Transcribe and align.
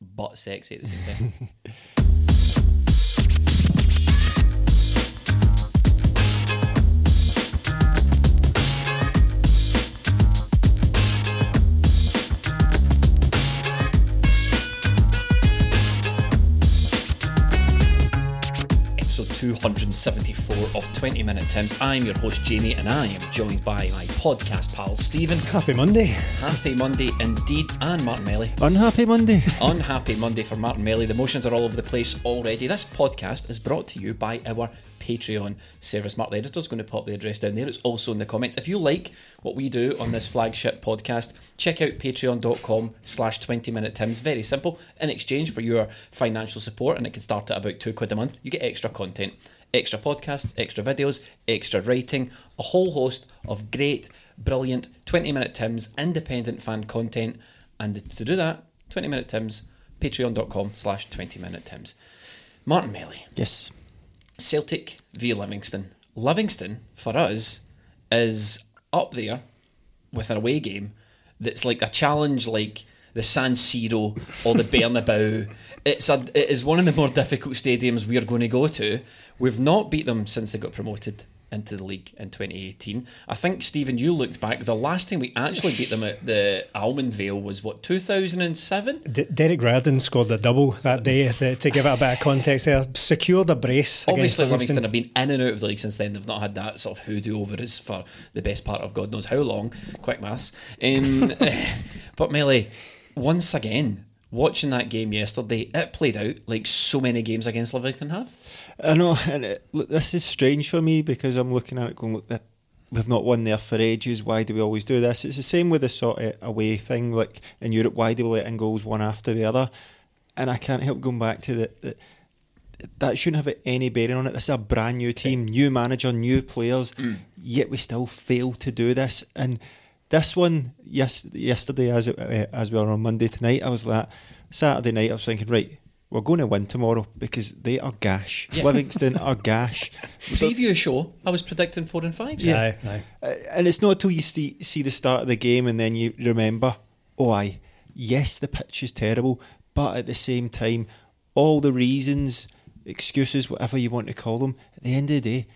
but 0.00 0.38
sexy 0.38 0.76
at 0.76 0.82
the 0.82 0.88
same 0.88 1.32
time. 1.32 1.48
274 19.34 20.56
of 20.76 20.92
20 20.92 21.22
Minute 21.22 21.48
Tims. 21.48 21.74
I'm 21.80 22.04
your 22.04 22.16
host 22.18 22.44
Jamie 22.44 22.74
and 22.74 22.88
I 22.88 23.06
am 23.06 23.20
joined 23.32 23.64
by 23.64 23.90
my 23.90 24.06
podcast 24.06 24.72
pal 24.72 24.94
Stephen. 24.94 25.38
Happy 25.38 25.74
Monday. 25.74 26.04
Happy 26.38 26.74
Monday 26.74 27.10
indeed, 27.20 27.66
and 27.80 28.04
Martin 28.04 28.24
Melly. 28.24 28.52
Unhappy 28.62 29.04
Monday. 29.04 29.42
Unhappy 29.60 30.14
Monday 30.14 30.44
for 30.44 30.56
Martin 30.56 30.84
Melly. 30.84 31.06
The 31.06 31.14
emotions 31.14 31.46
are 31.46 31.52
all 31.52 31.64
over 31.64 31.74
the 31.74 31.82
place 31.82 32.24
already. 32.24 32.66
This 32.68 32.84
podcast 32.84 33.50
is 33.50 33.58
brought 33.58 33.88
to 33.88 33.98
you 33.98 34.14
by 34.14 34.40
our 34.46 34.70
Patreon 35.04 35.56
service. 35.80 36.16
Mark 36.16 36.30
the 36.30 36.38
editor's 36.38 36.66
going 36.66 36.78
to 36.78 36.84
pop 36.84 37.04
the 37.04 37.12
address 37.12 37.38
down 37.38 37.54
there. 37.54 37.68
It's 37.68 37.80
also 37.80 38.10
in 38.10 38.18
the 38.18 38.24
comments. 38.24 38.56
If 38.56 38.68
you 38.68 38.78
like 38.78 39.12
what 39.42 39.54
we 39.54 39.68
do 39.68 39.94
on 40.00 40.12
this 40.12 40.26
flagship 40.26 40.82
podcast, 40.82 41.34
check 41.58 41.82
out 41.82 41.98
patreon.com 41.98 42.94
slash 43.04 43.38
20 43.40 43.70
minute 43.70 43.94
tims. 43.94 44.20
Very 44.20 44.42
simple. 44.42 44.78
In 44.98 45.10
exchange 45.10 45.52
for 45.52 45.60
your 45.60 45.88
financial 46.10 46.60
support, 46.60 46.96
and 46.96 47.06
it 47.06 47.12
can 47.12 47.20
start 47.20 47.50
at 47.50 47.58
about 47.58 47.80
two 47.80 47.92
quid 47.92 48.12
a 48.12 48.16
month, 48.16 48.38
you 48.42 48.50
get 48.50 48.62
extra 48.62 48.88
content. 48.88 49.34
Extra 49.74 49.98
podcasts, 49.98 50.54
extra 50.56 50.82
videos, 50.82 51.22
extra 51.46 51.82
writing, 51.82 52.30
a 52.58 52.62
whole 52.62 52.92
host 52.92 53.26
of 53.46 53.70
great, 53.70 54.08
brilliant 54.38 54.88
20 55.04 55.32
minute 55.32 55.52
Tims 55.52 55.92
independent 55.98 56.62
fan 56.62 56.84
content. 56.84 57.36
And 57.78 58.08
to 58.10 58.24
do 58.24 58.36
that, 58.36 58.64
20 58.88 59.08
minute 59.08 59.28
Tims, 59.28 59.64
patreon.com 60.00 60.70
slash 60.74 61.10
20 61.10 61.40
minute 61.40 61.66
Tims. 61.66 61.94
Martin 62.64 62.92
Melly. 62.92 63.26
Yes. 63.34 63.70
Celtic 64.38 64.98
v 65.16 65.32
Livingston. 65.34 65.92
Livingston, 66.16 66.80
for 66.94 67.16
us, 67.16 67.60
is 68.10 68.64
up 68.92 69.12
there 69.12 69.42
with 70.12 70.30
an 70.30 70.36
away 70.36 70.60
game 70.60 70.92
that's 71.40 71.64
like 71.64 71.82
a 71.82 71.88
challenge 71.88 72.46
like 72.46 72.84
the 73.14 73.22
San 73.22 73.52
Siro 73.52 74.18
or 74.44 74.54
the 74.54 74.64
Bernabeu. 74.64 75.52
It's 75.84 76.08
a, 76.08 76.24
it 76.34 76.50
is 76.50 76.64
one 76.64 76.78
of 76.78 76.84
the 76.84 76.92
more 76.92 77.08
difficult 77.08 77.54
stadiums 77.54 78.06
we 78.06 78.16
are 78.16 78.24
going 78.24 78.40
to 78.40 78.48
go 78.48 78.66
to. 78.68 79.00
We've 79.38 79.60
not 79.60 79.90
beat 79.90 80.06
them 80.06 80.26
since 80.26 80.52
they 80.52 80.58
got 80.58 80.72
promoted 80.72 81.24
into 81.54 81.76
the 81.76 81.84
league 81.84 82.12
in 82.18 82.30
2018. 82.30 83.06
I 83.28 83.34
think, 83.34 83.62
Stephen, 83.62 83.96
you 83.96 84.12
looked 84.12 84.40
back. 84.40 84.58
The 84.60 84.74
last 84.74 85.08
time 85.08 85.20
we 85.20 85.32
actually 85.36 85.74
beat 85.74 85.88
them 85.90 86.04
at 86.04 86.26
the 86.26 86.66
Almondvale 86.74 87.42
was, 87.42 87.64
what, 87.64 87.82
2007? 87.82 89.02
D- 89.10 89.24
Derek 89.32 89.62
Riordan 89.62 90.00
scored 90.00 90.30
a 90.30 90.38
double 90.38 90.72
that 90.82 91.02
day. 91.02 91.28
The, 91.28 91.56
to 91.56 91.70
give 91.70 91.86
it 91.86 91.88
a 91.88 91.96
bit 91.96 92.12
of 92.14 92.20
context, 92.20 92.66
there 92.66 92.84
secured 92.94 93.48
a 93.50 93.56
brace. 93.56 94.06
Obviously, 94.08 94.44
Livingston. 94.44 94.76
Livingston 94.76 94.82
have 94.82 94.92
been 94.92 95.10
in 95.16 95.30
and 95.30 95.42
out 95.42 95.54
of 95.54 95.60
the 95.60 95.66
league 95.66 95.80
since 95.80 95.96
then. 95.96 96.12
They've 96.12 96.26
not 96.26 96.40
had 96.40 96.54
that 96.56 96.80
sort 96.80 96.98
of 96.98 97.04
hoodoo 97.04 97.40
over 97.40 97.60
us 97.62 97.78
for 97.78 98.04
the 98.32 98.42
best 98.42 98.64
part 98.64 98.82
of 98.82 98.92
God 98.92 99.12
knows 99.12 99.26
how 99.26 99.38
long. 99.38 99.72
Quick 100.02 100.20
maths. 100.20 100.52
Um, 100.82 101.32
but 102.16 102.32
Melly, 102.32 102.70
once 103.14 103.54
again, 103.54 104.04
watching 104.34 104.70
that 104.70 104.88
game 104.88 105.12
yesterday, 105.12 105.70
it 105.72 105.92
played 105.92 106.16
out 106.16 106.36
like 106.46 106.66
so 106.66 107.00
many 107.00 107.22
games 107.22 107.46
against 107.46 107.72
Livingston 107.72 108.10
have. 108.10 108.32
I 108.82 108.94
know, 108.94 109.16
and 109.26 109.44
it, 109.44 109.66
look, 109.72 109.88
this 109.88 110.12
is 110.14 110.24
strange 110.24 110.70
for 110.70 110.82
me 110.82 111.02
because 111.02 111.36
I'm 111.36 111.52
looking 111.52 111.78
at 111.78 111.90
it 111.90 111.96
going, 111.96 112.14
look, 112.14 112.42
we've 112.90 113.08
not 113.08 113.24
won 113.24 113.44
there 113.44 113.58
for 113.58 113.76
ages. 113.76 114.22
Why 114.22 114.42
do 114.42 114.54
we 114.54 114.60
always 114.60 114.84
do 114.84 115.00
this? 115.00 115.24
It's 115.24 115.36
the 115.36 115.42
same 115.42 115.70
with 115.70 115.80
the 115.80 115.88
sort 115.88 116.18
of 116.18 116.34
away 116.42 116.76
thing, 116.76 117.12
like 117.12 117.40
in 117.60 117.72
Europe. 117.72 117.94
Why 117.94 118.14
do 118.14 118.24
we 118.24 118.30
let 118.30 118.46
in 118.46 118.56
goals 118.56 118.84
one 118.84 119.02
after 119.02 119.32
the 119.32 119.44
other? 119.44 119.70
And 120.36 120.50
I 120.50 120.56
can't 120.56 120.82
help 120.82 121.00
going 121.00 121.18
back 121.18 121.40
to 121.42 121.54
the, 121.54 121.70
the 121.80 121.96
that 122.98 123.16
shouldn't 123.16 123.44
have 123.44 123.54
any 123.64 123.88
bearing 123.88 124.16
on 124.16 124.26
it. 124.26 124.32
This 124.32 124.44
is 124.44 124.48
a 124.50 124.58
brand 124.58 124.98
new 124.98 125.12
team, 125.12 125.44
new 125.44 125.70
manager, 125.70 126.12
new 126.12 126.42
players, 126.42 126.92
mm. 126.92 127.16
yet 127.40 127.70
we 127.70 127.76
still 127.76 128.06
fail 128.06 128.52
to 128.52 128.70
do 128.70 128.94
this. 128.94 129.24
And 129.36 129.58
this 130.14 130.36
one, 130.36 130.72
yes, 130.84 131.24
yesterday 131.32 131.90
as 131.90 132.06
it, 132.06 132.16
uh, 132.18 132.46
as 132.52 132.70
we 132.70 132.78
were 132.78 132.88
on 132.88 133.00
Monday 133.00 133.26
tonight, 133.26 133.62
I 133.64 133.68
was 133.68 133.84
like 133.84 134.08
Saturday 134.48 134.92
night. 134.92 135.10
I 135.10 135.14
was 135.14 135.24
thinking, 135.24 135.48
right, 135.48 135.76
we're 136.08 136.20
going 136.20 136.38
to 136.38 136.46
win 136.46 136.66
tomorrow 136.66 137.08
because 137.18 137.50
they 137.50 137.80
are 137.80 137.92
gash. 137.98 138.48
Yeah. 138.52 138.62
Livingston 138.62 139.16
are 139.16 139.34
gash. 139.34 139.90
Preview 140.20 140.76
show, 140.76 141.14
I 141.26 141.30
was 141.30 141.42
predicting 141.42 141.86
four 141.86 142.04
and 142.04 142.14
five. 142.14 142.40
Yeah, 142.40 142.60
aye, 142.60 142.88
aye. 142.88 143.02
Uh, 143.20 143.34
and 143.50 143.66
it's 143.66 143.82
not 143.82 143.90
until 143.90 144.12
you 144.12 144.22
see 144.22 144.56
see 144.62 144.82
the 144.82 144.92
start 144.92 145.22
of 145.22 145.26
the 145.26 145.36
game 145.36 145.66
and 145.66 145.80
then 145.80 145.96
you 145.96 146.14
remember, 146.16 146.76
oh, 147.18 147.30
I 147.30 147.58
yes, 147.92 148.38
the 148.38 148.46
pitch 148.46 148.84
is 148.84 148.92
terrible, 148.92 149.40
but 149.74 149.96
at 149.96 150.06
the 150.06 150.14
same 150.14 150.48
time, 150.48 150.86
all 151.34 151.60
the 151.60 151.72
reasons, 151.72 152.46
excuses, 152.84 153.50
whatever 153.50 153.76
you 153.76 153.90
want 153.90 154.06
to 154.06 154.14
call 154.14 154.38
them, 154.38 154.54
at 154.76 154.84
the 154.84 154.94
end 154.94 155.10
of 155.10 155.22
the 155.22 155.40
day, 155.40 155.46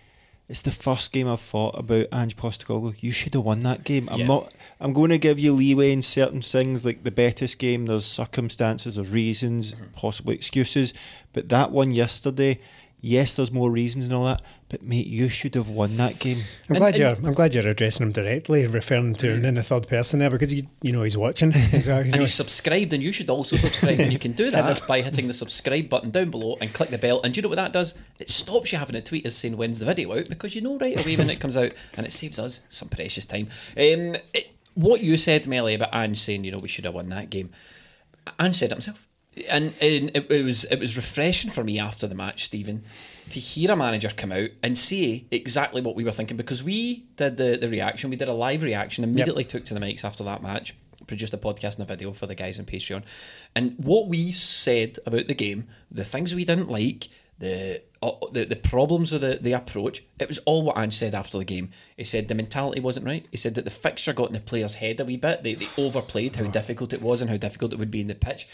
it's 0.49 0.63
the 0.63 0.71
first 0.71 1.13
game 1.13 1.27
I've 1.27 1.39
thought 1.39 1.77
about 1.77 2.07
Ange 2.11 2.35
Postecoglou. 2.35 3.01
You 3.01 3.11
should 3.11 3.35
have 3.35 3.43
won 3.43 3.61
that 3.63 3.83
game. 3.83 4.09
I'm 4.11 4.25
not. 4.25 4.51
I'm 4.79 4.93
going 4.93 5.11
to 5.11 5.19
give 5.19 5.37
you 5.37 5.53
leeway 5.53 5.91
in 5.91 6.01
certain 6.01 6.41
things, 6.41 6.83
like 6.83 7.03
the 7.03 7.11
Betis 7.11 7.53
game. 7.53 7.85
There's 7.85 8.05
circumstances, 8.05 8.97
or 8.97 9.03
reasons, 9.03 9.73
mm-hmm. 9.73 9.85
possible 9.93 10.33
excuses, 10.33 10.91
but 11.33 11.49
that 11.49 11.69
one 11.69 11.91
yesterday 11.91 12.59
yes, 13.01 13.35
there's 13.35 13.51
more 13.51 13.71
reasons 13.71 14.05
and 14.05 14.13
all 14.13 14.25
that, 14.25 14.41
but 14.67 14.81
mate, 14.83 15.07
you 15.07 15.29
should 15.29 15.55
have 15.55 15.69
won 15.69 15.97
that 15.97 16.19
game. 16.19 16.39
I'm 16.69 16.75
glad 16.75 16.97
you're. 16.97 17.09
I'm 17.09 17.33
glad 17.33 17.53
you're 17.53 17.67
addressing 17.67 18.05
him 18.05 18.11
directly, 18.11 18.65
referring 18.67 19.15
to 19.15 19.33
him 19.33 19.45
in 19.45 19.53
the 19.53 19.63
third 19.63 19.87
person 19.87 20.19
there, 20.19 20.29
because 20.29 20.53
you 20.53 20.67
you 20.81 20.91
know 20.91 21.03
he's 21.03 21.17
watching. 21.17 21.51
you 21.71 21.85
know. 21.85 21.99
and 21.99 22.15
he's 22.15 22.33
subscribed, 22.33 22.93
and 22.93 23.01
you 23.01 23.11
should 23.11 23.29
also 23.29 23.55
subscribe, 23.55 23.99
and 23.99 24.11
you 24.11 24.19
can 24.19 24.33
do 24.33 24.51
that 24.51 24.85
by 24.87 25.01
hitting 25.01 25.27
the 25.27 25.33
subscribe 25.33 25.89
button 25.89 26.11
down 26.11 26.29
below 26.29 26.57
and 26.61 26.73
click 26.73 26.89
the 26.89 26.97
bell. 26.97 27.21
And 27.23 27.33
do 27.33 27.39
you 27.39 27.41
know 27.43 27.49
what 27.49 27.55
that 27.55 27.73
does? 27.73 27.95
It 28.19 28.29
stops 28.29 28.71
you 28.71 28.77
having 28.77 28.95
a 28.95 29.01
tweet 29.01 29.25
as 29.25 29.35
saying 29.35 29.57
when's 29.57 29.79
the 29.79 29.85
video 29.85 30.17
out 30.17 30.29
because 30.29 30.55
you 30.55 30.61
know 30.61 30.77
right 30.77 30.99
away 30.99 31.15
when 31.15 31.29
it 31.29 31.39
comes 31.39 31.57
out, 31.57 31.71
and 31.95 32.05
it 32.05 32.11
saves 32.11 32.39
us 32.39 32.61
some 32.69 32.89
precious 32.89 33.25
time. 33.25 33.47
Um, 33.77 34.15
it, 34.33 34.51
what 34.75 35.01
you 35.01 35.17
said, 35.17 35.47
Melly, 35.47 35.73
about 35.73 35.93
Ange 35.93 36.17
saying 36.17 36.43
you 36.43 36.51
know 36.51 36.59
we 36.59 36.67
should 36.67 36.85
have 36.85 36.93
won 36.93 37.09
that 37.09 37.29
game. 37.29 37.49
Ange 38.39 38.55
said 38.55 38.71
it 38.71 38.75
himself 38.75 39.08
and, 39.49 39.73
and 39.81 40.11
it, 40.15 40.31
it, 40.31 40.43
was 40.43 40.65
it 40.65 40.79
was 40.79 40.97
refreshing 40.97 41.49
for 41.49 41.63
me 41.63 41.79
after 41.79 42.07
the 42.07 42.15
match, 42.15 42.45
Stephen, 42.45 42.83
to 43.29 43.39
hear 43.39 43.71
a 43.71 43.75
manager 43.75 44.09
come 44.09 44.31
out 44.31 44.49
and 44.63 44.77
say 44.77 45.25
exactly 45.31 45.81
what 45.81 45.95
we 45.95 46.03
were 46.03 46.11
thinking 46.11 46.37
because 46.37 46.63
we 46.63 47.05
did 47.15 47.37
the, 47.37 47.57
the 47.59 47.69
reaction, 47.69 48.09
we 48.09 48.15
did 48.15 48.29
a 48.29 48.33
live 48.33 48.63
reaction, 48.63 49.03
immediately 49.03 49.43
yep. 49.43 49.49
took 49.49 49.65
to 49.65 49.73
the 49.73 49.79
mics 49.79 50.03
after 50.03 50.23
that 50.23 50.41
match, 50.41 50.75
produced 51.07 51.33
a 51.33 51.37
podcast 51.37 51.75
and 51.75 51.83
a 51.83 51.85
video 51.85 52.11
for 52.11 52.25
the 52.25 52.35
guys 52.35 52.59
on 52.59 52.65
Patreon, 52.65 53.03
and 53.55 53.75
what 53.77 54.07
we 54.07 54.31
said 54.31 54.97
about 55.05 55.27
the 55.27 55.35
game, 55.35 55.67
the 55.91 56.05
things 56.05 56.33
we 56.33 56.45
didn't 56.45 56.69
like, 56.69 57.09
the 57.39 57.81
uh, 58.01 58.11
the, 58.31 58.45
the 58.45 58.55
problems 58.55 59.11
with 59.11 59.21
the, 59.21 59.39
the 59.41 59.51
approach, 59.51 60.03
it 60.19 60.27
was 60.29 60.39
all 60.39 60.63
what 60.63 60.77
Ange 60.77 60.93
said 60.93 61.13
after 61.13 61.37
the 61.37 61.43
game. 61.43 61.69
He 61.97 62.05
said 62.05 62.29
the 62.29 62.35
mentality 62.35 62.79
wasn't 62.79 63.05
right. 63.05 63.27
He 63.29 63.35
said 63.35 63.55
that 63.55 63.65
the 63.65 63.71
fixture 63.71 64.13
got 64.13 64.27
in 64.27 64.33
the 64.33 64.39
player's 64.39 64.75
head 64.75 65.01
a 65.01 65.05
wee 65.05 65.17
bit. 65.17 65.43
They, 65.43 65.55
they 65.55 65.67
overplayed 65.77 66.37
how 66.37 66.45
difficult 66.45 66.93
it 66.93 67.01
was 67.01 67.21
and 67.21 67.29
how 67.29 67.35
difficult 67.35 67.73
it 67.73 67.79
would 67.79 67.91
be 67.91 67.99
in 67.99 68.07
the 68.07 68.15
pitch. 68.15 68.47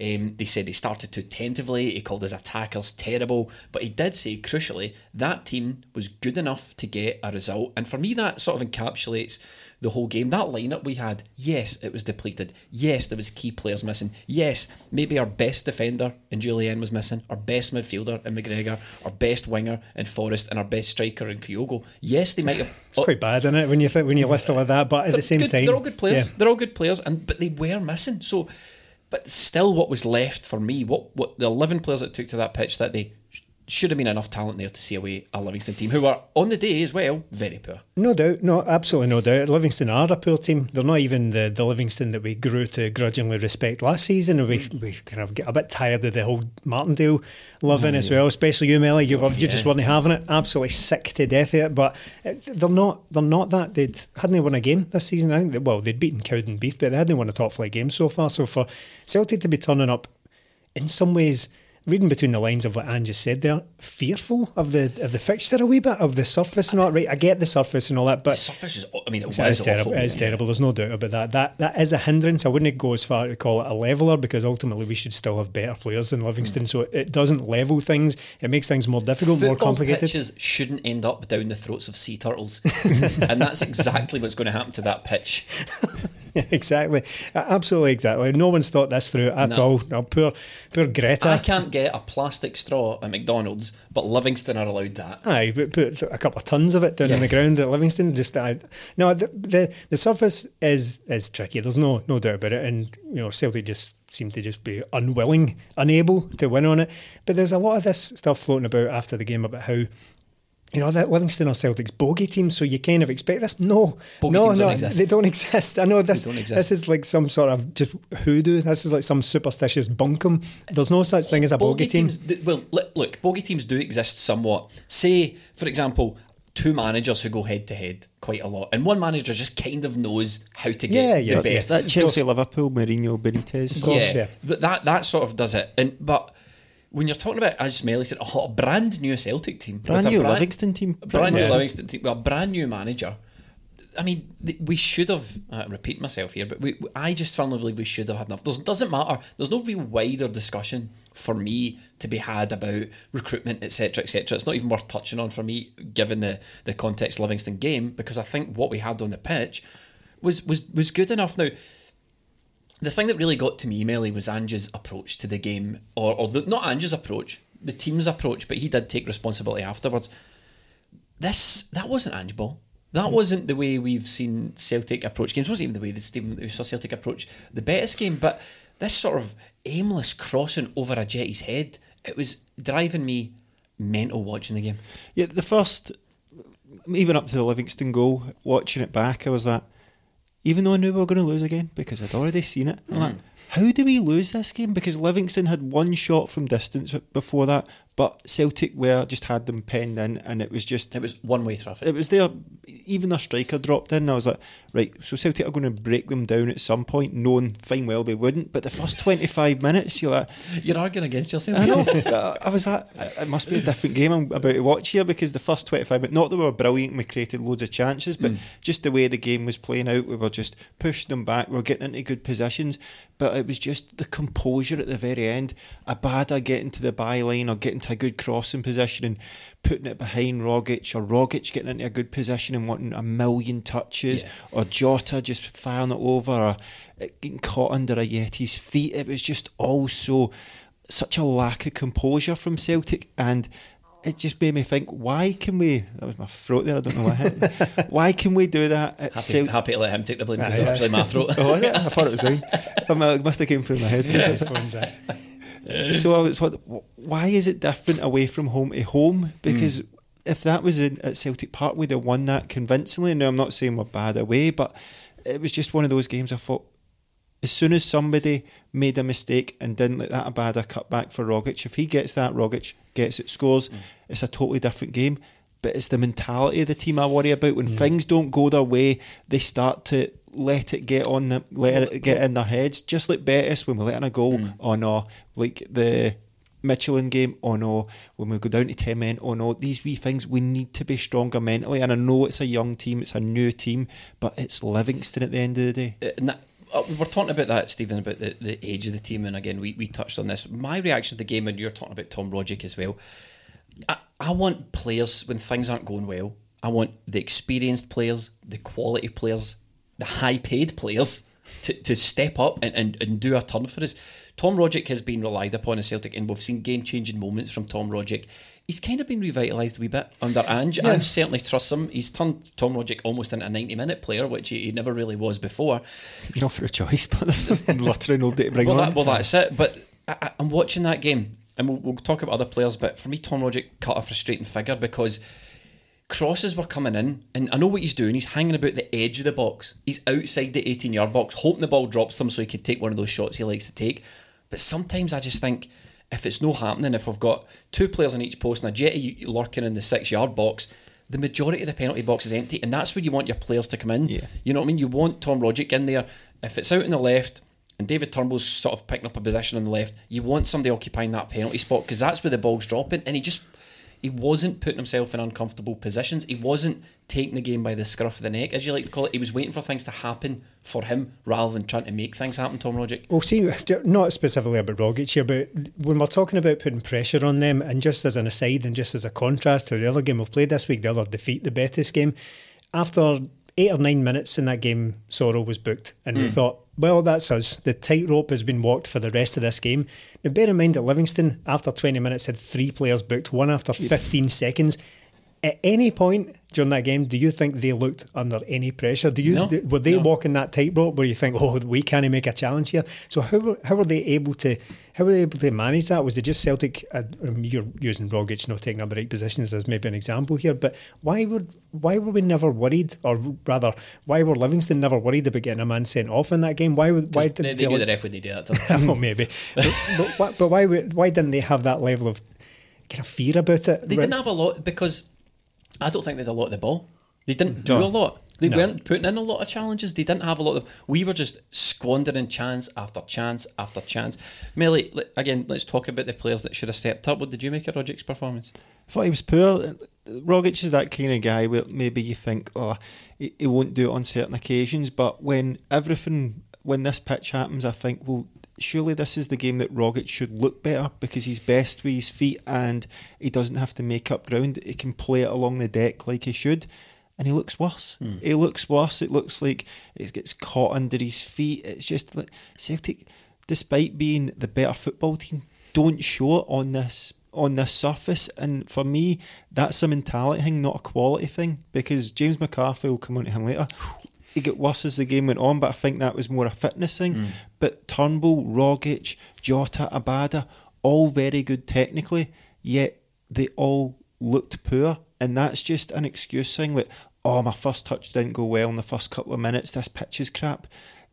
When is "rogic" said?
230.42-230.94, 231.02-231.52, 271.26-271.66, 272.32-272.72, 302.32-302.64, 314.56-314.88, 317.90-318.24, 322.74-323.00, 333.42-333.66, 355.40-355.72, 372.74-373.06, 374.76-375.10, 408.08-408.48, 440.06-440.62, 449.74-450.08, 478.44-479.16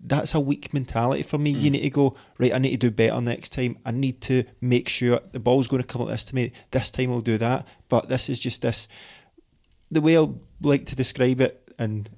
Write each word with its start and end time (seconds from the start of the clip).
That's 0.04 0.34
a 0.34 0.40
weak 0.40 0.74
mentality 0.74 1.22
for 1.22 1.38
me. 1.38 1.52
You 1.52 1.70
mm. 1.70 1.74
need 1.74 1.84
to 1.84 1.90
go, 1.92 2.16
right, 2.40 2.54
I 2.54 2.58
need 2.58 2.72
to 2.72 2.78
do 2.78 2.92
better 2.92 3.22
next 3.22 3.50
time. 3.50 3.78
I 3.86 3.92
need 3.92 4.20
to 4.22 4.46
make 4.60 4.90
sure 4.90 5.20
the 5.32 5.40
ball's 5.40 5.68
going 5.68 5.84
to 5.84 5.88
come 5.88 6.02
like 6.02 6.12
this 6.12 6.26
to 6.26 6.36
me. 6.36 6.54
This 6.72 6.90
time 6.90 7.12
I'll 7.12 7.22
do 7.22 7.38
that. 7.38 7.68
But 7.88 8.10
this 8.10 8.28
is 8.28 8.40
just 8.40 8.64
this 8.64 8.88
the 9.92 10.02
way 10.02 10.18
I 10.18 10.28
like 10.62 10.86
to 10.88 10.96
describe 10.96 11.42
it 11.42 11.72
and 11.78 12.10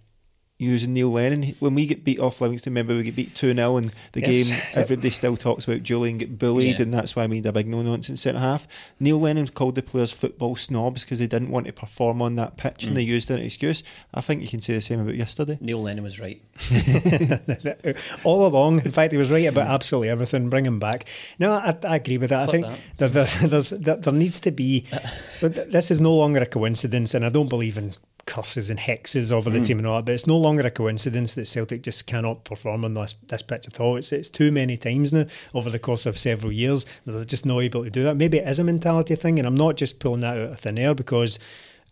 using 0.63 0.93
Neil 0.93 1.11
Lennon, 1.11 1.55
when 1.59 1.75
we 1.75 1.85
get 1.85 2.03
beat 2.03 2.19
off 2.19 2.41
Livingston, 2.41 2.71
remember 2.71 2.95
we 2.95 3.03
get 3.03 3.15
beat 3.15 3.35
2 3.35 3.53
0 3.53 3.77
in 3.77 3.91
the 4.13 4.21
Yes. 4.21 4.49
game, 4.49 4.59
everybody 4.73 5.09
still 5.09 5.37
talks 5.37 5.65
about 5.65 5.83
Jullien 5.83 6.17
get 6.17 6.39
bullied, 6.39 6.79
Yeah. 6.79 6.83
and 6.83 6.93
that's 6.93 7.15
why 7.15 7.23
I 7.23 7.27
made 7.27 7.45
a 7.45 7.51
big 7.51 7.67
no 7.67 7.81
nonsense 7.81 8.21
centre 8.21 8.39
half. 8.39 8.67
Neil 8.99 9.19
Lennon 9.19 9.47
called 9.47 9.75
the 9.75 9.83
players 9.83 10.11
football 10.11 10.55
snobs 10.55 11.03
because 11.03 11.19
they 11.19 11.27
didn't 11.27 11.49
want 11.49 11.67
to 11.67 11.73
perform 11.73 12.21
on 12.21 12.35
that 12.35 12.57
pitch 12.57 12.83
and 12.83 12.93
mm. 12.93 12.95
they 12.95 13.01
used 13.01 13.29
it 13.29 13.35
as 13.35 13.39
an 13.39 13.45
excuse. 13.45 13.83
I 14.13 14.21
think 14.21 14.41
you 14.41 14.47
can 14.47 14.61
say 14.61 14.73
the 14.73 14.81
same 14.81 14.99
about 14.99 15.15
yesterday. 15.15 15.57
Neil 15.61 15.81
Lennon 15.81 16.03
was 16.03 16.19
right. 16.19 16.41
all 18.23 18.45
along. 18.45 18.81
In 18.85 18.91
fact, 18.91 19.11
he 19.11 19.17
was 19.17 19.31
right 19.31 19.45
about 19.45 19.67
absolutely 19.67 20.09
everything. 20.09 20.49
Bring 20.49 20.65
him 20.65 20.79
back. 20.79 21.07
No, 21.39 21.51
I, 21.53 21.77
I 21.87 21.95
agree 21.97 22.17
with 22.17 22.29
that. 22.29 22.49
I 22.49 22.51
think 22.51 22.67
that 22.97 23.13
there, 23.13 23.25
there's, 23.47 23.71
that 23.71 24.03
there 24.03 24.13
needs 24.13 24.39
to 24.41 24.51
be. 24.51 24.85
this 25.41 25.91
is 25.91 25.99
no 25.99 26.13
longer 26.13 26.41
a 26.41 26.45
coincidence, 26.45 27.13
and 27.13 27.25
I 27.25 27.29
don't 27.29 27.49
believe 27.49 27.77
in 27.77 27.93
curses 28.25 28.69
and 28.69 28.79
hexes 28.79 29.31
over 29.31 29.49
the 29.49 29.59
hmm. 29.59 29.63
team 29.65 29.77
and 29.79 29.87
all 29.87 29.97
that. 29.97 30.05
But 30.05 30.13
it's 30.13 30.27
no 30.27 30.37
longer 30.37 30.65
a 30.65 30.71
coincidence 30.71 31.33
that 31.33 31.47
Celtic 31.47 31.81
just 31.81 32.07
cannot 32.07 32.43
perform 32.43 32.85
on 32.85 32.93
this 32.93 33.15
this 33.27 33.41
pitch 33.41 33.67
at 33.67 33.79
all. 33.79 33.97
It's 33.97 34.11
it's 34.11 34.29
too 34.29 34.51
many 34.51 34.77
times 34.77 35.11
now 35.11 35.25
over 35.53 35.69
the 35.69 35.79
course 35.79 36.05
of 36.05 36.17
several 36.17 36.51
years 36.51 36.85
that 37.05 37.11
they're 37.11 37.25
just 37.25 37.45
not 37.45 37.61
able 37.61 37.83
to 37.83 37.89
do 37.89 38.03
that. 38.03 38.15
Maybe 38.15 38.37
it 38.37 38.47
is 38.47 38.59
a 38.59 38.63
mentality 38.63 39.15
thing, 39.15 39.39
and 39.39 39.47
I'm 39.47 39.55
not 39.55 39.75
just 39.75 39.99
pulling 39.99 40.21
that 40.21 40.37
out 40.37 40.51
of 40.51 40.59
thin 40.59 40.77
air 40.77 40.93
because. 40.93 41.39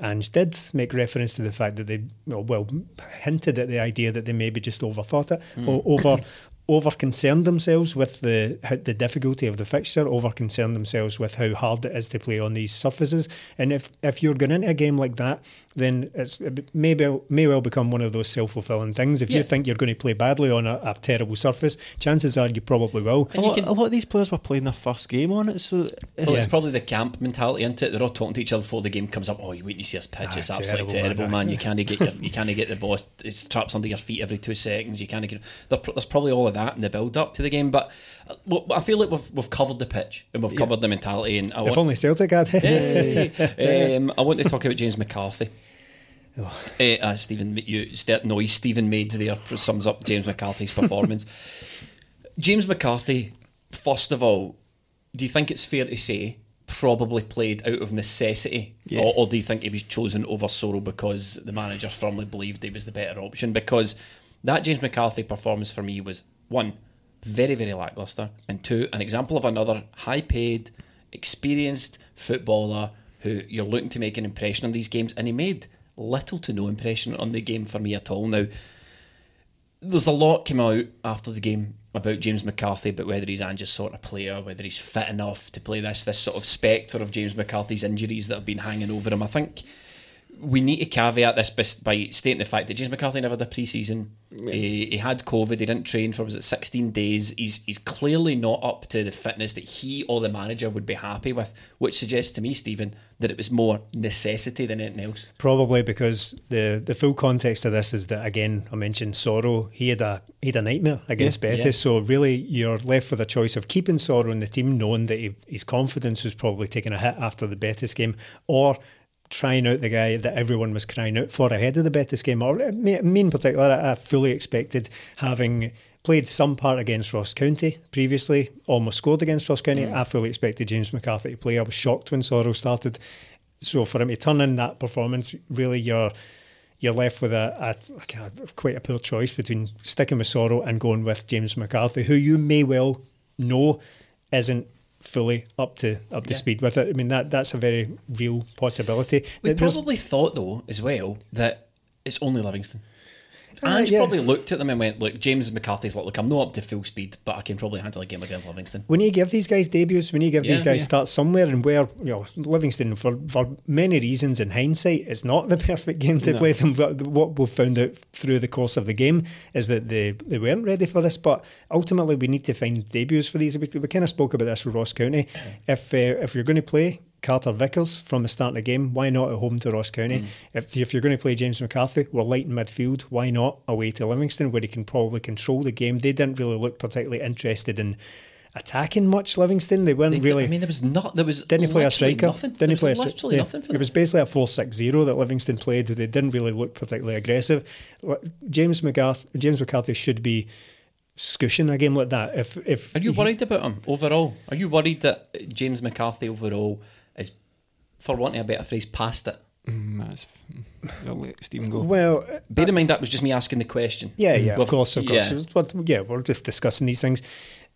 Ange 0.03 0.31
did 0.31 0.57
make 0.73 0.95
reference 0.95 1.35
to 1.35 1.43
the 1.43 1.51
fact 1.51 1.75
that 1.75 1.85
they 1.85 2.01
well, 2.25 2.43
well 2.43 2.67
hinted 3.19 3.59
at 3.59 3.67
the 3.67 3.79
idea 3.79 4.11
that 4.11 4.25
they 4.25 4.33
maybe 4.33 4.59
just 4.59 4.81
overthought 4.81 5.31
it, 5.31 5.43
hmm. 5.53 5.69
or 5.69 5.83
over 5.85 6.17
over 6.75 6.91
concerned 6.91 7.43
themselves 7.45 7.95
with 7.95 8.21
the 8.21 8.57
how- 8.63 8.77
the 8.77 8.93
difficulty 8.93 9.45
of 9.47 9.57
the 9.57 9.65
fixture, 9.65 10.07
over 10.07 10.31
concerned 10.31 10.75
themselves 10.75 11.19
with 11.19 11.35
how 11.35 11.53
hard 11.53 11.85
it 11.85 11.95
is 11.95 12.07
to 12.09 12.19
play 12.19 12.39
on 12.39 12.53
these 12.53 12.71
surfaces. 12.73 13.27
And 13.57 13.73
if 13.73 13.89
if 14.01 14.23
you're 14.23 14.33
going 14.41 14.51
into 14.51 14.69
a 14.69 14.73
game 14.73 14.97
like 14.97 15.15
that, 15.17 15.39
then 15.75 16.09
it's 16.13 16.39
it 16.41 16.69
may 16.73 16.93
be, 16.93 17.19
may 17.29 17.47
well 17.47 17.61
become 17.61 17.91
one 17.91 18.01
of 18.01 18.11
those 18.13 18.27
self 18.29 18.51
fulfilling 18.51 18.93
things. 18.93 19.21
If 19.21 19.29
Yeah. 19.29 19.37
you 19.37 19.43
think 19.43 19.67
you're 19.67 19.75
going 19.75 19.93
to 19.93 19.95
play 19.95 20.13
badly 20.13 20.49
on 20.51 20.65
a, 20.67 20.79
a 20.83 20.95
terrible 21.01 21.35
surface, 21.35 21.77
chances 21.99 22.37
are 22.37 22.47
you 22.47 22.61
probably 22.61 23.01
will. 23.01 23.29
A 23.35 23.41
lot, 23.41 23.57
a 23.59 23.71
lot 23.73 23.85
of 23.85 23.91
these 23.91 24.05
players 24.05 24.31
were 24.31 24.37
playing 24.37 24.63
their 24.63 24.73
first 24.73 25.09
game 25.09 25.31
on 25.31 25.49
it, 25.49 25.59
so 25.59 25.77
Well, 25.77 25.87
Yeah. 26.17 26.37
it's 26.37 26.45
probably 26.45 26.71
the 26.71 26.81
camp 26.81 27.19
mentality 27.21 27.63
into 27.63 27.85
it. 27.87 27.91
They're 27.91 28.01
all 28.03 28.09
talking 28.09 28.33
to 28.35 28.41
each 28.41 28.53
other 28.53 28.61
before 28.63 28.81
the 28.81 28.89
game 28.89 29.07
comes 29.07 29.27
up. 29.29 29.39
Oh, 29.41 29.51
you 29.51 29.63
wait 29.65 29.77
to 29.77 29.83
see 29.83 29.97
us 29.97 30.07
pitch. 30.07 30.27
Ah, 30.31 30.37
it's 30.37 30.49
it's 30.49 30.57
absolutely 30.57 30.87
terrible, 30.93 31.15
terrible, 31.15 31.23
man. 31.23 31.47
man. 31.47 31.49
You 31.49 31.57
can't 31.65 31.77
get 31.85 31.99
your, 31.99 32.09
you 32.21 32.29
can't 32.29 32.53
get 32.55 32.67
the 32.69 32.75
ball. 32.75 32.97
It's 33.23 33.47
traps 33.47 33.75
under 33.75 33.87
your 33.87 33.97
feet 33.97 34.21
every 34.21 34.37
two 34.37 34.53
seconds. 34.55 34.99
You 35.01 35.07
can't 35.07 35.27
get. 35.27 35.41
there- 35.69 35.79
There's 35.93 36.05
probably 36.05 36.31
all 36.31 36.47
of 36.47 36.53
that 36.53 36.60
in 36.69 36.81
the 36.81 36.89
build 36.89 37.17
up 37.17 37.33
to 37.35 37.41
the 37.41 37.49
game. 37.49 37.71
But 37.71 37.91
uh, 38.49 38.59
I 38.71 38.79
feel 38.81 38.97
like 38.97 39.09
we've 39.11 39.31
we've 39.31 39.49
covered 39.49 39.79
the 39.79 39.85
pitch 39.85 40.25
and 40.33 40.41
we've 40.43 40.55
covered 40.55 40.81
the 40.81 40.87
mentality. 40.87 41.37
And 41.37 41.53
I 41.53 41.61
If 41.61 41.69
want, 41.69 41.77
only 41.77 41.95
Celtic 41.95 42.31
had. 42.31 42.47
um, 43.97 44.13
I 44.17 44.21
want 44.21 44.39
to 44.41 44.49
talk 44.49 44.63
about 44.65 44.77
James 44.77 44.97
McCarthy. 44.97 45.49
Oh. 46.37 46.61
Uh, 46.79 46.83
uh, 46.83 47.15
Stephen, 47.15 47.57
you, 47.57 47.87
that 48.05 48.23
noise 48.23 48.51
Stephen 48.53 48.89
made 48.89 49.11
there 49.11 49.35
sums 49.55 49.85
up 49.85 50.03
James 50.05 50.25
McCarthy's 50.25 50.73
performance. 50.73 51.25
James 52.39 52.67
McCarthy, 52.67 53.33
first 53.71 54.11
of 54.11 54.23
all, 54.23 54.55
do 55.15 55.25
you 55.25 55.29
think 55.29 55.51
it's 55.51 55.65
fair 55.65 55.83
to 55.85 55.97
say 55.97 56.37
probably 56.67 57.21
played 57.21 57.67
out 57.67 57.81
of 57.81 57.91
necessity, 57.91 58.75
Yeah. 58.85 59.01
or, 59.01 59.13
or 59.17 59.27
do 59.27 59.35
you 59.35 59.43
think 59.43 59.63
he 59.63 59.69
was 59.69 59.83
chosen 59.83 60.25
over 60.25 60.47
Soro 60.47 60.81
because 60.81 61.35
the 61.35 61.51
manager 61.51 61.89
firmly 61.89 62.23
believed 62.23 62.63
he 62.63 62.69
was 62.69 62.85
the 62.85 62.93
better 62.93 63.19
option? 63.19 63.51
Because 63.51 63.95
that 64.45 64.63
James 64.63 64.81
McCarthy 64.81 65.23
performance 65.23 65.69
for 65.69 65.83
me 65.83 65.99
was 65.99 66.23
one 66.51 66.73
very 67.23 67.55
very 67.55 67.73
lackluster, 67.73 68.29
and 68.47 68.63
two 68.63 68.87
an 68.93 69.01
example 69.01 69.37
of 69.37 69.45
another 69.45 69.83
high-paid, 69.95 70.71
experienced 71.11 71.97
footballer 72.15 72.91
who 73.19 73.41
you're 73.47 73.65
looking 73.65 73.89
to 73.89 73.99
make 73.99 74.17
an 74.17 74.25
impression 74.25 74.65
on 74.65 74.71
these 74.71 74.87
games, 74.87 75.13
and 75.13 75.27
he 75.27 75.33
made 75.33 75.67
little 75.97 76.39
to 76.39 76.53
no 76.53 76.67
impression 76.67 77.15
on 77.15 77.31
the 77.31 77.41
game 77.41 77.65
for 77.65 77.79
me 77.79 77.93
at 77.93 78.09
all. 78.09 78.27
Now 78.27 78.45
there's 79.81 80.07
a 80.07 80.11
lot 80.11 80.45
came 80.45 80.59
out 80.59 80.85
after 81.03 81.31
the 81.31 81.39
game 81.39 81.75
about 81.93 82.19
James 82.19 82.43
McCarthy, 82.43 82.89
about 82.89 83.07
whether 83.07 83.25
he's 83.25 83.41
Ange's 83.41 83.69
sort 83.69 83.93
of 83.93 84.01
player, 84.01 84.41
whether 84.41 84.63
he's 84.63 84.77
fit 84.77 85.09
enough 85.09 85.51
to 85.51 85.59
play 85.59 85.81
this 85.81 86.05
this 86.05 86.19
sort 86.19 86.37
of 86.37 86.45
spectre 86.45 86.99
of 86.99 87.11
James 87.11 87.35
McCarthy's 87.35 87.83
injuries 87.83 88.27
that 88.27 88.35
have 88.35 88.45
been 88.45 88.59
hanging 88.59 88.91
over 88.91 89.11
him. 89.11 89.21
I 89.21 89.27
think 89.27 89.63
we 90.39 90.61
need 90.61 90.77
to 90.77 90.85
caveat 90.85 91.35
this 91.35 91.49
by 91.75 92.07
stating 92.09 92.39
the 92.39 92.45
fact 92.45 92.67
that 92.67 92.73
James 92.73 92.89
McCarthy 92.89 93.21
never 93.21 93.33
had 93.33 93.41
a 93.41 93.45
pre-season. 93.45 94.11
He, 94.31 94.85
he 94.87 94.97
had 94.97 95.23
COVID. 95.25 95.59
He 95.59 95.65
didn't 95.65 95.83
train 95.83 96.13
for 96.13 96.23
was 96.23 96.35
it 96.35 96.43
16 96.43 96.91
days. 96.91 97.33
He's 97.37 97.63
he's 97.65 97.77
clearly 97.77 98.35
not 98.35 98.63
up 98.63 98.87
to 98.87 99.03
the 99.03 99.11
fitness 99.11 99.53
that 99.53 99.65
he 99.65 100.03
or 100.03 100.21
the 100.21 100.29
manager 100.29 100.69
would 100.69 100.85
be 100.85 100.95
happy 100.95 101.33
with, 101.33 101.53
which 101.77 101.99
suggests 101.99 102.31
to 102.33 102.41
me, 102.41 102.53
Stephen, 102.53 102.95
that 103.19 103.29
it 103.29 103.37
was 103.37 103.51
more 103.51 103.81
necessity 103.93 104.65
than 104.65 104.81
anything 104.81 105.05
else. 105.05 105.27
Probably 105.37 105.83
because 105.83 106.33
the 106.49 106.81
the 106.83 106.93
full 106.95 107.13
context 107.13 107.65
of 107.65 107.71
this 107.73 107.93
is 107.93 108.07
that 108.07 108.25
again 108.25 108.67
I 108.71 108.75
mentioned 108.77 109.13
Soro. 109.15 109.71
He 109.71 109.89
had 109.89 110.01
a 110.01 110.23
he 110.41 110.47
had 110.47 110.55
a 110.55 110.61
nightmare 110.61 111.01
against 111.07 111.43
Yeah, 111.43 111.51
Betis, 111.51 111.65
yeah. 111.65 111.71
so 111.71 111.97
really 111.99 112.33
you're 112.35 112.77
left 112.77 113.11
with 113.11 113.21
a 113.21 113.25
choice 113.25 113.55
of 113.57 113.67
keeping 113.67 113.95
Soro 113.95 114.31
in 114.31 114.39
the 114.39 114.47
team, 114.47 114.77
knowing 114.77 115.05
that 115.07 115.19
he, 115.19 115.35
his 115.45 115.63
confidence 115.63 116.23
was 116.23 116.33
probably 116.33 116.67
taking 116.67 116.93
a 116.93 116.97
hit 116.97 117.15
after 117.19 117.45
the 117.45 117.55
Betis 117.57 117.93
game, 117.93 118.15
or 118.47 118.77
trying 119.31 119.65
out 119.65 119.79
the 119.79 119.89
guy 119.89 120.17
that 120.17 120.35
everyone 120.35 120.73
was 120.73 120.85
crying 120.85 121.17
out 121.17 121.31
for 121.31 121.51
ahead 121.51 121.77
of 121.77 121.83
the 121.83 121.91
Betis 121.91 122.21
game. 122.21 122.43
Or 122.43 122.55
me, 122.71 123.01
me 123.01 123.21
in 123.21 123.31
particular, 123.31 123.71
I 123.71 123.95
fully 123.95 124.31
expected 124.31 124.89
having. 125.17 125.71
Played 126.03 126.27
some 126.27 126.55
part 126.55 126.79
against 126.79 127.13
Ross 127.13 127.35
County 127.35 127.77
previously, 127.91 128.49
almost 128.65 128.97
scored 128.97 129.21
against 129.21 129.47
Ross 129.47 129.61
County. 129.61 129.87
I 129.87 130.03
fully 130.03 130.29
expected 130.29 130.67
James 130.67 130.91
McCarthy 130.93 131.29
to 131.29 131.37
play. 131.37 131.59
I 131.59 131.61
was 131.61 131.75
shocked 131.75 132.09
when 132.09 132.21
Soro 132.21 132.55
started. 132.55 132.97
So 133.59 133.85
for 133.85 134.01
him 134.01 134.07
to 134.07 134.15
turn 134.15 134.41
in 134.41 134.55
that 134.55 134.79
performance, 134.79 135.35
really 135.51 135.79
you're 135.79 136.09
you're 136.79 136.93
left 136.93 137.21
with 137.21 137.31
a, 137.31 137.55
a, 137.59 137.95
a 137.97 138.05
kind 138.07 138.25
of 138.25 138.55
quite 138.55 138.75
a 138.75 138.79
poor 138.79 138.97
choice 138.97 139.31
between 139.31 139.69
sticking 139.83 140.17
with 140.17 140.25
Soro 140.25 140.65
and 140.65 140.79
going 140.79 141.03
with 141.03 141.27
James 141.27 141.55
McCarthy, 141.55 142.01
who 142.01 142.15
you 142.15 142.39
may 142.39 142.63
well 142.63 143.03
know 143.37 143.79
isn't 144.31 144.65
fully 145.01 145.45
up 145.57 145.75
to 145.77 145.97
up 146.11 146.25
to 146.27 146.33
Yeah. 146.33 146.37
speed 146.37 146.61
with 146.61 146.77
it. 146.77 146.87
I 146.89 146.93
mean 146.93 147.07
that 147.09 147.29
that's 147.31 147.53
a 147.53 147.57
very 147.57 147.89
real 148.09 148.45
possibility. 148.55 149.23
We 149.41 149.53
There's- 149.53 149.73
probably 149.75 149.95
thought 149.97 150.35
though 150.35 150.63
as 150.67 150.81
well 150.81 151.17
that 151.33 151.67
it's 152.05 152.19
only 152.21 152.41
Livingston. 152.41 152.81
Ah, 153.63 153.79
Ange 153.79 153.91
yeah. 153.91 153.99
probably 153.99 154.19
looked 154.19 154.51
at 154.51 154.59
them 154.59 154.69
and 154.69 154.79
went, 154.79 154.99
"Look, 154.99 155.19
James 155.19 155.51
McCarthy's 155.51 155.95
like, 155.95 156.05
look, 156.05 156.17
I'm 156.17 156.27
not 156.27 156.47
up 156.47 156.53
to 156.55 156.61
full 156.61 156.83
speed, 156.83 157.17
but 157.25 157.35
I 157.37 157.41
can 157.41 157.57
probably 157.57 157.81
handle 157.81 158.01
a 158.01 158.05
game 158.05 158.23
against 158.23 158.47
Livingston." 158.47 158.83
when 158.87 158.99
you 158.99 159.11
give 159.11 159.31
these 159.31 159.47
guys 159.47 159.67
debuts, 159.67 160.11
when 160.11 160.21
you 160.21 160.31
give 160.31 160.43
these 160.43 160.63
guys 160.63 160.81
yeah. 160.81 160.85
starts 160.85 161.11
somewhere, 161.11 161.45
and 161.45 161.63
where 161.63 161.87
you 161.99 162.11
know 162.11 162.25
Livingston 162.35 162.95
for 162.95 163.17
for 163.27 163.55
many 163.67 163.99
reasons 163.99 164.39
in 164.39 164.51
hindsight, 164.51 165.05
it's 165.07 165.25
not 165.25 165.49
the 165.49 165.57
perfect 165.71 165.99
game 165.99 166.19
to 166.21 166.37
play 166.37 166.53
them. 166.53 166.73
But 166.73 167.01
what 167.01 167.37
we've 167.37 167.49
found 167.49 167.77
out 167.79 167.95
through 168.13 168.39
the 168.39 168.47
course 168.47 168.77
of 168.77 168.85
the 168.85 168.93
game 168.93 169.23
is 169.53 169.67
that 169.67 169.89
they 169.89 170.11
they 170.11 170.39
weren't 170.39 170.65
ready 170.65 170.85
for 170.85 171.01
this. 171.01 171.17
But 171.17 171.43
ultimately, 171.69 172.15
we 172.15 172.27
need 172.27 172.45
to 172.45 172.53
find 172.53 172.87
debuts 172.89 173.27
for 173.27 173.37
these. 173.37 173.57
We, 173.57 173.67
we 173.79 173.87
kind 173.87 174.03
of 174.03 174.09
spoke 174.09 174.33
about 174.33 174.45
this 174.45 174.65
with 174.65 174.75
Ross 174.75 174.93
County. 174.93 175.27
If 175.67 175.93
uh, 175.93 175.97
if 175.97 176.35
you're 176.35 176.43
going 176.43 176.55
to 176.55 176.61
play. 176.61 177.01
Carter 177.21 177.51
Vickers 177.51 177.99
from 177.99 178.23
the 178.23 178.29
start 178.29 178.49
of 178.49 178.55
the 178.55 178.61
game. 178.61 178.93
Why 178.93 179.09
not 179.09 179.31
at 179.31 179.37
home 179.37 179.59
to 179.59 179.71
Ross 179.71 179.91
County? 179.91 180.19
Mm. 180.21 180.25
If, 180.53 180.75
if 180.77 180.93
you're 180.93 181.01
going 181.01 181.15
to 181.15 181.21
play 181.21 181.35
James 181.35 181.61
McCarthy, 181.61 182.07
we're 182.11 182.23
light 182.23 182.45
in 182.47 182.51
midfield. 182.51 183.03
Why 183.03 183.29
not 183.29 183.59
away 183.67 183.91
to 183.91 184.07
Livingston, 184.07 184.51
where 184.51 184.61
he 184.61 184.67
can 184.67 184.85
probably 184.85 185.19
control 185.19 185.61
the 185.61 185.71
game? 185.71 185.99
They 185.99 186.13
didn't 186.13 186.39
really 186.39 186.57
look 186.57 186.79
particularly 186.79 187.21
interested 187.23 187.77
in 187.77 187.97
attacking 188.55 189.07
much 189.07 189.37
Livingston. 189.37 189.85
They 189.85 189.93
weren't 189.93 190.13
They- 190.15 190.19
really. 190.19 190.45
I 190.45 190.47
mean, 190.47 190.61
there 190.61 190.67
was 190.67 190.81
not. 190.81 191.15
There 191.15 191.23
was 191.23 191.43
didn't 191.43 191.67
he 191.67 191.71
play 191.71 191.83
a 191.85 191.91
striker? 191.91 192.25
Nothing. 192.25 192.49
Didn't 192.51 192.59
There 192.59 192.67
he 192.69 192.73
was 192.73 192.79
play 192.79 192.91
a 192.91 192.95
literally 192.95 193.35
yeah. 193.35 193.41
nothing 193.43 193.61
for 193.61 193.73
It 193.75 193.77
was 193.77 193.89
basically 193.91 194.21
a 194.21 194.25
4 194.25 194.47
6 194.47 194.75
0 194.75 195.05
that 195.05 195.15
Livingston 195.15 195.57
played. 195.57 195.87
They 195.87 196.07
didn't 196.07 196.31
really 196.31 196.51
look 196.51 196.73
particularly 196.73 197.15
aggressive. 197.15 197.63
James 198.49 198.81
McCarthy, 198.83 199.29
James 199.37 199.59
McCarthy 199.59 199.93
should 199.93 200.23
be 200.23 200.47
scushing 201.15 201.71
a 201.71 201.77
game 201.77 201.93
like 201.93 202.09
that. 202.09 202.35
If 202.37 202.57
if 202.67 202.95
Are 202.95 202.99
you 202.99 203.11
he- 203.13 203.17
worried 203.19 203.41
about 203.41 203.61
him 203.61 203.81
overall? 203.87 204.35
Are 204.49 204.55
you 204.55 204.69
worried 204.69 205.01
that 205.01 205.49
James 205.53 205.81
McCarthy 205.81 206.27
overall 206.27 206.81
for 208.01 208.15
want 208.15 208.35
of 208.35 208.41
a 208.41 208.43
better 208.45 208.63
phrase, 208.63 208.85
past 208.85 209.27
it? 209.27 209.37
Mm, 209.67 209.99
that's, 209.99 210.25
I'll 211.07 211.15
let 211.15 211.43
Stephen 211.43 211.69
go. 211.69 211.81
Well, 211.81 212.25
uh, 212.29 212.39
Bear 212.49 212.67
in 212.67 212.73
mind 212.73 212.89
that 212.89 212.99
was 212.99 213.09
just 213.09 213.21
me 213.23 213.31
asking 213.31 213.59
the 213.59 213.65
question. 213.65 214.11
Yeah, 214.17 214.35
yeah, 214.35 214.53
of 214.53 214.59
We've- 214.59 214.69
course, 214.69 214.97
of 214.97 215.05
course. 215.05 215.31
yeah. 215.31 215.37
It's 215.37 215.53
what- 215.55 215.73
yeah, 215.87 216.01
we're 216.01 216.23
just 216.23 216.43
discussing 216.45 216.87
these 216.87 217.01
things. 217.01 217.21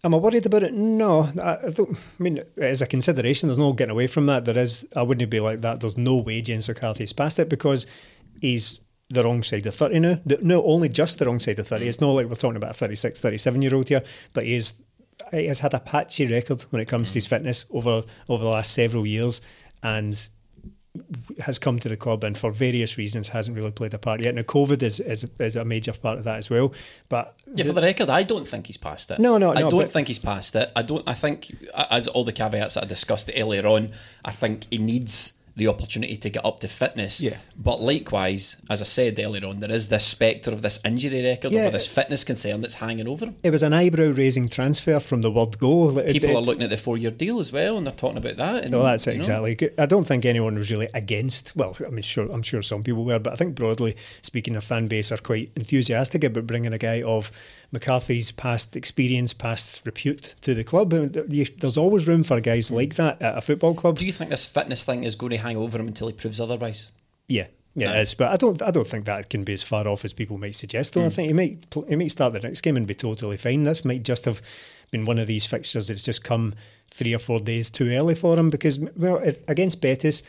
Am 0.03 0.13
I 0.13 0.17
worried 0.17 0.45
about 0.45 0.63
it? 0.63 0.73
No, 0.73 1.21
I, 1.41 1.57
I 1.67 1.69
don't. 1.69 1.95
I 1.95 2.23
mean, 2.23 2.41
as 2.57 2.81
a 2.81 2.85
consideration, 2.87 3.47
there's 3.47 3.57
no 3.57 3.73
getting 3.73 3.91
away 3.91 4.07
from 4.07 4.25
that. 4.25 4.45
There 4.45 4.57
is. 4.57 4.85
I 4.95 5.03
wouldn't 5.03 5.29
be 5.31 5.39
like 5.39 5.61
that. 5.61 5.79
There's 5.79 5.97
no 5.97 6.17
way 6.17 6.41
James 6.41 6.67
McCarthy's 6.67 7.13
past 7.13 7.39
it 7.39 7.49
because 7.49 7.87
he's 8.41 8.81
the 9.09 9.23
wrong 9.23 9.43
side 9.43 9.65
of 9.65 9.75
30 9.75 9.99
now. 9.99 10.19
The- 10.25 10.39
No, 10.41 10.63
only 10.65 10.89
just 10.89 11.19
the 11.19 11.25
wrong 11.25 11.39
side 11.39 11.59
of 11.59 11.67
30. 11.67 11.85
Mm. 11.85 11.87
It's 11.89 12.01
not 12.01 12.11
like 12.11 12.27
we're 12.27 12.35
talking 12.35 12.57
about 12.57 12.71
a 12.71 12.73
36, 12.73 13.19
37 13.19 13.61
year 13.61 13.75
old 13.75 13.89
here, 13.89 14.03
but 14.33 14.45
he 14.45 14.55
is. 14.55 14.81
He 15.31 15.45
has 15.47 15.59
had 15.59 15.73
a 15.73 15.79
patchy 15.79 16.27
record 16.27 16.63
when 16.71 16.81
it 16.81 16.87
comes 16.89 17.09
to 17.09 17.13
mm. 17.13 17.15
his 17.15 17.27
fitness 17.27 17.65
over 17.71 18.01
over 18.27 18.43
the 18.43 18.49
last 18.49 18.73
several 18.73 19.05
years, 19.07 19.41
and 19.83 20.29
has 21.39 21.59
come 21.59 21.77
to 21.79 21.89
the 21.89 21.97
club 21.97 22.23
and 22.23 22.37
for 22.37 22.51
various 22.51 22.97
reasons 22.97 23.29
hasn't 23.29 23.55
really 23.55 23.71
played 23.71 23.93
a 23.93 23.97
part 23.97 24.23
yet. 24.23 24.33
Now, 24.33 24.43
COVID 24.43 24.81
is, 24.81 24.99
is, 25.01 25.29
is 25.39 25.55
a 25.57 25.65
major 25.65 25.91
part 25.91 26.17
of 26.17 26.23
that 26.23 26.37
as 26.37 26.49
well. 26.49 26.73
But 27.09 27.37
Yeah, 27.53 27.65
for 27.65 27.73
the 27.73 27.81
record, 27.81 28.09
I 28.09 28.23
don't 28.23 28.47
think 28.47 28.67
he's 28.67 28.77
past 28.77 29.11
it. 29.11 29.19
No, 29.19 29.37
no, 29.37 29.51
I 29.53 29.61
no, 29.61 29.69
don't 29.69 29.91
think 29.91 30.07
he's 30.07 30.19
past 30.19 30.55
it. 30.55 30.71
I 30.75 30.81
don't. 30.83 31.03
I 31.05 31.13
think, 31.13 31.53
as 31.89 32.07
all 32.07 32.23
the 32.23 32.31
caveats 32.31 32.75
that 32.75 32.85
I 32.85 32.87
discussed 32.87 33.29
earlier 33.35 33.67
on, 33.67 33.91
I 34.23 34.31
think 34.31 34.67
he 34.69 34.77
needs 34.77 35.33
the 35.57 35.67
opportunity 35.67 36.17
to 36.17 36.29
get 36.29 36.45
up 36.45 36.59
to 36.59 36.67
fitness. 36.67 37.21
Yeah. 37.21 37.37
But 37.57 37.81
likewise, 37.81 38.57
as 38.69 38.81
I 38.81 38.83
said 38.85 39.17
earlier 39.19 39.45
on, 39.47 39.61
there 39.61 39.71
is 39.71 39.87
this 39.87 40.03
spectre 40.05 40.51
of 40.51 40.61
this 40.61 40.79
injury 40.83 41.23
record, 41.23 41.53
Yeah. 41.53 41.67
of 41.67 41.73
this 41.73 41.87
fitness 41.87 42.23
concern 42.25 42.59
that's 42.61 42.73
hanging 42.75 43.07
over 43.07 43.25
him. 43.27 43.35
it 43.41 43.51
was 43.51 43.63
an 43.63 43.71
eyebrow 43.71 44.11
raising 44.11 44.49
transfer 44.49 44.99
from 44.99 45.21
the 45.21 45.31
word 45.31 45.57
go. 45.57 45.69
Like, 45.85 46.07
People 46.07 46.31
it- 46.31 46.35
are 46.35 46.41
looking 46.41 46.63
at 46.63 46.69
the 46.71 46.77
four-year 46.77 47.11
deal 47.11 47.39
as 47.39 47.53
well, 47.53 47.77
and 47.77 47.85
they're 47.87 47.93
talking 47.93 48.17
about 48.17 48.35
that. 48.37 48.63
And, 48.63 48.71
No, 48.71 48.83
that's 48.83 49.07
it 49.07 49.13
know, 49.13 49.19
exactly. 49.45 49.69
I 49.77 49.85
don't 49.85 50.03
think 50.05 50.25
anyone 50.25 50.55
was 50.55 50.69
really 50.71 50.89
against. 50.93 51.55
Well, 51.55 51.77
I 51.85 51.89
mean, 51.89 52.01
sure, 52.01 52.29
I'm 52.31 52.41
sure 52.43 52.61
some 52.61 52.83
people 52.83 53.05
were, 53.05 53.19
but 53.19 53.31
I 53.33 53.35
think 53.37 53.55
broadly 53.55 53.95
speaking, 54.21 54.55
a 54.57 54.61
fan 54.61 54.87
base 54.87 55.11
are 55.11 55.17
quite 55.17 55.51
enthusiastic 55.55 56.23
about 56.25 56.47
bringing 56.47 56.73
a 56.73 56.77
guy 56.77 57.01
of 57.01 57.31
McCarthy's 57.75 58.31
past 58.31 58.75
experience, 58.75 59.33
past 59.33 59.85
repute 59.85 60.35
to 60.41 60.53
the 60.53 60.63
club. 60.63 60.93
And 60.93 61.13
th- 61.13 61.25
you- 61.29 61.55
There's 61.59 61.77
always 61.77 62.07
room 62.07 62.23
for 62.23 62.39
guys 62.41 62.69
hmm. 62.69 62.75
like 62.75 62.95
that 62.95 63.21
at 63.21 63.37
a 63.37 63.41
football 63.41 63.75
club. 63.75 63.97
Do 63.97 64.05
you 64.05 64.11
think 64.11 64.31
this 64.31 64.47
fitness 64.47 64.83
thing 64.83 65.03
is 65.03 65.15
going 65.15 65.31
to 65.31 65.37
hang 65.37 65.57
over 65.57 65.77
him 65.77 65.87
until 65.87 66.07
he 66.07 66.13
proves 66.13 66.39
otherwise? 66.39 66.91
Yeah, 67.27 67.47
yeah, 67.75 67.89
No. 67.89 67.95
it 67.95 68.01
is. 68.01 68.13
But 68.15 68.31
I 68.31 68.37
don't, 68.37 68.61
I 68.61 68.71
don't 68.71 68.87
think 68.87 69.05
that 69.05 69.29
can 69.29 69.43
be 69.43 69.53
as 69.53 69.63
far 69.63 69.87
off 69.87 70.03
as 70.03 70.13
people 70.13 70.37
might 70.37 70.55
suggest. 70.55 70.93
Though 70.93 71.01
I 71.01 71.03
hmm. 71.05 71.09
think 71.09 71.27
he 71.27 71.33
might, 71.33 71.87
he 71.87 71.95
might 71.95 72.11
start 72.11 72.33
the 72.33 72.39
next 72.39 72.61
game 72.61 72.77
and 72.77 72.87
be 72.87 72.95
totally 72.95 73.37
fine. 73.37 73.63
This 73.63 73.85
might 73.85 74.03
just 74.03 74.25
have 74.25 74.41
been 74.91 75.05
one 75.05 75.19
of 75.19 75.27
these 75.27 75.45
fixtures 75.45 75.87
that's 75.87 76.03
just 76.03 76.23
come 76.23 76.53
three 76.89 77.13
or 77.13 77.19
four 77.19 77.39
days 77.39 77.69
too 77.69 77.89
early 77.89 78.15
for 78.15 78.37
him 78.37 78.49
because, 78.49 78.79
well, 78.95 79.17
if, 79.17 79.47
against 79.47 79.81
Betis. 79.81 80.23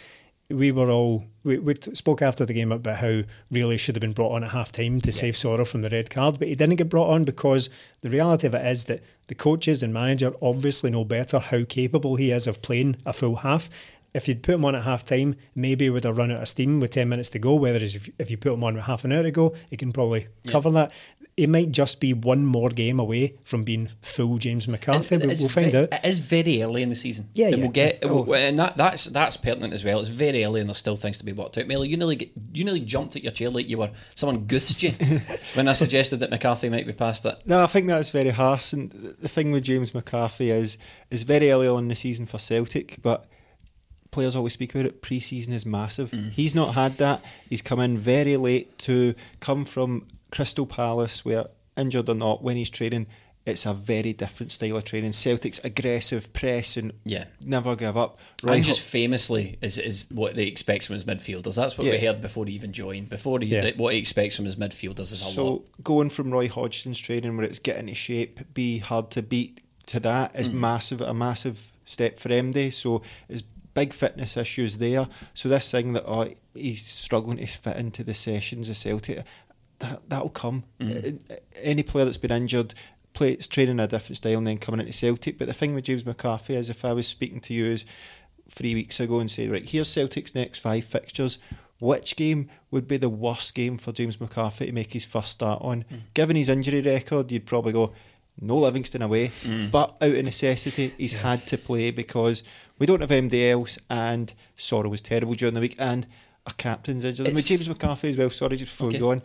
We 0.48 0.70
were 0.70 0.90
all 0.90 1.24
we, 1.42 1.58
we 1.58 1.74
spoke 1.74 2.22
after 2.22 2.44
the 2.44 2.52
game 2.52 2.72
about 2.72 2.98
how 2.98 3.22
really 3.50 3.76
should 3.76 3.96
have 3.96 4.00
been 4.00 4.12
brought 4.12 4.32
on 4.32 4.44
at 4.44 4.50
half 4.50 4.70
time 4.72 5.00
to 5.00 5.12
save 5.12 5.34
Soro 5.34 5.66
from 5.66 5.82
the 5.82 5.88
red 5.88 6.10
card, 6.10 6.38
but 6.38 6.48
he 6.48 6.54
didn't 6.54 6.76
get 6.76 6.88
brought 6.88 7.10
on 7.10 7.24
because 7.24 7.70
the 8.02 8.10
reality 8.10 8.46
of 8.46 8.54
it 8.54 8.66
is 8.66 8.84
that 8.84 9.02
the 9.26 9.34
coaches 9.34 9.82
and 9.82 9.92
manager 9.92 10.32
obviously 10.40 10.90
know 10.90 11.04
better 11.04 11.38
how 11.38 11.64
capable 11.64 12.16
he 12.16 12.30
is 12.30 12.46
of 12.46 12.62
playing 12.62 12.96
a 13.04 13.12
full 13.12 13.36
half 13.36 13.70
if 14.16 14.26
you'd 14.26 14.42
put 14.42 14.54
him 14.54 14.64
on 14.64 14.74
at 14.74 14.84
half 14.84 15.04
time, 15.04 15.36
maybe 15.54 15.84
he 15.84 15.90
would 15.90 16.04
have 16.04 16.16
run 16.16 16.30
out 16.30 16.40
of 16.40 16.48
steam 16.48 16.80
with 16.80 16.90
10 16.90 17.06
minutes 17.06 17.28
to 17.28 17.38
go. 17.38 17.54
Whereas 17.54 17.94
if, 17.94 18.08
if 18.18 18.30
you 18.30 18.38
put 18.38 18.54
him 18.54 18.64
on 18.64 18.74
with 18.74 18.84
half 18.84 19.04
an 19.04 19.12
hour 19.12 19.20
ago, 19.20 19.50
go, 19.50 19.56
he 19.68 19.76
can 19.76 19.92
probably 19.92 20.28
cover 20.48 20.70
that. 20.70 20.90
It 21.36 21.50
might 21.50 21.70
just 21.70 22.00
be 22.00 22.14
one 22.14 22.46
more 22.46 22.70
game 22.70 22.98
away 22.98 23.34
from 23.44 23.62
being 23.62 23.90
full 24.00 24.38
James 24.38 24.66
McCarthy. 24.66 25.16
And 25.16 25.26
We'll, 25.26 25.48
find 25.50 25.70
ve- 25.70 25.78
out. 25.80 25.92
It 25.92 26.00
is 26.04 26.18
very 26.20 26.62
early 26.62 26.80
in 26.82 26.88
the 26.88 26.94
season. 26.94 27.28
Yeah, 27.34 27.48
And 27.48 27.56
yeah. 27.56 27.62
We'll 27.62 27.72
get, 27.72 27.98
Oh. 28.04 28.32
and 28.32 28.58
that, 28.58 28.78
that's 28.78 29.04
that's 29.04 29.36
pertinent 29.36 29.74
as 29.74 29.84
well. 29.84 30.00
It's 30.00 30.08
very 30.08 30.42
early, 30.46 30.60
and 30.60 30.68
there's 30.70 30.78
still 30.78 30.96
things 30.96 31.18
to 31.18 31.26
be 31.26 31.34
worked 31.34 31.58
out. 31.58 31.66
Melly, 31.66 31.90
you 31.90 31.98
nearly 31.98 32.16
get, 32.16 32.30
you 32.54 32.64
nearly 32.64 32.80
jumped 32.80 33.16
at 33.16 33.22
your 33.22 33.32
chair 33.32 33.50
like 33.50 33.68
you 33.68 33.76
were 33.76 33.90
someone 34.14 34.46
goosed 34.46 34.82
you 34.82 34.92
when 35.54 35.68
I 35.68 35.74
suggested 35.74 36.20
that 36.20 36.30
McCarthy 36.30 36.70
might 36.70 36.86
be 36.86 36.94
past 36.94 37.26
it. 37.26 37.38
No, 37.44 37.62
I 37.62 37.66
think 37.66 37.86
that's 37.86 38.08
very 38.08 38.30
harsh. 38.30 38.72
And 38.72 38.90
the 38.92 39.28
thing 39.28 39.52
with 39.52 39.62
James 39.64 39.92
McCarthy 39.92 40.50
is 40.50 40.78
is 41.10 41.24
very 41.24 41.50
early 41.50 41.68
on 41.68 41.80
in 41.80 41.88
the 41.88 41.94
season 41.94 42.24
for 42.24 42.38
Celtic, 42.38 42.96
but 43.02 43.26
players 44.10 44.34
always 44.34 44.54
speak 44.54 44.74
about 44.74 44.86
it. 44.86 45.02
Pre-season 45.02 45.52
is 45.52 45.66
massive. 45.66 46.12
Mm. 46.12 46.30
He's 46.30 46.54
not 46.54 46.74
had 46.74 46.96
that. 46.96 47.22
He's 47.50 47.60
come 47.60 47.80
in 47.80 47.98
very 47.98 48.38
late 48.38 48.78
to 48.78 49.14
come 49.40 49.66
from 49.66 50.06
Crystal 50.36 50.66
Palace, 50.66 51.24
where 51.24 51.46
injured 51.78 52.10
or 52.10 52.14
not, 52.14 52.42
when 52.42 52.56
he's 52.56 52.68
training, 52.68 53.06
it's 53.46 53.64
a 53.64 53.72
very 53.72 54.12
different 54.12 54.52
style 54.52 54.76
of 54.76 54.84
training. 54.84 55.12
Celtic's 55.12 55.60
aggressive, 55.64 56.30
pressing, 56.34 56.92
Yeah. 57.04 57.24
never 57.42 57.74
give 57.74 57.96
up. 57.96 58.18
And 58.46 58.62
just 58.62 58.82
famously 58.82 59.56
is, 59.62 59.78
is 59.78 60.08
what 60.10 60.34
they 60.36 60.46
expect 60.46 60.86
from 60.86 60.94
his 60.94 61.06
midfielders. 61.06 61.54
That's 61.54 61.78
what 61.78 61.86
we 61.86 61.96
heard 61.98 62.20
before 62.20 62.44
he 62.44 62.52
even 62.52 62.72
joined. 62.74 63.08
Before 63.08 63.40
he, 63.40 63.46
Yeah. 63.46 63.70
what 63.76 63.94
he 63.94 63.98
expects 63.98 64.36
from 64.36 64.44
his 64.44 64.56
midfielders 64.56 65.12
is 65.12 65.12
a 65.12 65.16
So 65.16 65.46
lot. 65.46 65.64
going 65.82 66.10
from 66.10 66.30
Roy 66.30 66.48
Hodgson's 66.48 66.98
training 66.98 67.34
where 67.36 67.46
it's 67.46 67.58
getting 67.60 67.88
into 67.88 67.94
shape, 67.94 68.40
be 68.52 68.78
hard 68.78 69.10
to 69.12 69.22
beat 69.22 69.62
to 69.86 70.00
that 70.00 70.34
is 70.34 70.48
mm-hmm. 70.48 70.60
massive 70.60 71.00
a 71.00 71.14
massive 71.14 71.72
step 71.86 72.18
for 72.18 72.28
MD. 72.28 72.72
So 72.72 73.02
there's 73.28 73.42
big 73.74 73.92
fitness 73.92 74.36
issues 74.36 74.78
there. 74.78 75.06
So 75.34 75.48
this 75.48 75.70
thing 75.70 75.92
that 75.92 76.04
oh, 76.06 76.28
he's 76.54 76.84
struggling 76.84 77.38
to 77.38 77.46
fit 77.46 77.76
into 77.76 78.02
the 78.02 78.14
sessions 78.14 78.68
of 78.68 78.76
Celtic, 78.76 79.24
that 79.80 80.08
that'll 80.08 80.28
come. 80.30 80.64
Uh, 80.80 81.12
Any 81.62 81.82
player 81.82 82.04
that's 82.04 82.16
been 82.18 82.30
injured 82.30 82.74
plays 83.12 83.46
training 83.48 83.80
a 83.80 83.86
different 83.86 84.18
style 84.18 84.38
and 84.38 84.46
then 84.46 84.58
coming 84.58 84.80
into 84.80 84.92
Celtic. 84.92 85.38
But 85.38 85.46
the 85.48 85.54
thing 85.54 85.74
with 85.74 85.84
James 85.84 86.04
McCarthy 86.04 86.54
is 86.54 86.68
if 86.70 86.84
I 86.84 86.92
was 86.92 87.06
speaking 87.06 87.40
to 87.42 87.54
you 87.54 87.72
as 87.72 87.84
three 88.48 88.74
weeks 88.74 89.00
ago 89.00 89.18
and 89.20 89.30
say, 89.30 89.48
right, 89.48 89.68
here's 89.68 89.88
Celtic's 89.88 90.34
next 90.34 90.58
five 90.60 90.84
fixtures. 90.84 91.38
Which 91.78 92.16
game 92.16 92.48
would 92.70 92.88
be 92.88 92.96
the 92.96 93.08
worst 93.10 93.54
game 93.54 93.76
for 93.76 93.92
James 93.92 94.18
McCarthy 94.20 94.66
to 94.66 94.72
make 94.72 94.92
his 94.94 95.04
first 95.04 95.30
start 95.32 95.60
on? 95.62 95.84
Given 96.14 96.36
his 96.36 96.48
injury 96.48 96.80
record, 96.80 97.30
you'd 97.30 97.44
probably 97.46 97.72
go, 97.72 97.92
no 98.40 98.56
Livingston 98.58 99.02
away. 99.02 99.30
But 99.70 99.96
out 100.00 100.10
of 100.10 100.24
necessity, 100.24 100.94
he's 100.96 101.12
had 101.14 101.46
to 101.48 101.58
play 101.58 101.90
because 101.90 102.42
we 102.78 102.86
don't 102.86 103.00
have 103.02 103.10
MD 103.10 103.50
else 103.50 103.78
and 103.90 104.32
Soro 104.58 104.88
was 104.88 105.02
terrible 105.02 105.34
during 105.34 105.54
the 105.54 105.60
week 105.60 105.76
and 105.78 106.06
our 106.46 106.52
captain's 106.54 107.04
injury. 107.04 107.26
And 107.26 107.34
with 107.34 107.44
It's- 107.44 107.58
James 107.58 107.68
McCarthy 107.68 108.08
as 108.10 108.16
well, 108.16 108.30
sorry, 108.30 108.56
just 108.56 108.70
before 108.72 108.88
Okay. 108.88 108.96
we 108.96 109.00
go 109.00 109.10
on. 109.10 109.20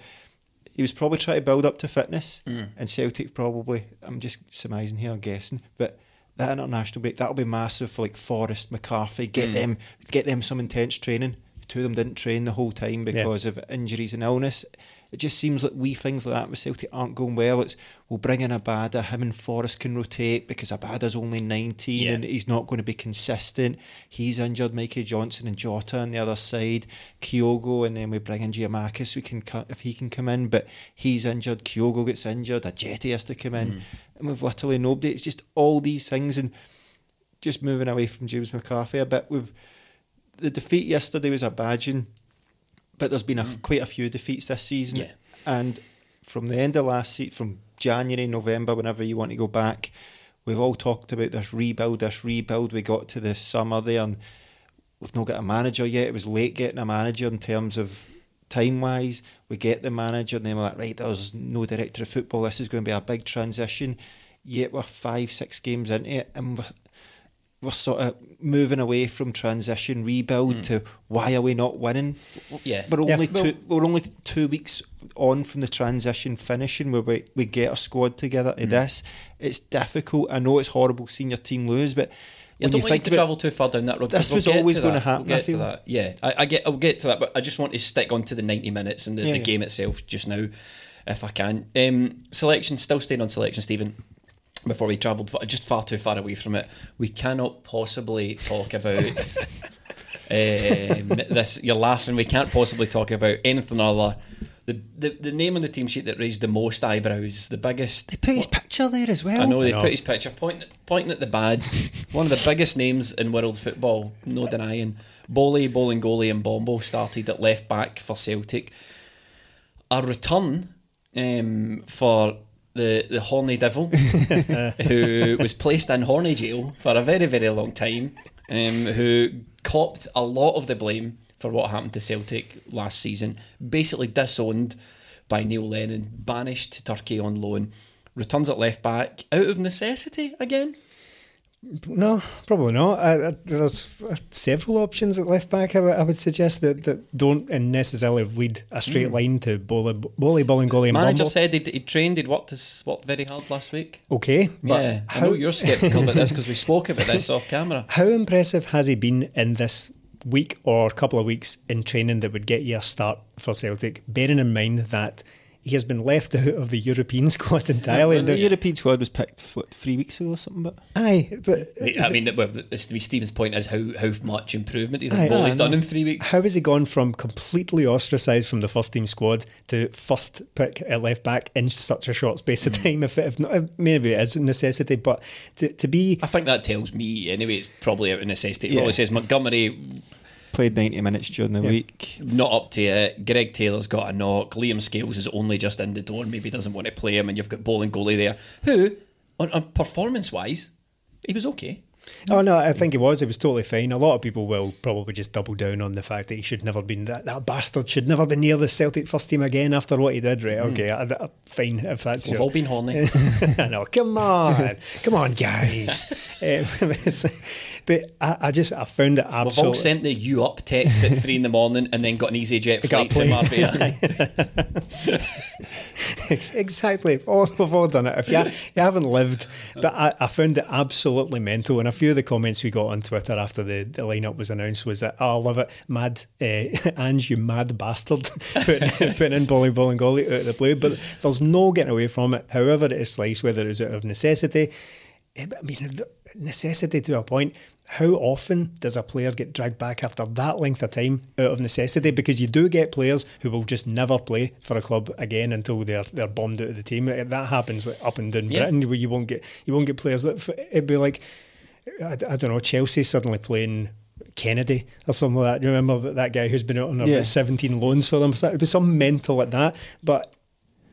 He 0.73 0.81
was 0.81 0.91
probably 0.91 1.17
trying 1.17 1.37
to 1.37 1.41
build 1.41 1.65
up 1.65 1.77
to 1.79 1.87
fitness 1.87 2.41
mm. 2.45 2.69
and 2.77 2.89
Celtic 2.89 3.33
probably, 3.33 3.85
I'm 4.01 4.19
just 4.19 4.53
surmising 4.53 4.97
here, 4.97 5.15
guessing, 5.17 5.61
but 5.77 5.99
that 6.37 6.51
international 6.51 7.01
break, 7.01 7.17
that'll 7.17 7.33
be 7.33 7.43
massive 7.43 7.91
for 7.91 8.03
like 8.03 8.15
Forrest, 8.15 8.71
McCarthy, 8.71 9.27
get 9.27 9.49
mm. 9.49 9.53
them 9.53 9.77
get 10.09 10.25
them 10.25 10.41
some 10.41 10.59
intense 10.59 10.97
training. 10.97 11.35
The 11.59 11.65
two 11.67 11.79
of 11.79 11.83
them 11.83 11.95
didn't 11.95 12.15
train 12.15 12.45
the 12.45 12.53
whole 12.53 12.71
time 12.71 13.05
because 13.05 13.45
of 13.45 13.59
injuries 13.69 14.13
and 14.13 14.23
illness. 14.23 14.65
It 15.11 15.17
just 15.17 15.37
seems 15.37 15.61
like 15.61 15.73
wee 15.75 15.93
things 15.93 16.25
like 16.25 16.35
that 16.35 16.49
with 16.49 16.59
Celtic 16.59 16.89
aren't 16.93 17.15
going 17.15 17.35
well. 17.35 17.59
It's 17.59 17.75
we'll 18.07 18.17
bring 18.17 18.39
in 18.39 18.51
Abada, 18.51 19.03
him 19.03 19.21
and 19.21 19.35
Forrest 19.35 19.81
can 19.81 19.95
rotate 19.95 20.47
because 20.47 20.71
Abada's 20.71 21.17
only 21.17 21.41
19 21.41 22.03
Yeah. 22.03 22.11
and 22.11 22.23
he's 22.23 22.47
not 22.47 22.65
going 22.67 22.77
to 22.77 22.83
be 22.83 22.93
consistent. 22.93 23.77
He's 24.07 24.39
injured 24.39 24.73
Mikey 24.73 25.03
Johnston 25.03 25.47
and 25.47 25.57
Jota 25.57 25.99
on 25.99 26.11
the 26.11 26.17
other 26.17 26.37
side, 26.37 26.87
Kyogo, 27.21 27.85
and 27.85 27.97
then 27.97 28.09
we 28.09 28.19
bring 28.19 28.41
in 28.41 28.53
Giakoumakis. 28.53 29.17
We 29.17 29.21
can 29.21 29.41
cut 29.41 29.65
if 29.69 29.81
he 29.81 29.93
can 29.93 30.09
come 30.09 30.29
in, 30.29 30.47
but 30.47 30.65
he's 30.95 31.25
injured. 31.25 31.65
Kyogo 31.65 32.05
gets 32.05 32.25
injured. 32.25 32.63
Ajeti 32.63 33.11
has 33.11 33.25
to 33.25 33.35
come 33.35 33.55
in, 33.55 33.71
mm. 33.71 33.81
and 34.17 34.27
we've 34.29 34.41
literally 34.41 34.77
nobody. 34.77 35.11
It's 35.11 35.23
just 35.23 35.41
all 35.55 35.81
these 35.81 36.07
things, 36.07 36.37
and 36.37 36.51
just 37.41 37.61
moving 37.61 37.89
away 37.89 38.07
from 38.07 38.27
James 38.27 38.53
McCarthy 38.53 38.99
a 38.99 39.05
bit. 39.05 39.25
We've 39.27 39.51
the 40.37 40.49
defeat 40.49 40.87
yesterday 40.87 41.29
was 41.29 41.43
a 41.43 41.51
badging, 41.51 42.05
but 43.01 43.09
there's 43.09 43.23
been 43.23 43.39
a, 43.39 43.43
mm. 43.43 43.61
quite 43.63 43.81
a 43.81 43.85
few 43.87 44.09
defeats 44.11 44.45
this 44.45 44.61
season, 44.61 44.99
Yeah. 44.99 45.11
and 45.47 45.79
from 46.23 46.49
the 46.49 46.57
end 46.59 46.75
of 46.75 46.85
last 46.85 47.13
season, 47.13 47.31
from 47.31 47.59
January, 47.77 48.27
November, 48.27 48.75
whenever 48.75 49.03
you 49.03 49.17
want 49.17 49.31
to 49.31 49.37
go 49.37 49.47
back, 49.47 49.91
we've 50.45 50.59
all 50.59 50.75
talked 50.75 51.11
about 51.11 51.31
this 51.31 51.51
rebuild, 51.51 52.01
this 52.01 52.23
rebuild. 52.23 52.73
We 52.73 52.83
got 52.83 53.07
to 53.09 53.19
the 53.19 53.33
summer 53.33 53.81
there, 53.81 54.03
and 54.03 54.17
we've 54.99 55.15
not 55.15 55.25
got 55.25 55.39
a 55.39 55.41
manager 55.41 55.83
yet. 55.83 56.09
It 56.09 56.13
was 56.13 56.27
late 56.27 56.53
getting 56.53 56.77
a 56.77 56.85
manager 56.85 57.25
in 57.25 57.39
terms 57.39 57.75
of 57.75 58.07
time 58.49 58.81
wise. 58.81 59.23
We 59.49 59.57
get 59.57 59.81
the 59.81 59.89
manager, 59.89 60.37
and 60.37 60.45
then 60.45 60.57
we're 60.57 60.63
like, 60.63 60.77
right, 60.77 60.95
there's 60.95 61.33
no 61.33 61.65
director 61.65 62.03
of 62.03 62.07
football. 62.07 62.43
This 62.43 62.59
is 62.59 62.67
going 62.67 62.83
to 62.83 62.89
be 62.89 62.93
a 62.93 63.01
big 63.01 63.25
transition. 63.25 63.97
Yet 64.45 64.73
we're 64.73 64.83
five, 64.83 65.31
six 65.31 65.59
games 65.59 65.89
into 65.89 66.11
it, 66.11 66.29
and 66.35 66.71
we're, 67.61 67.67
we're 67.67 67.71
sort 67.71 67.99
of 68.01 68.15
moving 68.39 68.79
away 68.79 69.07
from 69.07 69.31
transition 69.31 70.03
rebuild 70.03 70.63
to 70.63 70.81
why 71.07 71.33
are 71.35 71.41
we 71.41 71.53
not 71.53 71.77
winning? 71.77 72.15
Yeah. 72.63 72.85
we're 72.89 73.01
Yeah. 73.07 73.13
only 73.13 73.27
Well- 73.27 73.43
two. 73.43 73.57
We're 73.67 73.85
only 73.85 74.01
two 74.23 74.47
weeks 74.47 74.81
on 75.15 75.43
from 75.43 75.61
the 75.61 75.67
transition 75.67 76.35
finishing, 76.37 76.91
where 76.91 77.01
we, 77.01 77.23
we 77.35 77.45
get 77.45 77.69
our 77.69 77.75
squad 77.77 78.17
together 78.17 78.53
Mm. 78.57 78.69
this. 78.69 79.03
It's 79.39 79.59
difficult. 79.59 80.31
I 80.31 80.39
know 80.39 80.59
it's 80.59 80.69
horrible 80.69 81.07
seeing 81.07 81.29
your 81.31 81.37
team 81.37 81.67
lose, 81.67 81.93
but 81.93 82.09
Yeah, 82.59 82.65
when 82.67 82.71
don't 82.71 82.79
you 82.81 82.83
want 82.89 83.05
you 83.05 83.09
to 83.11 83.15
travel 83.15 83.35
too 83.35 83.51
far 83.51 83.69
down 83.69 83.85
that 83.85 83.99
road. 83.99 84.11
This 84.11 84.31
we'll 84.31 84.57
always 84.57 84.79
gonna 84.79 84.93
that. 84.93 85.03
happen, 85.03 85.25
We'll 85.27 85.35
I 85.35 85.39
get 85.39 85.45
to 85.47 85.57
that. 85.57 85.83
Yeah, 85.85 86.13
I, 86.23 86.33
I 86.39 86.45
get. 86.45 86.61
I'll 86.65 86.73
get 86.73 86.99
to 86.99 87.07
that, 87.07 87.19
but 87.19 87.31
I 87.35 87.41
just 87.41 87.57
want 87.59 87.73
to 87.73 87.79
stick 87.79 88.11
on 88.11 88.23
to 88.23 88.35
the 88.35 88.41
ninety 88.43 88.69
minutes 88.71 89.07
and 89.07 89.17
the, 89.17 89.23
Yeah, 89.23 89.31
the 89.33 89.37
yeah. 89.39 89.43
game 89.43 89.61
itself 89.63 90.05
just 90.05 90.27
now, 90.27 90.47
if 91.07 91.23
I 91.23 91.29
can. 91.29 91.65
Um, 91.75 92.19
selection, 92.31 92.77
still 92.77 92.99
staying 92.99 93.21
on 93.21 93.29
selection, 93.29 93.61
Stephen. 93.63 93.95
Before 94.67 94.87
we 94.87 94.97
travelled 94.97 95.35
just 95.47 95.67
far 95.67 95.83
too 95.83 95.97
far 95.97 96.17
away 96.17 96.35
from 96.35 96.55
it, 96.55 96.69
we 96.97 97.09
cannot 97.09 97.63
possibly 97.63 98.35
talk 98.35 98.73
about 98.73 99.05
um, 100.29 101.07
this. 101.29 101.59
You're 101.63 101.75
laughing. 101.75 102.15
We 102.15 102.25
can't 102.25 102.51
possibly 102.51 102.87
talk 102.87 103.11
about 103.11 103.37
anything 103.43 103.79
other. 103.79 104.17
The, 104.67 104.79
the, 104.97 105.09
the 105.19 105.31
name 105.31 105.55
on 105.55 105.63
the 105.63 105.67
team 105.67 105.87
sheet 105.87 106.05
that 106.05 106.19
raised 106.19 106.41
the 106.41 106.47
most 106.47 106.83
eyebrows, 106.83 107.47
the 107.47 107.57
biggest. 107.57 108.11
They 108.11 108.17
put 108.17 108.35
his 108.35 108.45
picture 108.45 108.87
there 108.87 109.09
as 109.09 109.23
well. 109.23 109.41
I 109.41 109.45
know 109.45 109.61
they 109.61 109.73
I 109.73 109.77
know. 109.77 109.81
put 109.81 109.91
his 109.91 110.01
picture 110.01 110.29
pointing, 110.29 110.69
pointing 110.85 111.11
at 111.11 111.19
the 111.19 111.25
badge. 111.25 111.91
One 112.11 112.27
of 112.27 112.29
the 112.29 112.41
biggest 112.45 112.77
names 112.77 113.11
in 113.11 113.31
world 113.31 113.57
football, 113.57 114.13
no 114.25 114.47
denying. 114.47 114.97
Boli, 115.27 115.67
Bowling 115.67 116.03
and 116.29 116.43
Bombo 116.43 116.79
started 116.79 117.29
at 117.29 117.41
left 117.41 117.67
back 117.67 117.99
for 117.99 118.15
Celtic. 118.15 118.71
A 119.89 120.01
return 120.01 120.73
um, 121.15 121.83
for 121.87 122.37
the 122.73 123.05
the 123.09 123.19
Horny 123.19 123.57
Devil, 123.57 123.87
who 124.87 125.37
was 125.39 125.53
placed 125.53 125.89
in 125.89 126.03
Horny 126.03 126.35
jail 126.35 126.75
for 126.79 126.95
a 126.95 127.01
very 127.01 127.25
very 127.25 127.49
long 127.49 127.71
time, 127.71 128.15
um, 128.49 128.85
who 128.85 129.29
copped 129.63 130.07
a 130.15 130.21
lot 130.21 130.55
of 130.55 130.67
the 130.67 130.75
blame 130.75 131.17
for 131.37 131.49
what 131.49 131.71
happened 131.71 131.93
to 131.93 131.99
Celtic 131.99 132.61
last 132.71 132.99
season. 132.99 133.37
Basically 133.67 134.07
disowned 134.07 134.75
by 135.27 135.43
Neil 135.43 135.67
Lennon, 135.67 136.09
banished 136.11 136.73
to 136.73 136.83
Turkey 136.83 137.19
on 137.19 137.41
loan. 137.41 137.71
Returns 138.15 138.49
at 138.49 138.59
left 138.59 138.81
back 138.83 139.25
out 139.31 139.45
of 139.45 139.57
necessity 139.57 140.33
again. 140.39 140.75
No, 141.85 142.21
probably 142.47 142.73
not. 142.73 142.99
I, 142.99 143.27
I, 143.27 143.35
there's 143.45 143.87
several 144.31 144.77
options 144.77 145.19
at 145.19 145.27
left 145.27 145.49
back. 145.51 145.75
I 145.75 145.79
would- 145.79 145.93
I 145.93 146.03
would 146.03 146.17
suggest 146.17 146.61
that, 146.61 146.83
that 146.85 147.15
don't 147.15 147.47
necessarily 147.49 148.23
lead 148.23 148.63
a 148.71 148.81
straight 148.81 149.09
mm. 149.09 149.13
line 149.13 149.39
to 149.39 149.59
Boli, 149.59 149.93
Boli 149.93 150.43
Bolingoli, 150.43 150.87
and 150.89 150.93
Manager 150.93 151.17
Bumble. 151.19 151.29
said 151.29 151.53
he'd, 151.53 151.67
he'd 151.67 151.85
trained, 151.85 152.17
he'd 152.17 152.27
worked 152.27 152.49
his, 152.49 152.83
worked 152.85 153.05
very 153.05 153.25
hard 153.25 153.47
last 153.51 153.71
week. 153.71 154.01
Okay, 154.09 154.49
but 154.63 154.81
yeah, 154.81 155.01
I 155.09 155.19
know 155.21 155.33
you're 155.33 155.51
sceptical 155.51 156.01
about 156.01 156.15
this 156.15 156.29
because 156.29 156.47
we 156.47 156.55
spoke 156.55 156.89
about 156.89 157.05
this 157.05 157.29
off 157.29 157.47
camera. 157.47 157.85
how 157.89 158.05
impressive 158.05 158.65
has 158.67 158.87
he 158.87 158.95
been 158.95 159.29
in 159.35 159.53
this 159.55 159.93
week 160.25 160.59
or 160.63 160.89
couple 160.89 161.19
of 161.19 161.25
weeks 161.25 161.59
in 161.69 161.83
training 161.83 162.21
that 162.21 162.33
would 162.33 162.47
get 162.47 162.63
you 162.63 162.77
a 162.77 162.81
start 162.81 163.19
for 163.37 163.53
Celtic? 163.53 164.01
Bearing 164.07 164.39
in 164.39 164.51
mind 164.51 164.79
that 164.79 165.21
he 165.63 165.71
has 165.71 165.83
been 165.83 166.03
left 166.03 166.35
out 166.35 166.47
of 166.47 166.69
the 166.69 166.79
European 166.79 167.29
squad 167.29 167.69
entirely. 167.69 168.19
the 168.21 168.37
European 168.37 168.75
squad 168.75 168.99
was 168.99 169.09
picked 169.09 169.41
what, 169.53 169.71
three 169.73 169.97
weeks 169.97 170.19
ago 170.19 170.31
or 170.31 170.37
something, 170.37 170.63
but 170.63 170.77
Aye, 170.95 171.37
but 171.45 171.69
I 172.01 172.09
mean, 172.09 172.29
well, 172.35 172.47
this, 172.47 172.89
Stephen's 172.97 173.31
point 173.31 173.55
is 173.55 173.67
how, 173.67 173.97
how 173.99 174.11
much 174.23 174.55
improvement 174.55 175.01
do 175.01 175.07
you 175.07 175.11
Aye. 175.13 175.15
think 175.15 175.31
Boli's 175.31 175.55
I 175.55 175.57
done 175.57 175.73
in 175.73 175.81
three 175.81 176.03
weeks? 176.03 176.27
How 176.27 176.41
has 176.41 176.55
he 176.55 176.61
gone 176.61 176.85
from 176.85 177.13
completely 177.13 177.85
ostracised 177.85 178.49
from 178.49 178.61
the 178.61 178.67
first 178.67 178.93
team 178.93 179.07
squad 179.07 179.45
to 179.67 179.89
first 179.89 180.41
pick 180.55 180.81
at 180.87 181.01
left 181.01 181.23
back 181.23 181.51
in 181.55 181.69
such 181.69 182.07
a 182.07 182.13
short 182.13 182.39
space 182.39 182.65
of 182.65 182.75
hmm. 182.75 182.83
time? 182.83 183.03
If, 183.03 183.17
if 183.17 183.39
not, 183.39 183.77
maybe 183.77 184.13
it 184.13 184.21
is 184.21 184.35
a 184.35 184.41
necessity, 184.41 184.95
but 184.95 185.21
to, 185.57 185.71
to 185.71 185.87
be 185.87 186.19
I 186.21 186.27
think 186.27 186.45
that 186.45 186.63
tells 186.63 186.93
me, 186.93 187.29
anyway, 187.29 187.57
it's 187.57 187.69
probably 187.81 188.11
out 188.13 188.19
of 188.19 188.27
necessity. 188.27 188.69
It 188.69 188.71
Yeah. 188.73 188.79
probably 188.79 188.93
says 188.93 189.11
Montgomery 189.11 189.71
played 190.51 190.75
90 190.75 191.01
minutes 191.01 191.29
during 191.29 191.53
the 191.53 191.61
week. 191.61 192.19
not 192.23 192.51
up 192.51 192.71
to 192.71 192.81
it. 192.83 193.25
Greg 193.25 193.53
Taylor's 193.53 193.87
got 193.87 194.09
a 194.09 194.13
knock. 194.13 194.51
Liam 194.55 194.81
Scales 194.81 195.17
is 195.17 195.27
only 195.29 195.57
just 195.57 195.79
in 195.79 195.93
the 195.93 196.01
door. 196.01 196.25
Maybe 196.25 196.49
doesn't 196.49 196.73
want 196.73 196.85
to 196.87 196.93
play 196.93 197.17
him, 197.17 197.29
and 197.29 197.37
you've 197.37 197.49
got 197.49 197.61
Bolingoli 197.61 198.17
there, 198.17 198.37
who, 198.63 198.95
on, 199.39 199.51
on 199.51 199.63
performance 199.71 200.31
wise, 200.31 200.71
he 201.27 201.33
was 201.33 201.45
okay. 201.45 201.81
Oh 202.31 202.41
no, 202.41 202.57
I 202.57 202.73
think 202.73 202.95
it 202.95 202.97
was. 202.99 203.21
It 203.21 203.27
was 203.27 203.37
totally 203.37 203.61
fine. 203.61 203.91
A 203.91 203.97
lot 203.97 204.15
of 204.15 204.21
people 204.23 204.47
will 204.47 204.73
probably 204.81 205.13
just 205.13 205.33
double 205.33 205.53
down 205.53 205.81
on 205.81 205.91
the 205.93 206.01
fact 206.01 206.27
that 206.29 206.35
he 206.35 206.41
should 206.41 206.63
never 206.63 206.81
been 206.81 207.05
that, 207.05 207.25
that 207.25 207.45
bastard 207.45 207.87
should 207.87 208.07
never 208.07 208.25
be 208.25 208.35
near 208.35 208.57
the 208.57 208.67
Celtic 208.67 209.07
first 209.07 209.29
team 209.29 209.43
again 209.43 209.71
after 209.71 209.95
what 209.97 210.15
he 210.15 210.19
did. 210.19 210.43
Right? 210.43 210.57
Okay, 210.57 210.89
I, 210.89 211.03
I- 211.03 211.29
fine 211.45 211.77
if 211.79 212.03
that's 212.03 212.25
We've 212.27 212.33
your. 212.33 212.41
all 212.41 212.49
been 212.49 212.65
horny. 212.65 213.07
I 213.59 213.67
know. 213.67 213.85
Come 213.85 214.17
on, 214.17 214.77
come 215.03 215.13
on, 215.13 215.33
guys. 215.33 216.11
Um, 216.43 216.65
but 217.85 218.11
I, 218.21 218.37
I 218.41 218.51
just 218.51 218.73
I 218.73 218.83
found 218.85 219.19
it 219.19 219.25
absolutely. 219.25 219.61
We've 219.61 219.67
all 219.67 219.75
sent 219.75 220.03
the 220.03 220.13
you 220.13 220.43
up 220.43 220.61
text 220.63 221.03
at 221.03 221.17
three 221.19 221.35
in 221.35 221.41
the 221.41 221.49
morning 221.49 221.89
and 221.91 222.01
then 222.01 222.17
got 222.17 222.29
an 222.29 222.35
EasyJet 222.35 222.89
got 222.89 223.11
flight 223.11 223.11
to. 223.11 223.29
Marbella. 223.29 223.93
Exactly. 226.53 227.19
Oh, 227.27 227.45
we've 227.57 227.73
all 227.73 227.87
done 227.87 228.07
it. 228.07 228.17
If 228.17 228.29
you, 228.29 228.37
you 228.39 228.81
haven't 228.81 229.03
lived, 229.03 229.47
but 229.75 229.93
I, 229.93 230.11
I 230.19 230.27
found 230.27 230.57
it 230.57 230.65
absolutely 230.69 231.39
mental. 231.39 231.79
And 231.79 231.87
a 231.87 231.91
few 231.91 232.11
of 232.11 232.15
the 232.15 232.23
comments 232.23 232.63
we 232.63 232.71
got 232.71 232.87
on 232.87 233.01
Twitter 233.01 233.33
after 233.33 233.63
the, 233.63 233.83
the 233.83 234.03
lineup 234.03 234.37
was 234.37 234.49
announced 234.49 234.85
was 234.85 235.01
that, 235.01 235.15
oh, 235.19 235.31
I 235.31 235.35
love 235.35 235.57
it, 235.57 235.69
mad, 235.87 236.25
uh, 236.41 236.45
Ange, 236.97 237.29
you 237.29 237.37
mad 237.37 237.77
bastard, 237.77 238.29
putting, 238.53 238.89
putting 238.89 239.33
in 239.33 239.45
Boli 239.45 239.71
Bolingoli 239.71 240.25
out 240.25 240.41
of 240.41 240.45
the 240.45 240.53
blue. 240.53 240.75
But 240.75 241.01
there's 241.21 241.41
no 241.41 241.71
getting 241.71 241.91
away 241.91 242.07
from 242.07 242.33
it, 242.33 242.45
however 242.49 242.85
it 242.85 242.93
is 242.93 243.11
sliced, 243.11 243.43
whether 243.43 243.67
it's 243.67 243.81
out 243.81 243.91
of 243.91 244.03
necessity. 244.03 244.71
I 245.37 245.47
mean, 245.63 245.91
necessity 246.35 246.99
to 247.01 247.17
a 247.19 247.23
point 247.23 247.55
how 247.91 248.13
often 248.13 248.71
does 248.79 248.95
a 248.95 249.03
player 249.03 249.33
get 249.33 249.51
dragged 249.51 249.77
back 249.77 250.01
after 250.01 250.25
that 250.25 250.59
length 250.59 250.81
of 250.81 250.91
time 250.91 251.23
out 251.37 251.51
of 251.51 251.59
necessity? 251.59 252.09
Because 252.09 252.39
you 252.39 252.47
do 252.47 252.69
get 252.69 252.93
players 252.93 253.25
who 253.41 253.51
will 253.51 253.65
just 253.65 253.85
never 253.85 254.17
play 254.17 254.53
for 254.61 254.77
a 254.77 254.81
club 254.81 255.09
again 255.17 255.51
until 255.51 255.83
they're 255.83 256.05
they're 256.13 256.25
bombed 256.25 256.61
out 256.61 256.69
of 256.69 256.77
the 256.77 256.83
team. 256.83 257.07
That 257.07 257.49
happens 257.49 257.87
up 257.87 258.17
and 258.17 258.31
down 258.31 258.49
yeah. 258.49 258.59
Britain, 258.59 258.87
where 258.87 258.95
you 258.95 259.09
won't 259.09 259.27
get 259.27 259.43
you 259.65 259.73
won't 259.73 259.87
get 259.87 259.97
players 259.97 260.23
that 260.23 260.47
it'd 260.71 260.87
be 260.87 260.95
like 260.95 261.19
I, 262.01 262.13
I 262.13 262.35
don't 262.37 262.51
know 262.51 262.59
Chelsea 262.59 263.03
suddenly 263.03 263.39
playing 263.39 263.89
Kenedy 264.35 264.85
or 265.05 265.11
something 265.11 265.41
like 265.41 265.55
that. 265.55 265.63
You 265.63 265.69
remember 265.69 265.99
that, 265.99 266.15
that 266.15 266.31
guy 266.31 266.47
who's 266.47 266.63
been 266.63 266.77
out 266.77 266.91
on 266.91 266.99
yeah. 266.99 267.15
about 267.15 267.25
17 267.25 267.77
loans 267.77 268.07
for 268.07 268.19
them? 268.19 268.31
It 268.31 268.59
was 268.61 268.71
some 268.71 268.97
mental 268.97 269.35
like 269.35 269.51
that. 269.51 269.75
But 270.01 270.33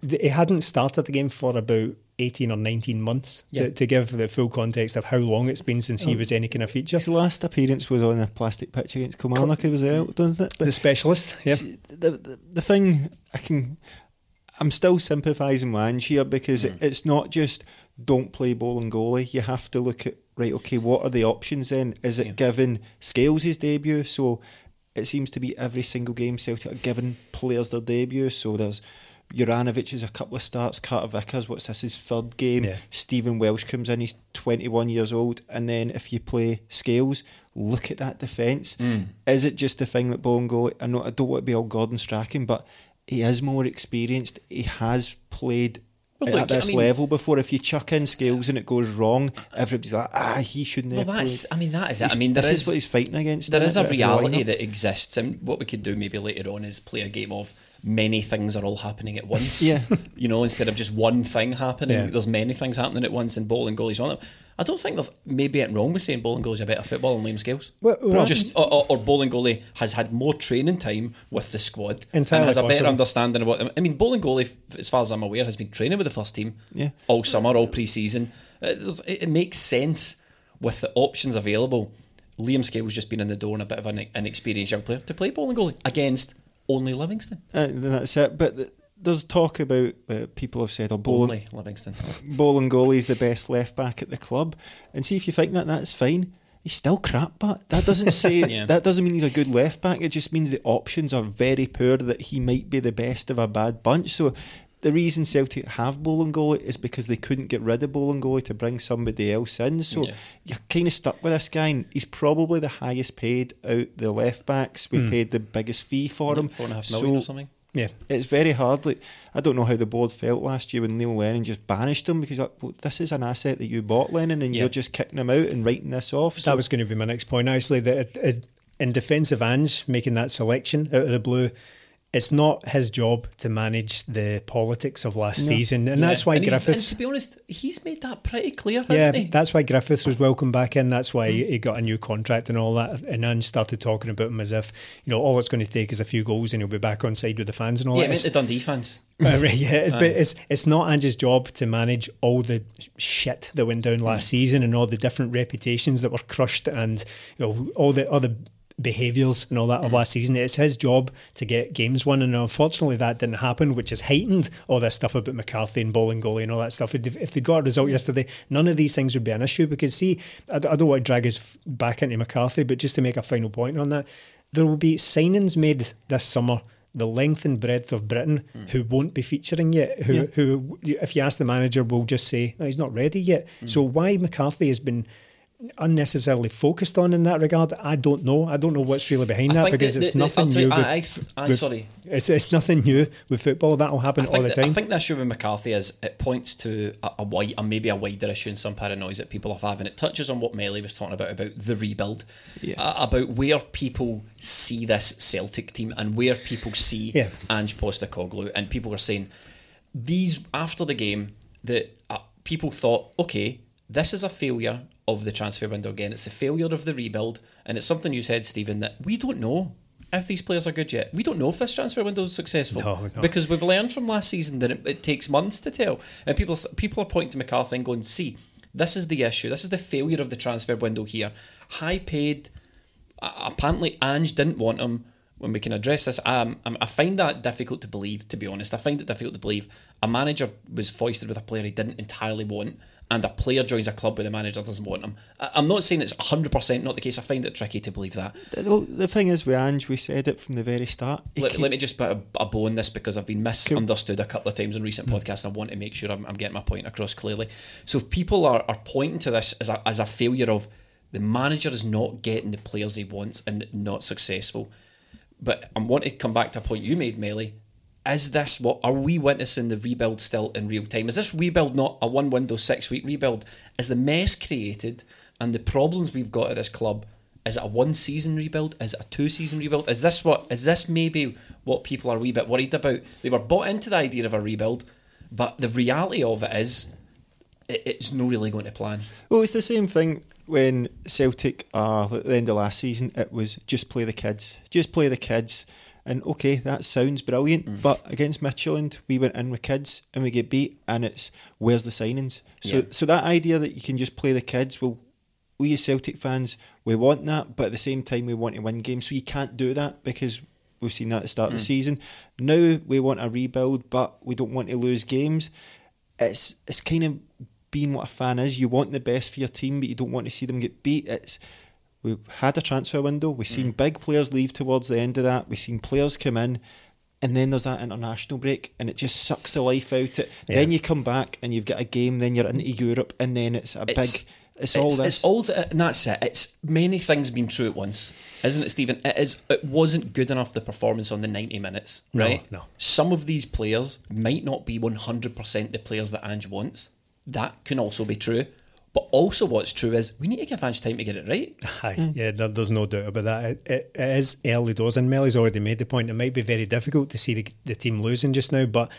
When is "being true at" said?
337.30-337.76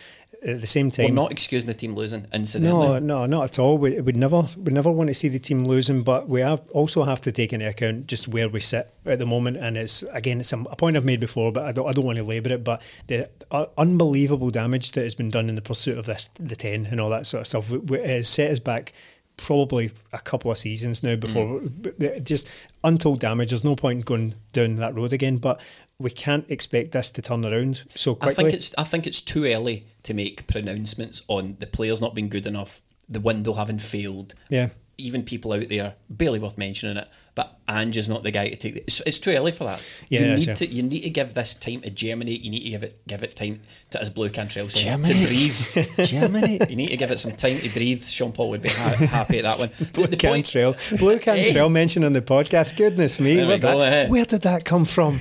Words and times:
at 0.42 0.62
the 0.62 0.68
same 0.68 0.90
time, 0.90 1.08
We're 1.08 1.14
not 1.16 1.32
excusing 1.32 1.68
the 1.68 1.74
team 1.74 1.96
losing, 1.96 2.28
incidentally. 2.32 2.88
no, 2.88 3.00
no, 3.00 3.26
not 3.26 3.44
at 3.46 3.60
all. 3.60 3.78
We 3.78 4.00
would 4.00 4.16
never, 4.16 4.48
we 4.58 4.72
never 4.72 4.90
want 4.92 5.10
to 5.10 5.14
see 5.14 5.28
the 5.28 5.40
team 5.40 5.66
losing, 5.66 6.04
but 6.04 6.30
we 6.30 6.42
have 6.42 6.62
also 6.70 7.04
have 7.04 7.20
to 7.22 7.32
take 7.32 7.52
into 7.52 7.68
account 7.68 8.08
just 8.08 8.28
where 8.28 8.48
we 8.48 8.60
sit 8.60 8.94
at 9.06 9.20
the 9.20 9.26
moment. 9.26 9.58
And 9.58 9.76
it's 9.76 10.04
again, 10.14 10.40
it's 10.40 10.54
a, 10.54 10.60
a 10.62 10.76
point 10.76 10.96
I've 10.96 11.04
made 11.04 11.20
before, 11.20 11.52
but 11.52 11.64
I 11.64 11.72
don't, 11.72 11.88
I 11.90 11.92
don't 11.92 12.06
want 12.06 12.20
to 12.20 12.24
labour 12.24 12.54
it. 12.54 12.64
But 12.64 12.82
the 13.08 13.30
uh, 13.52 13.66
unbelievable 13.78 14.50
damage 14.50 14.92
that 14.94 15.02
has 15.02 15.16
been 15.16 15.30
done 15.30 15.50
in 15.50 15.56
the 15.56 15.62
pursuit 15.62 15.98
of 15.98 16.06
this, 16.06 16.30
the 16.36 16.56
ten 16.56 16.86
and 16.86 17.02
all 17.02 17.10
that 17.10 17.28
sort 17.28 17.42
of 17.42 17.48
stuff, 17.48 17.70
we, 17.70 17.80
we, 17.80 18.00
it 18.00 18.10
has 18.10 18.30
set 18.30 18.52
us 18.52 18.60
back 18.60 18.94
probably 19.40 19.92
a 20.12 20.20
couple 20.20 20.52
of 20.52 20.58
seasons 20.58 21.02
now 21.02 21.16
before 21.16 21.60
mm. 21.62 21.94
but 22.00 22.24
just 22.24 22.50
untold 22.84 23.20
damage. 23.20 23.50
There's 23.50 23.64
no 23.64 23.76
point 23.76 24.06
going 24.06 24.36
down 24.52 24.76
that 24.76 24.96
road 24.96 25.14
again, 25.14 25.38
but 25.38 25.62
we 25.98 26.10
can't 26.10 26.50
expect 26.50 26.92
this 26.92 27.12
to 27.12 27.22
turn 27.22 27.46
around 27.46 27.84
so 27.96 28.16
quickly. 28.16 28.32
I 28.32 28.50
think 28.50 28.54
it's 28.54 28.76
I 28.78 28.84
think 28.84 29.08
it's 29.08 29.22
too 29.22 29.46
early 29.46 29.86
to 30.04 30.14
make 30.14 30.48
pronouncements 30.48 31.24
on 31.28 31.58
the 31.60 31.68
players 31.68 32.02
not 32.02 32.16
being 32.16 32.30
good 32.30 32.46
enough, 32.46 32.82
the 33.08 33.20
window 33.20 33.54
having 33.54 33.80
failed. 33.80 34.34
Yeah. 34.50 34.70
Even 34.98 35.24
people 35.24 35.54
out 35.54 35.70
there, 35.70 35.96
barely 36.10 36.40
worth 36.40 36.58
mentioning 36.58 36.98
it, 36.98 37.08
but 37.40 37.56
Ange 37.70 37.96
is 37.96 38.10
not 38.10 38.24
the 38.24 38.32
guy 38.32 38.50
to 38.50 38.56
take 38.58 38.76
it. 38.76 38.84
It's, 38.88 39.00
it's 39.06 39.18
too 39.20 39.32
early 39.32 39.54
for 39.54 39.64
that. 39.64 39.82
Yeah, 40.10 40.20
you 40.22 40.36
need 40.36 40.48
yeah. 40.48 40.54
to 40.56 40.66
you 40.68 40.84
need 40.84 41.04
to 41.04 41.10
give 41.10 41.34
this 41.36 41.54
time 41.56 41.80
to 41.82 41.90
germinate. 41.90 42.42
You 42.42 42.52
need 42.52 42.64
to 42.64 42.70
give 42.72 42.84
it 42.84 43.08
give 43.08 43.24
it 43.24 43.34
time 43.34 43.62
to 43.92 44.02
as 44.02 44.10
Blu 44.10 44.30
Cantrell 44.30 44.68
said 44.68 45.06
to 45.06 45.14
breathe. 45.14 45.98
Germany. 46.06 46.60
You 46.70 46.76
need 46.76 46.90
to 46.90 46.98
give 46.98 47.12
it 47.12 47.20
some 47.20 47.32
time 47.32 47.58
to 47.60 47.70
breathe. 47.70 48.04
Sean 48.04 48.34
Paul 48.34 48.50
would 48.50 48.62
be 48.62 48.68
ha- 48.70 49.06
happy 49.10 49.38
at 49.38 49.44
that 49.46 49.60
one. 49.60 49.70
Blu 49.94 50.04
The- 50.08 50.18
the 50.18 50.18
point- 50.18 50.52
Cantrell, 50.52 50.76
Blu 50.98 51.18
Cantrell 51.28 51.70
mentioned 51.70 52.04
on 52.04 52.12
the 52.12 52.22
podcast. 52.22 52.76
Goodness 52.76 53.22
me, 53.22 53.38
where, 53.46 53.58
go, 53.58 53.78
that- 53.80 53.94
eh? 54.08 54.10
where 54.10 54.26
did 54.26 54.42
that 54.42 54.66
come 54.66 54.84
from? 54.84 55.20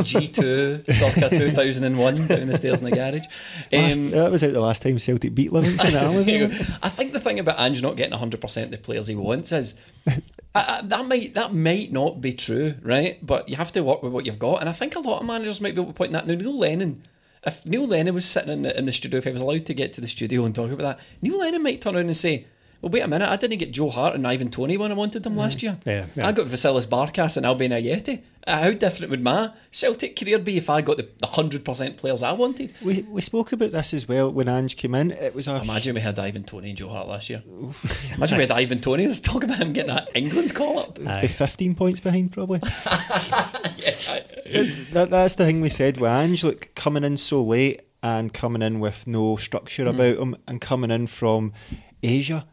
G2, 0.00 0.90
circa 0.92 1.28
2001, 1.38 2.26
down 2.26 2.46
the 2.48 2.56
stairs 2.56 2.80
in 2.80 2.88
the 2.90 2.96
garage. 2.96 3.26
Last- 3.72 3.98
Um, 3.98 4.10
that 4.10 4.32
was 4.32 4.42
out 4.42 4.52
the 4.52 4.60
last 4.60 4.82
time 4.82 4.98
Celtic 4.98 5.34
beat 5.34 5.52
Livingston. 5.52 5.94
at 5.94 6.10
There 6.24 6.36
you 6.38 6.44
Allentown. 6.46 6.66
go. 6.66 6.74
I 6.82 6.88
think 6.88 7.12
the 7.12 7.20
thing 7.20 7.38
about 7.38 7.60
Ange 7.60 7.82
not 7.82 7.96
getting 7.96 8.18
100% 8.18 8.70
the 8.70 8.78
players 8.78 9.06
he 9.06 9.14
wants 9.14 9.52
is 9.52 9.78
uh, 10.06 10.20
uh, 10.54 10.82
that 10.82 11.06
might 11.06 11.34
that 11.34 11.52
might 11.52 11.92
not 11.92 12.20
be 12.20 12.32
true, 12.32 12.74
right? 12.82 13.18
But 13.24 13.48
you 13.48 13.56
have 13.56 13.72
to 13.72 13.82
work 13.82 14.02
with 14.02 14.12
what 14.12 14.26
you've 14.26 14.38
got. 14.38 14.60
And 14.60 14.68
I 14.68 14.72
think 14.72 14.96
a 14.96 15.00
lot 15.00 15.20
of 15.20 15.26
managers 15.26 15.60
might 15.60 15.74
be 15.74 15.80
able 15.80 15.92
to 15.92 15.96
point 15.96 16.12
that. 16.12 16.26
Now, 16.26 16.34
Neil 16.34 16.56
Lennon, 16.56 17.02
if 17.44 17.66
Neil 17.66 17.86
Lennon 17.86 18.14
was 18.14 18.24
sitting 18.24 18.50
in 18.50 18.62
the, 18.62 18.76
in 18.78 18.84
the 18.86 18.92
studio, 18.92 19.18
if 19.18 19.24
he 19.24 19.30
was 19.30 19.42
allowed 19.42 19.66
to 19.66 19.74
get 19.74 19.92
to 19.94 20.00
the 20.00 20.08
studio 20.08 20.44
and 20.44 20.54
talk 20.54 20.70
about 20.70 20.96
that, 20.98 21.04
Neil 21.22 21.38
Lennon 21.38 21.62
might 21.62 21.80
turn 21.80 21.96
around 21.96 22.06
and 22.06 22.16
say, 22.16 22.46
well, 22.82 22.90
wait 22.90 23.00
a 23.00 23.08
minute, 23.08 23.28
I 23.28 23.36
didn't 23.36 23.58
get 23.58 23.72
Joe 23.72 23.90
Hart 23.90 24.14
and 24.14 24.26
Ivan 24.26 24.50
Toney 24.50 24.76
when 24.76 24.90
I 24.90 24.94
wanted 24.94 25.22
them 25.22 25.36
last 25.36 25.62
year. 25.62 25.78
Yeah, 25.84 26.06
yeah. 26.16 26.26
I 26.26 26.32
got 26.32 26.46
Vasilis 26.46 26.86
Barkas 26.86 27.36
and 27.36 27.44
Albian 27.44 27.72
Ajeti. 27.72 28.22
How 28.50 28.70
different 28.72 29.10
would 29.10 29.22
my 29.22 29.52
Celtic 29.70 30.18
career 30.18 30.38
be 30.38 30.56
if 30.56 30.68
I 30.68 30.80
got 30.80 30.96
the, 30.96 31.08
the 31.18 31.26
100% 31.26 31.96
players 31.96 32.22
I 32.22 32.32
wanted? 32.32 32.72
We 32.82 33.02
we 33.02 33.20
spoke 33.20 33.52
about 33.52 33.72
this 33.72 33.94
as 33.94 34.08
well 34.08 34.32
when 34.32 34.48
Ange 34.48 34.76
came 34.76 34.94
in. 34.94 35.12
It 35.12 35.34
was 35.34 35.48
a 35.48 35.60
Imagine 35.60 35.94
we 35.94 36.00
had 36.00 36.18
Ivan 36.18 36.44
Toney 36.44 36.70
and 36.70 36.78
Joe 36.78 36.88
Hart 36.88 37.08
last 37.08 37.30
year. 37.30 37.42
Imagine 38.16 38.38
we 38.38 38.44
had 38.44 38.50
Ivan 38.50 38.80
Toney. 38.80 39.06
Let's 39.06 39.20
talk 39.20 39.44
about 39.44 39.58
him 39.58 39.72
getting 39.72 39.94
that 39.94 40.08
England 40.14 40.54
call 40.54 40.80
up. 40.80 40.96
be 40.96 41.28
15 41.28 41.74
points 41.74 42.00
behind 42.00 42.32
probably. 42.32 42.60
Yeah. 43.80 44.64
that, 44.92 45.10
that's 45.10 45.36
the 45.36 45.46
thing 45.46 45.60
we 45.60 45.70
said 45.70 45.96
with 45.96 46.10
Ange, 46.10 46.44
like 46.44 46.74
coming 46.74 47.04
in 47.04 47.16
so 47.16 47.42
late 47.42 47.82
and 48.02 48.32
coming 48.32 48.62
in 48.62 48.80
with 48.80 49.06
no 49.06 49.36
structure 49.36 49.84
hmm. 49.84 49.94
about 49.94 50.18
him 50.18 50.36
and 50.48 50.60
coming 50.60 50.90
in 50.90 51.06
from 51.06 51.52
Asia. 52.02 52.46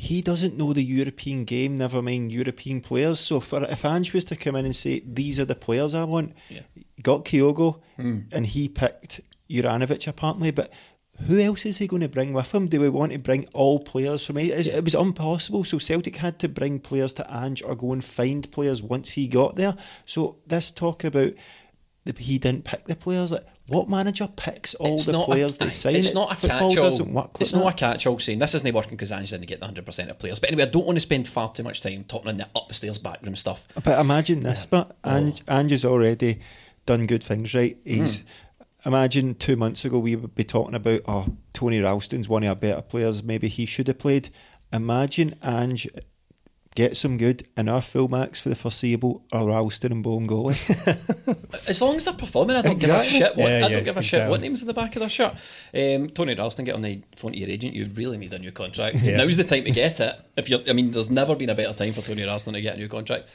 He 0.00 0.22
doesn't 0.22 0.56
know 0.56 0.72
the 0.72 0.82
European 0.82 1.44
game, 1.44 1.76
never 1.76 2.00
mind 2.00 2.32
European 2.32 2.80
players. 2.80 3.20
So 3.20 3.38
for, 3.38 3.64
if 3.64 3.84
Ange 3.84 4.14
was 4.14 4.24
to 4.24 4.36
come 4.36 4.56
in 4.56 4.64
and 4.64 4.74
say, 4.74 5.02
these 5.04 5.38
are 5.38 5.44
the 5.44 5.54
players 5.54 5.94
I 5.94 6.04
want, 6.04 6.32
Yeah. 6.48 6.62
got 7.02 7.26
Kyogo 7.26 7.80
hmm. 7.96 8.20
and 8.32 8.46
he 8.46 8.66
picked 8.68 9.20
Juranovic 9.50 10.08
apparently, 10.08 10.52
but 10.52 10.72
who 11.26 11.38
else 11.38 11.66
is 11.66 11.76
he 11.76 11.86
going 11.86 12.00
to 12.00 12.08
bring 12.08 12.32
with 12.32 12.54
him? 12.54 12.66
Do 12.66 12.80
we 12.80 12.88
want 12.88 13.12
to 13.12 13.18
bring 13.18 13.46
all 13.52 13.78
players 13.78 14.24
from 14.24 14.38
it? 14.38 14.66
It 14.66 14.84
was 14.84 14.94
impossible. 14.94 15.64
So 15.64 15.76
Celtic 15.78 16.16
had 16.16 16.38
to 16.38 16.48
bring 16.48 16.80
players 16.80 17.12
to 17.14 17.26
Ange 17.30 17.62
or 17.62 17.76
go 17.76 17.92
and 17.92 18.02
find 18.02 18.50
players 18.50 18.80
once 18.80 19.10
he 19.10 19.28
got 19.28 19.56
there. 19.56 19.76
So 20.06 20.38
this 20.46 20.70
talk 20.72 21.04
about 21.04 21.34
the, 22.06 22.14
he 22.18 22.38
didn't 22.38 22.64
pick 22.64 22.86
the 22.86 22.96
players. 22.96 23.32
Like, 23.32 23.46
what 23.70 23.88
manager 23.88 24.28
picks 24.34 24.74
all 24.74 24.94
It's 24.94 25.06
the 25.06 25.18
players 25.22 25.56
a, 25.56 25.58
they 25.60 25.70
sign? 25.70 25.96
It's 25.96 26.10
It- 26.10 26.14
not 26.14 26.32
a 26.32 26.34
Football 26.34 26.70
catch-all. 26.70 26.84
doesn't 26.84 27.12
work 27.14 27.24
like 27.34 27.40
it's 27.40 27.52
not 27.52 27.72
a 27.72 27.76
catch-all 27.76 28.18
saying 28.18 28.38
this 28.40 28.54
isn't 28.54 28.74
working 28.74 28.92
because 28.92 29.12
Ange 29.12 29.30
didn't 29.30 29.46
get 29.46 29.60
the 29.60 29.66
hundred 29.66 29.86
percent 29.86 30.10
of 30.10 30.18
players. 30.18 30.38
But 30.38 30.50
anyway, 30.50 30.64
I 30.64 30.70
don't 30.70 30.86
want 30.86 30.96
to 30.96 31.00
spend 31.00 31.28
far 31.28 31.52
too 31.52 31.62
much 31.62 31.80
time 31.80 32.04
talking 32.04 32.28
on 32.28 32.36
the 32.36 32.48
upstairs 32.54 32.98
backroom 32.98 33.36
stuff. 33.36 33.66
But 33.84 33.98
imagine 34.00 34.40
this, 34.40 34.66
but 34.66 34.96
Oh. 35.04 35.16
Ange, 35.16 35.42
Ange 35.48 35.70
has 35.70 35.84
already 35.84 36.40
done 36.86 37.06
good 37.06 37.22
things, 37.22 37.54
right? 37.54 37.78
He's 37.84 38.20
hmm. 38.20 38.88
imagine 38.88 39.34
two 39.36 39.56
months 39.56 39.84
ago 39.84 39.98
we 39.98 40.16
would 40.16 40.34
be 40.34 40.44
talking 40.44 40.74
about 40.74 41.02
oh 41.06 41.36
Tony 41.52 41.80
Ralston's 41.80 42.28
one 42.28 42.42
of 42.42 42.48
our 42.48 42.56
better 42.56 42.82
players, 42.82 43.22
maybe 43.22 43.48
he 43.48 43.66
should 43.66 43.86
have 43.88 43.98
played. 43.98 44.30
Imagine 44.72 45.34
Ange 45.42 45.88
gets 46.76 47.00
some 47.00 47.16
good 47.18 47.42
and 47.56 47.68
our 47.68 47.80
fullbacks 47.80 48.40
for 48.40 48.48
the 48.48 48.54
foreseeable 48.54 49.24
are 49.32 49.44
Ralston 49.46 49.90
and 49.92 50.04
Bolingoli. 50.04 50.54
As 51.68 51.80
long 51.82 51.96
as 51.96 52.04
they're 52.04 52.14
performing, 52.14 52.56
I 52.56 52.62
don't 52.62 52.76
Exactly. 52.76 52.86
give 52.86 53.00
a 53.00 53.04
shit. 53.04 53.36
What, 53.36 53.48
Yeah, 53.50 53.56
I 53.56 53.60
don't 53.62 53.70
yeah, 53.72 53.80
give 53.80 53.96
a 53.96 54.02
shit 54.02 54.12
exactly. 54.14 54.30
what 54.30 54.40
name's 54.40 54.62
in 54.62 54.68
the 54.68 54.74
back 54.74 54.94
of 54.96 55.00
their 55.00 55.08
shirt. 55.08 55.34
Um, 55.74 56.06
Tony 56.10 56.34
Ralston, 56.36 56.64
get 56.64 56.76
on 56.76 56.82
the 56.82 57.02
phone 57.16 57.32
to 57.32 57.38
your 57.38 57.48
agent. 57.48 57.74
You 57.74 57.90
really 57.94 58.18
need 58.18 58.32
a 58.32 58.38
new 58.38 58.52
contract. 58.52 58.96
Yeah. 59.02 59.16
Now's 59.16 59.36
the 59.36 59.44
time 59.44 59.64
to 59.64 59.70
get 59.72 59.98
it. 59.98 60.14
If 60.36 60.48
you're, 60.48 60.60
I 60.68 60.72
mean, 60.72 60.92
there's 60.92 61.10
never 61.10 61.34
been 61.34 61.50
a 61.50 61.54
better 61.54 61.72
time 61.72 61.92
for 61.92 62.02
Tony 62.02 62.24
Ralston 62.24 62.54
to 62.54 62.60
get 62.60 62.76
a 62.76 62.78
new 62.78 62.88
contract. 62.88 63.26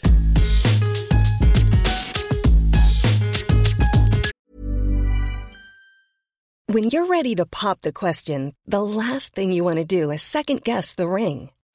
When 6.68 6.84
you're 6.86 7.06
ready 7.06 7.36
to 7.36 7.46
pop 7.46 7.82
the 7.82 7.94
question, 7.94 8.54
the 8.66 8.82
last 8.84 9.36
thing 9.36 9.52
you 9.52 9.64
want 9.64 9.78
to 9.78 9.86
do 9.86 10.10
is 10.12 10.22
second 10.22 10.64
guess 10.64 10.94
the 10.94 11.08
ring. 11.08 11.52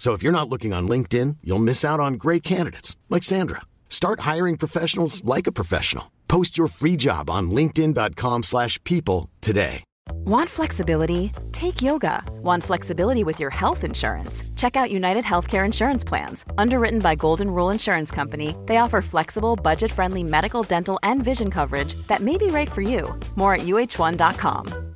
So 0.00 0.14
if 0.14 0.22
you're 0.22 0.32
not 0.32 0.48
looking 0.48 0.72
on 0.72 0.88
LinkedIn, 0.88 1.36
you'll 1.44 1.58
miss 1.58 1.84
out 1.84 2.00
on 2.00 2.14
great 2.14 2.42
candidates 2.42 2.96
like 3.10 3.22
Sandra. 3.22 3.60
Start 3.90 4.20
hiring 4.20 4.56
professionals 4.56 5.22
like 5.24 5.46
a 5.46 5.52
professional. 5.52 6.10
Post 6.26 6.56
your 6.56 6.68
free 6.68 6.96
job 6.96 7.28
on 7.28 7.50
linkedin.com/people 7.50 9.28
today. 9.42 9.84
Want 10.24 10.48
flexibility? 10.48 11.32
Take 11.52 11.82
yoga. 11.82 12.22
Want 12.42 12.64
flexibility 12.64 13.24
with 13.24 13.38
your 13.40 13.50
health 13.50 13.84
insurance? 13.84 14.42
Check 14.56 14.74
out 14.74 14.90
United 14.90 15.24
Healthcare 15.24 15.66
Insurance 15.66 16.02
Plans. 16.02 16.46
Underwritten 16.56 17.00
by 17.00 17.14
Golden 17.14 17.50
Rule 17.50 17.68
Insurance 17.68 18.10
Company, 18.10 18.56
they 18.66 18.78
offer 18.78 19.02
flexible, 19.02 19.54
budget 19.54 19.92
friendly 19.92 20.24
medical, 20.24 20.62
dental, 20.62 20.98
and 21.02 21.22
vision 21.22 21.50
coverage 21.50 21.94
that 22.06 22.20
may 22.20 22.38
be 22.38 22.46
right 22.46 22.70
for 22.72 22.80
you. 22.80 23.14
More 23.36 23.54
at 23.54 23.66
uh1.com. 23.66 24.89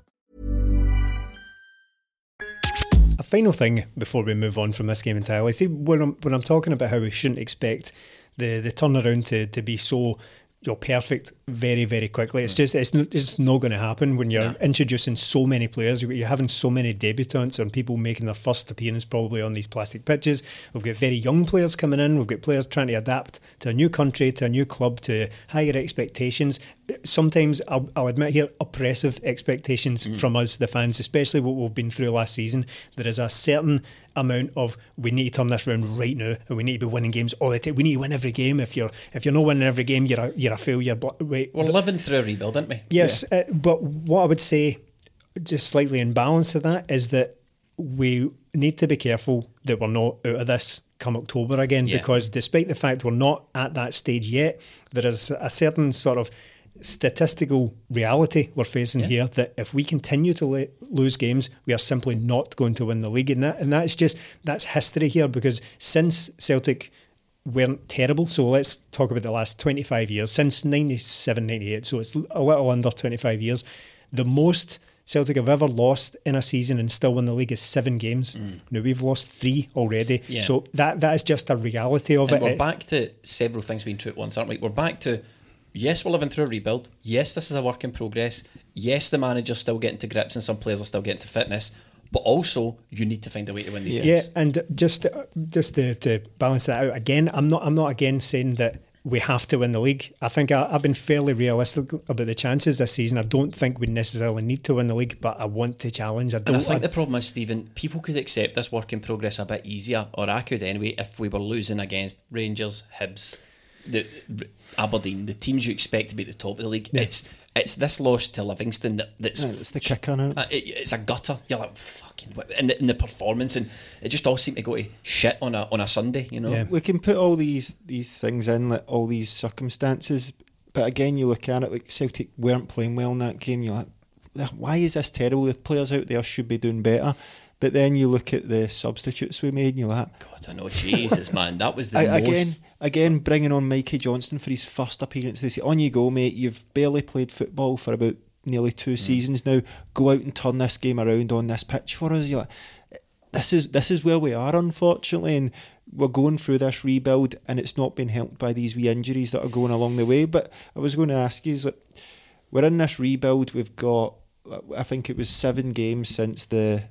A 3.19 3.23
final 3.23 3.53
thing 3.53 3.85
before 3.97 4.25
we 4.25 4.35
move 4.35 4.59
on 4.59 4.73
from 4.73 4.89
this 4.89 5.03
game 5.03 5.17
entirely. 5.17 5.53
See, 5.53 5.67
when 5.67 6.03
I'm, 6.03 6.13
when 6.23 6.35
I'm 6.35 6.43
talking 6.43 6.73
about 6.73 6.91
how 6.91 6.99
we 6.99 7.11
shouldn't 7.11 7.39
expect 7.39 7.93
the, 8.37 8.61
the 8.61 8.73
turnaround 8.73 9.27
to, 9.27 9.47
to 9.47 9.63
be 9.63 9.77
so 9.77 10.19
you 10.63 10.73
know, 10.73 10.77
perfect 10.77 11.33
very, 11.47 11.85
very 11.85 12.09
quickly. 12.09 12.43
It's 12.43 12.55
hmm. 12.55 12.63
just 12.63 12.75
it's 12.75 12.95
not, 12.95 13.15
it's 13.15 13.39
not 13.39 13.59
going 13.59 13.73
to 13.73 13.79
happen 13.79 14.17
when 14.17 14.31
you're 14.31 14.43
Yeah. 14.43 14.55
introducing 14.61 15.15
so 15.15 15.47
many 15.47 15.69
players. 15.69 16.03
You're 16.03 16.27
having 16.27 16.49
so 16.49 16.71
many 16.71 16.95
debutants 16.95 17.59
and 17.59 17.73
people 17.73 17.97
making 17.99 18.27
their 18.27 18.35
first 18.35 18.71
appearance 18.71 19.05
probably 19.05 19.43
on 19.43 19.53
these 19.53 19.67
plastic 19.67 20.07
pitches. 20.07 20.43
We've 20.73 20.83
got 20.83 20.97
very 20.97 21.17
young 21.17 21.45
players 21.45 21.77
coming 21.77 22.01
in. 22.01 22.17
We've 22.19 22.27
got 22.27 22.41
players 22.41 22.67
trying 22.67 22.87
to 22.89 22.95
adapt 22.95 23.41
to 23.61 23.69
a 23.69 23.73
new 23.75 23.91
country, 23.91 24.33
to 24.33 24.47
a 24.47 24.49
new 24.49 24.65
club, 24.65 25.01
to 25.03 25.29
higher 25.49 25.77
expectations. 25.77 26.61
Sometimes 27.03 27.63
I'll, 27.67 27.89
I'll 27.97 28.09
admit 28.09 28.35
here, 28.35 28.49
oppressive 28.61 29.19
expectations 29.23 30.07
from 30.21 30.37
us, 30.37 30.57
the 30.57 30.67
fans, 30.67 31.01
especially 31.01 31.41
what 31.41 31.55
we've 31.57 31.75
been 31.75 31.91
through 31.91 32.11
last 32.11 32.35
season. 32.35 32.67
There 32.97 33.09
is 33.09 33.19
a 33.19 33.29
certain 33.31 33.83
amount 34.17 34.51
of 34.57 34.77
we 34.99 35.11
need 35.11 35.25
to 35.25 35.39
turn 35.39 35.47
this 35.47 35.67
round 35.67 35.99
right 35.99 36.17
now, 36.17 36.35
and 36.49 36.57
we 36.57 36.63
need 36.63 36.81
to 36.81 36.87
be 36.87 36.93
winning 36.93 37.11
games 37.11 37.33
all 37.35 37.51
the 37.51 37.59
time. 37.59 37.75
We 37.75 37.85
need 37.85 37.95
to 37.95 38.01
win 38.01 38.13
every 38.13 38.33
game. 38.33 38.61
If 38.61 38.77
you're 38.77 38.91
if 39.15 39.25
you're 39.25 39.33
not 39.35 39.45
winning 39.45 39.63
every 39.63 39.85
game, 39.85 40.05
you're 40.07 40.21
a, 40.21 40.33
you're 40.37 40.53
a 40.53 40.59
failure. 40.59 40.95
But 40.95 41.23
wait, 41.23 41.55
We're 41.55 41.65
living 41.65 41.97
through 41.99 42.19
a 42.19 42.23
rebuild, 42.23 42.57
aren't 42.57 42.69
we? 42.69 42.83
Yes, 42.91 43.25
uh, 43.33 43.45
but 43.53 43.83
what 43.83 44.23
I 44.23 44.27
would 44.27 44.41
say, 44.41 44.79
just 45.43 45.69
slightly 45.69 46.01
in 46.01 46.13
balance 46.13 46.53
to 46.53 46.61
that, 46.61 46.91
is 46.91 47.09
that 47.09 47.37
we 47.79 48.31
need 48.55 48.79
to 48.79 48.87
be 48.87 48.97
careful 48.97 49.51
that 49.65 49.81
we're 49.81 49.87
not 49.89 50.17
out 50.25 50.37
of 50.37 50.47
this 50.47 50.83
come 50.99 51.17
October 51.17 51.61
again, 51.61 51.89
Yeah. 51.89 51.97
because 51.99 52.29
despite 52.29 52.69
the 52.69 52.75
fact 52.75 53.05
we're 53.05 53.11
not 53.11 53.45
at 53.55 53.75
that 53.75 53.95
stage 53.95 54.29
yet, 54.29 54.61
there 54.93 55.07
is 55.07 55.31
a 55.41 55.51
certain 55.51 55.91
sort 55.91 56.19
of 56.19 56.31
statistical 56.81 57.75
reality 57.91 58.51
we're 58.55 58.65
facing 58.65 59.03
Yeah. 59.03 59.07
here 59.07 59.27
that 59.29 59.55
if 59.57 59.73
we 59.75 59.85
continue 59.85 60.35
to 60.35 60.47
le- 60.47 60.67
lose 60.83 61.17
games, 61.17 61.51
we 61.67 61.73
are 61.75 61.79
simply 61.79 62.15
not 62.15 62.57
going 62.57 62.75
to 62.75 62.87
win 62.87 63.01
the 63.01 63.11
league, 63.11 63.31
and 63.31 63.43
that 63.43 63.61
and 63.61 63.73
that's 63.73 63.97
just 63.97 64.17
that's 64.45 64.65
history 64.67 65.09
here 65.09 65.29
because 65.29 65.61
since 65.79 66.31
Celtic 66.39 66.91
weren't 67.47 67.89
terrible. 67.89 68.27
So 68.27 68.45
let's 68.49 68.77
talk 68.77 69.11
about 69.11 69.23
the 69.23 69.31
last 69.31 69.61
25 69.61 70.11
years, 70.11 70.31
since 70.33 70.65
97, 70.65 71.47
98. 71.47 71.85
So 71.85 71.99
it's 72.01 72.15
a 72.15 72.43
little 72.43 72.71
under 72.71 72.89
25 72.91 73.43
years. 73.43 73.65
The 74.11 74.25
most 74.25 74.79
Celtic 75.05 75.37
have 75.37 75.51
ever 75.51 75.69
lost 75.69 76.17
in 76.25 76.35
a 76.37 76.41
season 76.41 76.79
and 76.81 76.91
still 76.91 77.13
win 77.13 77.27
the 77.27 77.35
league 77.35 77.53
is 77.53 77.61
seven 77.61 77.99
games. 77.99 78.35
Mm. 78.35 78.61
Now 78.71 78.81
we've 78.81 79.03
lost 79.03 79.27
three 79.29 79.69
already. 79.77 80.23
Yeah. 80.27 80.41
So 80.41 80.65
that 80.73 81.01
that 81.03 81.15
is 81.15 81.23
just 81.23 81.51
a 81.51 81.57
reality 81.57 82.17
of 82.17 82.33
And 82.33 82.43
it. 82.43 82.45
we're 82.47 82.57
back 82.57 82.85
to 82.85 83.11
several 83.23 83.61
things 83.63 83.85
being 83.85 83.99
true 83.99 84.13
at 84.13 84.17
once, 84.17 84.39
aren't 84.39 84.49
we? 84.49 84.57
We're 84.57 84.71
back 84.71 85.01
to 85.01 85.21
yes, 85.75 86.05
we're 86.05 86.13
living 86.13 86.31
through 86.31 86.45
a 86.45 86.49
rebuild. 86.49 86.89
Yes, 87.03 87.35
this 87.35 87.51
is 87.51 87.57
a 87.57 87.63
work 87.63 87.85
in 87.85 87.93
progress. 87.93 88.43
Yes, 88.73 89.11
the 89.11 89.19
manager's 89.19 89.59
still 89.59 89.79
getting 89.79 89.99
to 89.99 90.07
grips 90.07 90.35
and 90.37 90.43
some 90.43 90.57
players 90.57 90.81
are 90.81 90.87
still 90.87 91.03
getting 91.03 91.21
to 91.21 91.29
fitness. 91.29 91.73
But 92.13 92.21
also, 92.21 92.79
you 92.91 93.05
need 93.05 93.23
to 93.25 93.31
find 93.31 93.49
a 93.49 93.53
way 93.53 93.65
to 93.65 93.73
win 93.73 93.85
these 93.85 93.99
Yeah, 93.99 94.05
games. 94.21 94.29
and 94.37 94.63
just 94.75 95.05
uh, 95.07 95.25
just 95.49 95.75
to, 95.75 95.95
to 95.97 96.21
balance 96.39 96.67
that 96.67 96.85
out 96.85 96.97
again, 96.97 97.29
I'm 97.35 97.49
not 97.49 97.63
I'm 97.65 97.75
not 97.75 97.91
again 97.91 98.21
saying 98.21 98.55
that 98.55 98.81
we 99.03 99.19
have 99.19 99.47
to 99.49 99.59
win 99.59 99.73
the 99.73 99.81
league. 99.81 100.15
I 100.23 100.29
think 100.29 100.51
I, 100.53 100.67
I've 100.71 100.81
been 100.81 100.95
fairly 100.95 101.33
realistic 101.35 101.93
about 101.93 102.27
the 102.27 102.35
chances 102.35 102.79
this 102.79 102.93
season. 102.93 103.19
I 103.19 103.23
don't 103.23 103.53
think 103.55 103.79
we 103.81 103.87
necessarily 103.87 104.43
need 104.43 104.63
to 104.65 104.75
win 104.77 104.87
the 104.87 104.95
league, 104.95 105.19
but 105.21 105.39
I 105.41 105.45
want 105.45 105.81
to 105.81 105.91
challenge. 105.91 106.35
I 106.35 106.39
don't 106.39 106.57
I 106.57 106.61
think 106.61 106.77
I- 106.77 106.87
the 106.87 106.89
problem 106.89 107.17
is, 107.17 107.27
Stephen, 107.27 107.69
people 107.75 108.01
could 108.01 108.17
accept 108.17 108.55
this 108.55 108.71
work 108.73 108.93
in 108.93 109.01
progress 109.01 109.39
a 109.41 109.45
bit 109.45 109.67
easier, 109.67 110.07
or 110.15 110.31
I 110.31 110.43
could 110.43 110.63
anyway, 110.63 110.95
if 110.97 111.19
we 111.21 111.29
were 111.29 111.41
losing 111.41 111.81
against 111.81 112.23
Rangers, 112.31 112.85
Hibs, 113.01 113.37
the 113.87 114.07
Aberdeen, 114.79 115.27
the 115.27 115.35
teams 115.35 115.67
you 115.67 115.73
expect 115.73 116.11
to 116.11 116.17
be 116.17 116.23
at 116.23 116.27
the 116.29 116.35
top 116.35 116.59
of 116.59 116.65
the 116.65 116.69
league. 116.69 116.89
It's 116.93 117.23
it's 117.57 117.77
this 117.77 118.01
loss 118.01 118.27
to 118.29 118.43
Livingston 118.43 118.97
that, 118.97 119.11
that's 119.21 119.43
Yeah, 119.43 119.49
it's 119.49 119.71
the 119.71 119.79
kick 119.81 120.09
on 120.09 120.19
it. 120.19 120.37
Uh, 120.37 120.45
it- 120.51 120.69
it's 120.77 120.93
a 120.93 120.99
gutter. 120.99 121.39
You're 121.49 121.61
like 121.61 121.77
fucking, 121.77 122.33
and 122.59 122.69
the, 122.71 122.79
and 122.81 122.89
the 122.89 122.95
performance, 122.95 123.55
and 123.55 123.71
it 124.03 124.09
just 124.09 124.27
all 124.27 124.37
seemed 124.37 124.57
to 124.57 124.63
go 124.65 124.75
to 124.77 124.85
shit 125.05 125.39
on 125.41 125.55
a 125.55 125.69
on 125.71 125.81
a 125.81 125.87
Sunday. 125.87 126.27
You 126.33 126.41
know, 126.41 126.51
Yeah. 126.51 126.65
we 126.65 126.81
can 126.81 126.99
put 126.99 127.17
all 127.17 127.37
these 127.37 127.77
these 127.87 128.19
things 128.19 128.49
in, 128.49 128.69
like 128.71 128.83
all 128.89 129.07
these 129.07 129.31
circumstances. 129.31 130.33
But 130.73 130.87
again, 130.89 131.17
you 131.17 131.27
look 131.27 131.49
at 131.49 131.63
it 131.63 131.71
like 131.71 131.91
Celtic 131.91 132.29
weren't 132.37 132.69
playing 132.69 132.97
well 132.97 133.13
in 133.13 133.19
that 133.19 133.39
game. 133.39 133.63
You're 133.63 133.87
like, 134.35 134.51
why 134.51 134.77
is 134.79 134.95
this 134.95 135.11
terrible? 135.11 135.45
The 135.45 135.55
players 135.55 135.93
out 135.93 136.09
there 136.09 136.23
should 136.25 136.49
be 136.49 136.59
doing 136.59 136.83
better. 136.83 137.15
But 137.61 137.73
then 137.73 137.95
you 137.95 138.09
look 138.09 138.35
at 138.35 138.49
the 138.49 138.69
substitutes 138.69 139.41
we 139.41 139.53
made, 139.53 139.69
and 139.69 139.79
you're 139.79 139.89
like, 139.89 140.19
God, 140.19 140.47
I 140.49 140.53
know, 140.55 140.69
Jesus, 140.69 141.33
man, 141.33 141.57
that 141.59 141.77
was 141.77 141.93
the 141.93 141.99
I, 142.01 142.07
most. 142.21 142.29
again, 142.29 142.57
again, 142.81 143.19
bringing 143.19 143.53
on 143.53 143.69
Mikey 143.69 143.99
Johnston 143.99 144.39
for 144.39 144.51
his 144.51 144.65
first 144.65 145.03
appearance. 145.03 145.41
They 145.41 145.49
say, 145.49 145.61
on 145.63 145.79
you 145.79 145.91
go, 145.91 146.11
mate. 146.11 146.35
You've 146.35 146.65
barely 146.75 147.03
played 147.03 147.33
football 147.33 147.77
for 147.77 147.93
about 147.93 148.17
nearly 148.45 148.73
two 148.73 148.95
mm. 148.95 148.99
seasons 148.99 149.47
now. 149.47 149.61
Go 149.95 150.11
out 150.11 150.21
and 150.21 150.35
turn 150.35 150.59
this 150.59 150.77
game 150.77 151.01
around 151.01 151.33
on 151.33 151.47
this 151.47 151.65
pitch 151.65 151.97
for 151.97 152.13
us. 152.13 152.29
You're 152.29 152.41
like, 152.41 152.51
this 153.33 153.53
is 153.53 153.69
this 153.73 153.91
is 153.91 154.05
where 154.05 154.19
we 154.19 154.33
are, 154.33 154.55
unfortunately, 154.55 155.37
and 155.37 155.51
we're 155.93 156.09
going 156.09 156.39
through 156.39 156.59
this 156.59 156.85
rebuild, 156.85 157.35
and 157.49 157.59
it's 157.59 157.77
not 157.77 157.97
been 157.97 158.09
helped 158.09 158.39
by 158.39 158.53
these 158.53 158.77
wee 158.77 158.89
injuries 158.89 159.33
that 159.33 159.45
are 159.45 159.49
going 159.49 159.73
along 159.73 159.97
the 159.97 160.07
way. 160.07 160.25
But 160.25 160.53
I 160.77 160.81
was 160.81 160.95
going 160.95 161.09
to 161.09 161.15
ask 161.15 161.45
you, 161.45 161.53
is 161.53 161.65
like, 161.65 161.79
we're 162.51 162.65
in 162.65 162.79
this 162.79 162.99
rebuild. 162.99 163.53
We've 163.53 163.75
got, 163.75 164.15
I 164.77 164.83
think 164.85 165.11
it 165.11 165.17
was 165.17 165.29
seven 165.29 165.73
games 165.73 166.09
since 166.09 166.47
the 166.47 166.85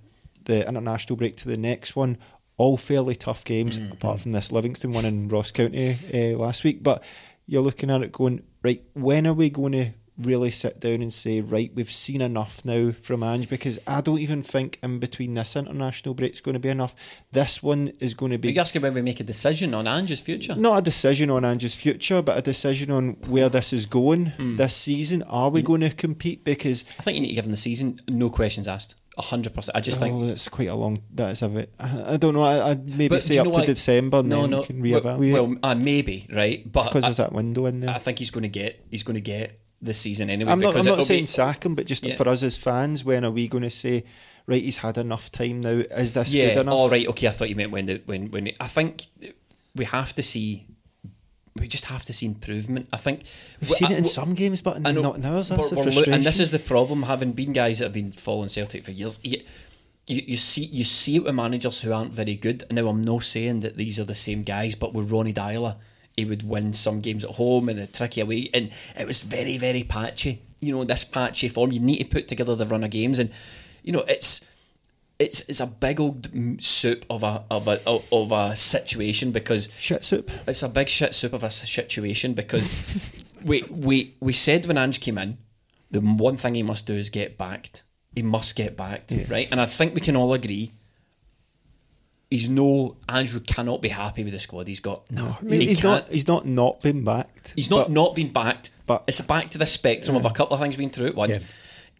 the 0.46 0.68
international 0.68 1.16
break 1.16 1.38
to 1.38 1.48
the 1.48 1.58
next 1.58 1.96
one. 1.96 2.18
All 2.58 2.78
fairly 2.78 3.16
tough 3.16 3.44
games, 3.44 3.78
apart 3.78 4.20
from 4.20 4.32
this 4.32 4.52
Livingston 4.52 4.92
one 4.94 5.06
in 5.06 5.28
Ross 5.28 5.52
County 5.52 5.98
uh, 6.14 6.38
last 6.38 6.64
week. 6.64 6.84
But 6.84 7.04
you're 7.48 7.64
looking 7.64 7.90
at 7.90 8.02
it 8.04 8.12
going, 8.12 8.44
right, 8.64 8.84
when 8.94 9.26
are 9.26 9.34
we 9.34 9.50
going 9.50 9.72
to 9.74 9.90
really 10.20 10.52
sit 10.52 10.80
down 10.80 11.02
and 11.02 11.12
say, 11.12 11.42
right, 11.42 11.72
we've 11.74 11.92
seen 11.92 12.22
enough 12.22 12.64
now 12.64 12.92
from 12.92 13.24
Ange? 13.24 13.50
Because 13.50 13.80
I 13.88 14.02
don't 14.02 14.20
even 14.20 14.44
think 14.44 14.78
in 14.84 15.00
between 15.00 15.34
this 15.34 15.56
international 15.56 16.14
break 16.14 16.34
is 16.34 16.42
going 16.42 16.54
to 16.54 16.60
be 16.60 16.70
enough. 16.70 16.94
This 17.32 17.64
one 17.64 17.88
is 18.00 18.14
going 18.14 18.30
to 18.30 18.36
Are 18.36 18.38
be 18.38 18.54
you 18.54 18.62
asking 18.62 18.84
when 18.84 18.94
we 18.94 19.02
make 19.02 19.20
a 19.20 19.24
decision 19.24 19.74
on 19.74 19.88
Ange's 19.88 20.20
future? 20.20 20.54
not 20.54 20.78
a 20.78 20.82
decision 20.84 21.32
on 21.32 21.44
Ange's 21.44 21.74
future, 21.74 22.22
but 22.22 22.38
a 22.38 22.42
decision 22.44 22.92
on 22.92 23.14
where 23.28 23.50
this 23.50 23.74
is 23.74 23.88
going 23.88 24.32
this 24.38 24.76
season. 24.76 25.24
Are 25.24 25.50
we 25.50 25.64
going 25.64 25.82
to 25.82 25.90
compete? 25.90 26.44
Because 26.44 26.86
I 27.00 27.02
think 27.02 27.16
you 27.16 27.22
need 27.24 27.30
to 27.30 27.36
give 27.36 27.46
him 27.46 27.52
the 27.52 27.58
season, 27.58 28.00
no 28.08 28.30
questions 28.30 28.68
asked, 28.68 28.94
hundred 29.18 29.54
percent. 29.54 29.78
I 29.78 29.82
just 29.82 30.00
think 30.00 30.16
oh, 30.16 30.26
that's 30.26 30.48
quite 30.50 30.70
a 30.70 30.76
long. 30.76 30.98
That 31.14 31.32
is 31.32 31.42
a 31.42 31.50
bit. 31.50 31.74
I, 31.80 32.18
don't 32.18 32.34
know. 32.34 32.44
I, 32.44 32.72
I'd 32.72 32.98
maybe 32.98 33.20
say 33.20 33.38
up 33.38 33.52
to? 33.54 33.66
December, 33.66 34.18
and 34.20 34.30
no, 34.30 34.42
then 34.42 34.50
no. 34.50 34.60
we 34.60 34.66
can 34.66 34.82
well, 34.82 35.02
reevaluate. 35.02 35.34
well, 35.34 35.56
uh, 35.64 35.76
maybe 35.76 36.28
right, 36.32 36.72
but 36.72 36.86
because 36.86 37.04
I, 37.04 37.08
there's 37.08 37.18
that 37.18 37.34
window 37.34 37.66
in 37.68 37.80
there. 37.80 37.92
I 37.92 38.00
think 38.00 38.20
he's 38.20 38.32
going 38.32 38.44
to 38.44 38.50
get 38.50 38.84
he's 38.90 39.04
going 39.04 39.16
to 39.16 39.22
get 39.22 39.60
this 39.82 40.00
season 40.00 40.30
anyway. 40.30 40.52
I'm 40.52 40.60
not. 40.60 40.74
because 40.74 40.88
I'm 40.88 40.98
not 40.98 41.06
saying 41.06 41.24
be, 41.24 41.28
sack 41.28 41.66
him, 41.66 41.76
but 41.76 41.86
just 41.86 42.06
Yeah. 42.06 42.16
for 42.16 42.28
us 42.28 42.42
as 42.42 42.58
fans, 42.58 43.04
when 43.04 43.26
are 43.26 43.32
we 43.32 43.48
going 43.48 43.64
to 43.64 43.70
say, 43.70 44.04
right, 44.48 44.62
he's 44.62 44.78
had 44.78 44.98
enough 44.98 45.32
time 45.32 45.62
now. 45.62 45.70
Is 45.70 46.14
this 46.14 46.34
yeah. 46.34 46.54
good 46.54 46.62
enough? 46.62 46.74
All 46.74 46.90
right. 46.90 47.08
Okay. 47.08 47.28
I 47.28 47.32
thought 47.32 47.50
you 47.50 47.56
meant 47.56 47.72
when 47.72 47.86
the 47.86 48.02
when 48.06 48.32
when 48.32 48.52
I 48.60 48.68
think 48.68 49.04
we 49.76 49.86
have 49.86 50.14
to 50.14 50.24
see. 50.24 50.68
We 51.60 51.68
just 51.68 51.86
have 51.86 52.04
to 52.06 52.14
see 52.14 52.26
improvement. 52.26 52.88
I 52.92 52.98
think 52.98 53.24
We've 53.62 53.70
seen 53.70 53.90
I- 53.90 53.94
it 53.94 53.98
in 54.00 54.06
some 54.06 54.34
games, 54.34 54.62
but 54.62 54.82
know, 54.82 54.92
not 54.92 55.18
in 55.18 55.26
ours. 55.26 55.50
That's 55.50 55.70
the 55.70 55.76
we're 55.76 55.84
frustration. 55.84 56.14
and 56.14 56.24
this 56.24 56.40
is 56.40 56.52
the 56.52 56.60
problem. 56.60 57.04
Having 57.04 57.34
been 57.34 57.54
guys 57.54 57.80
that 57.80 57.86
have 57.86 57.94
been 57.94 58.12
following 58.12 58.50
Celtic 58.50 58.84
for 58.84 58.92
years, 58.92 59.20
you, 59.24 59.42
you, 60.08 60.24
you 60.28 60.38
see 60.38 60.66
you 60.66 60.84
see 60.84 61.18
it 61.18 61.24
with 61.26 61.36
managers 61.36 61.82
who 61.82 61.92
aren't 61.92 62.14
very 62.14 62.36
good. 62.36 62.64
Now 62.72 62.88
I'm 62.88 63.02
not 63.02 63.24
saying 63.24 63.60
that 63.60 63.78
these 63.78 64.00
are 64.00 64.04
the 64.04 64.16
same 64.16 64.44
guys, 64.44 64.74
but 64.74 64.94
with 64.96 65.12
Ronny 65.12 65.32
Deila, 65.32 65.76
he 66.18 66.26
would 66.26 66.48
win 66.48 66.74
some 66.74 67.02
games 67.02 67.24
at 67.24 67.32
home 67.32 67.70
and 67.70 67.78
the 67.78 67.86
tricky 67.88 68.22
away, 68.22 68.50
and 68.54 68.72
it 68.98 69.06
was 69.06 69.22
very 69.24 69.58
very 69.60 69.84
patchy. 69.84 70.42
You 70.60 70.74
know 70.74 70.84
this 70.86 71.06
patchy 71.06 71.50
form. 71.50 71.72
You 71.72 71.80
need 71.80 72.00
to 72.00 72.06
put 72.06 72.28
together 72.28 72.56
the 72.56 72.66
run 72.66 72.84
of 72.84 72.90
games, 72.90 73.20
and 73.20 73.30
you 73.84 73.92
know 73.94 74.04
it's. 74.08 74.44
It's, 75.20 75.42
it's 75.42 75.60
a 75.60 75.68
big 75.68 76.00
old 76.00 76.28
soup 76.62 77.06
of 77.10 77.24
a 77.24 77.44
of 77.50 77.68
a 77.68 77.80
of 78.12 78.32
a 78.32 78.56
situation 78.56 79.32
because 79.32 79.70
shit 79.78 80.04
soup. 80.04 80.32
it's 80.48 80.64
a 80.64 80.68
big 80.70 80.90
shit 80.90 81.14
soup 81.14 81.34
of 81.34 81.44
a 81.44 81.52
situation 81.52 82.34
because 82.34 82.70
we 83.46 83.62
we 83.70 84.16
we 84.20 84.34
said 84.34 84.66
when 84.66 84.78
Ange 84.78 85.00
came 85.00 85.18
in, 85.20 85.38
the 85.92 86.02
one 86.02 86.36
thing 86.36 86.56
he 86.56 86.64
must 86.64 86.88
do 86.88 86.94
is 86.96 87.10
get 87.10 87.38
backed. 87.38 87.84
He 88.16 88.22
must 88.24 88.56
get 88.56 88.76
backed, 88.76 89.14
right? 89.30 89.48
And 89.52 89.62
I 89.62 89.66
think 89.66 89.94
we 89.96 90.02
can 90.02 90.16
all 90.16 90.34
agree. 90.34 90.72
He's 92.30 92.50
no 92.50 92.98
Andrew 93.08 93.40
cannot 93.40 93.82
be 93.82 93.90
happy 93.90 94.24
with 94.24 94.34
the 94.34 94.40
squad 94.40 94.68
he's 94.68 94.80
got. 94.80 95.10
No, 95.12 95.38
I 95.42 95.46
He 95.56 95.68
he's 95.68 95.80
can't- 95.82 96.06
not. 96.06 96.10
He's 96.10 96.28
not 96.28 96.48
not 96.48 96.82
been 96.82 97.04
backed. 97.04 97.54
He's 97.56 97.70
not 97.70 97.86
but- 97.88 97.92
not 97.92 98.16
been 98.16 98.32
backed, 98.34 98.72
but- 98.88 99.04
it's 99.08 99.22
back 99.22 99.52
to 99.52 99.58
the 99.60 99.68
spectrum 99.68 100.16
of 100.16 100.26
a 100.26 100.32
couple 100.32 100.56
of 100.56 100.62
things 100.62 100.76
being 100.76 100.90
through 100.90 101.08
at 101.10 101.16
once. 101.16 101.38
Yeah. 101.38 101.44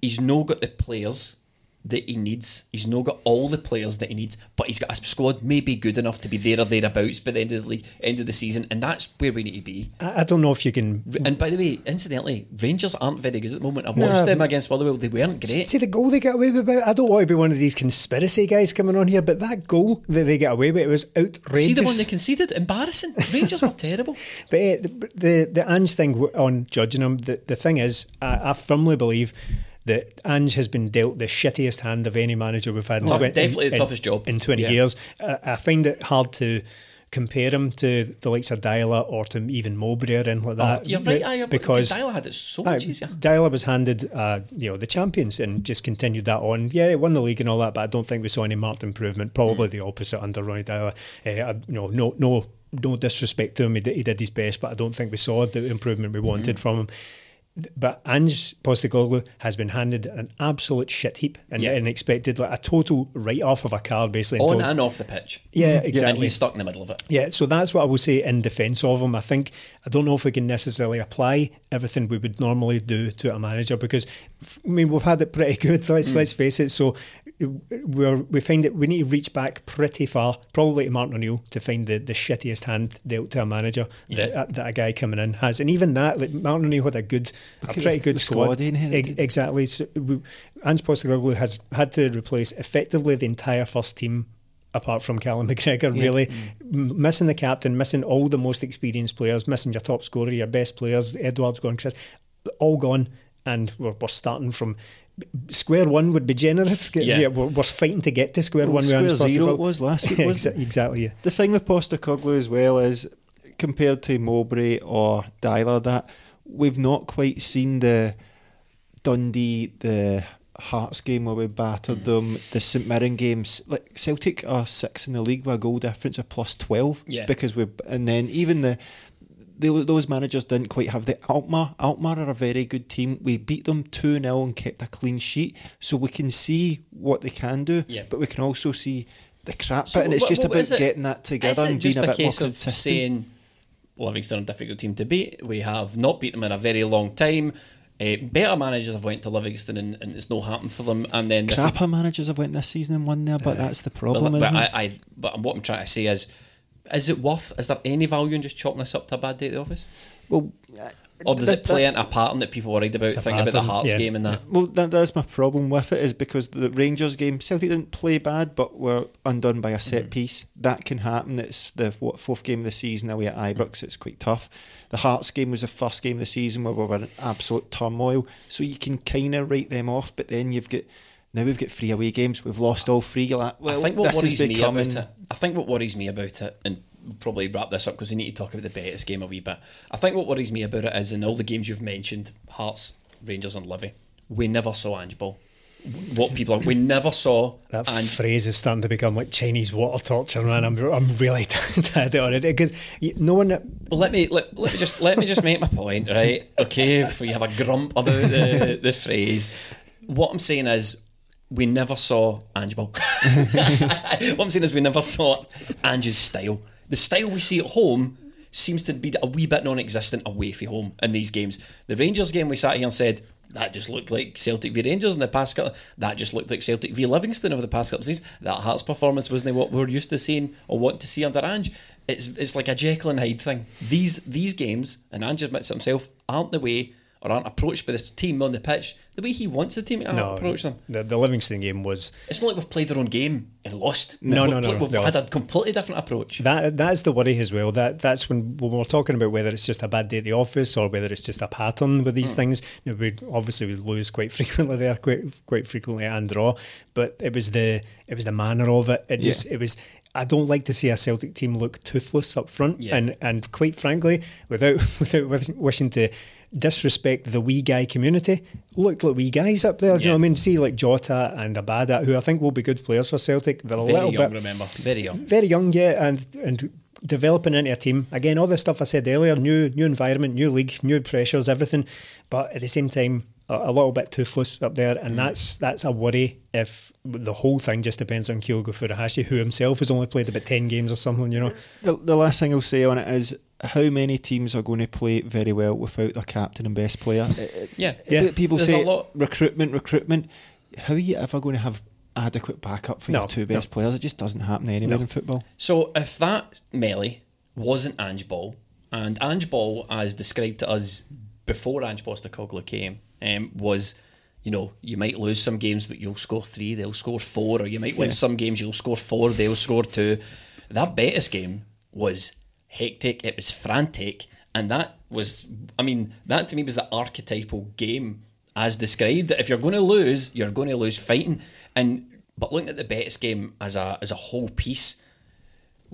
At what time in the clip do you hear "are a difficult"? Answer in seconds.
144.40-144.80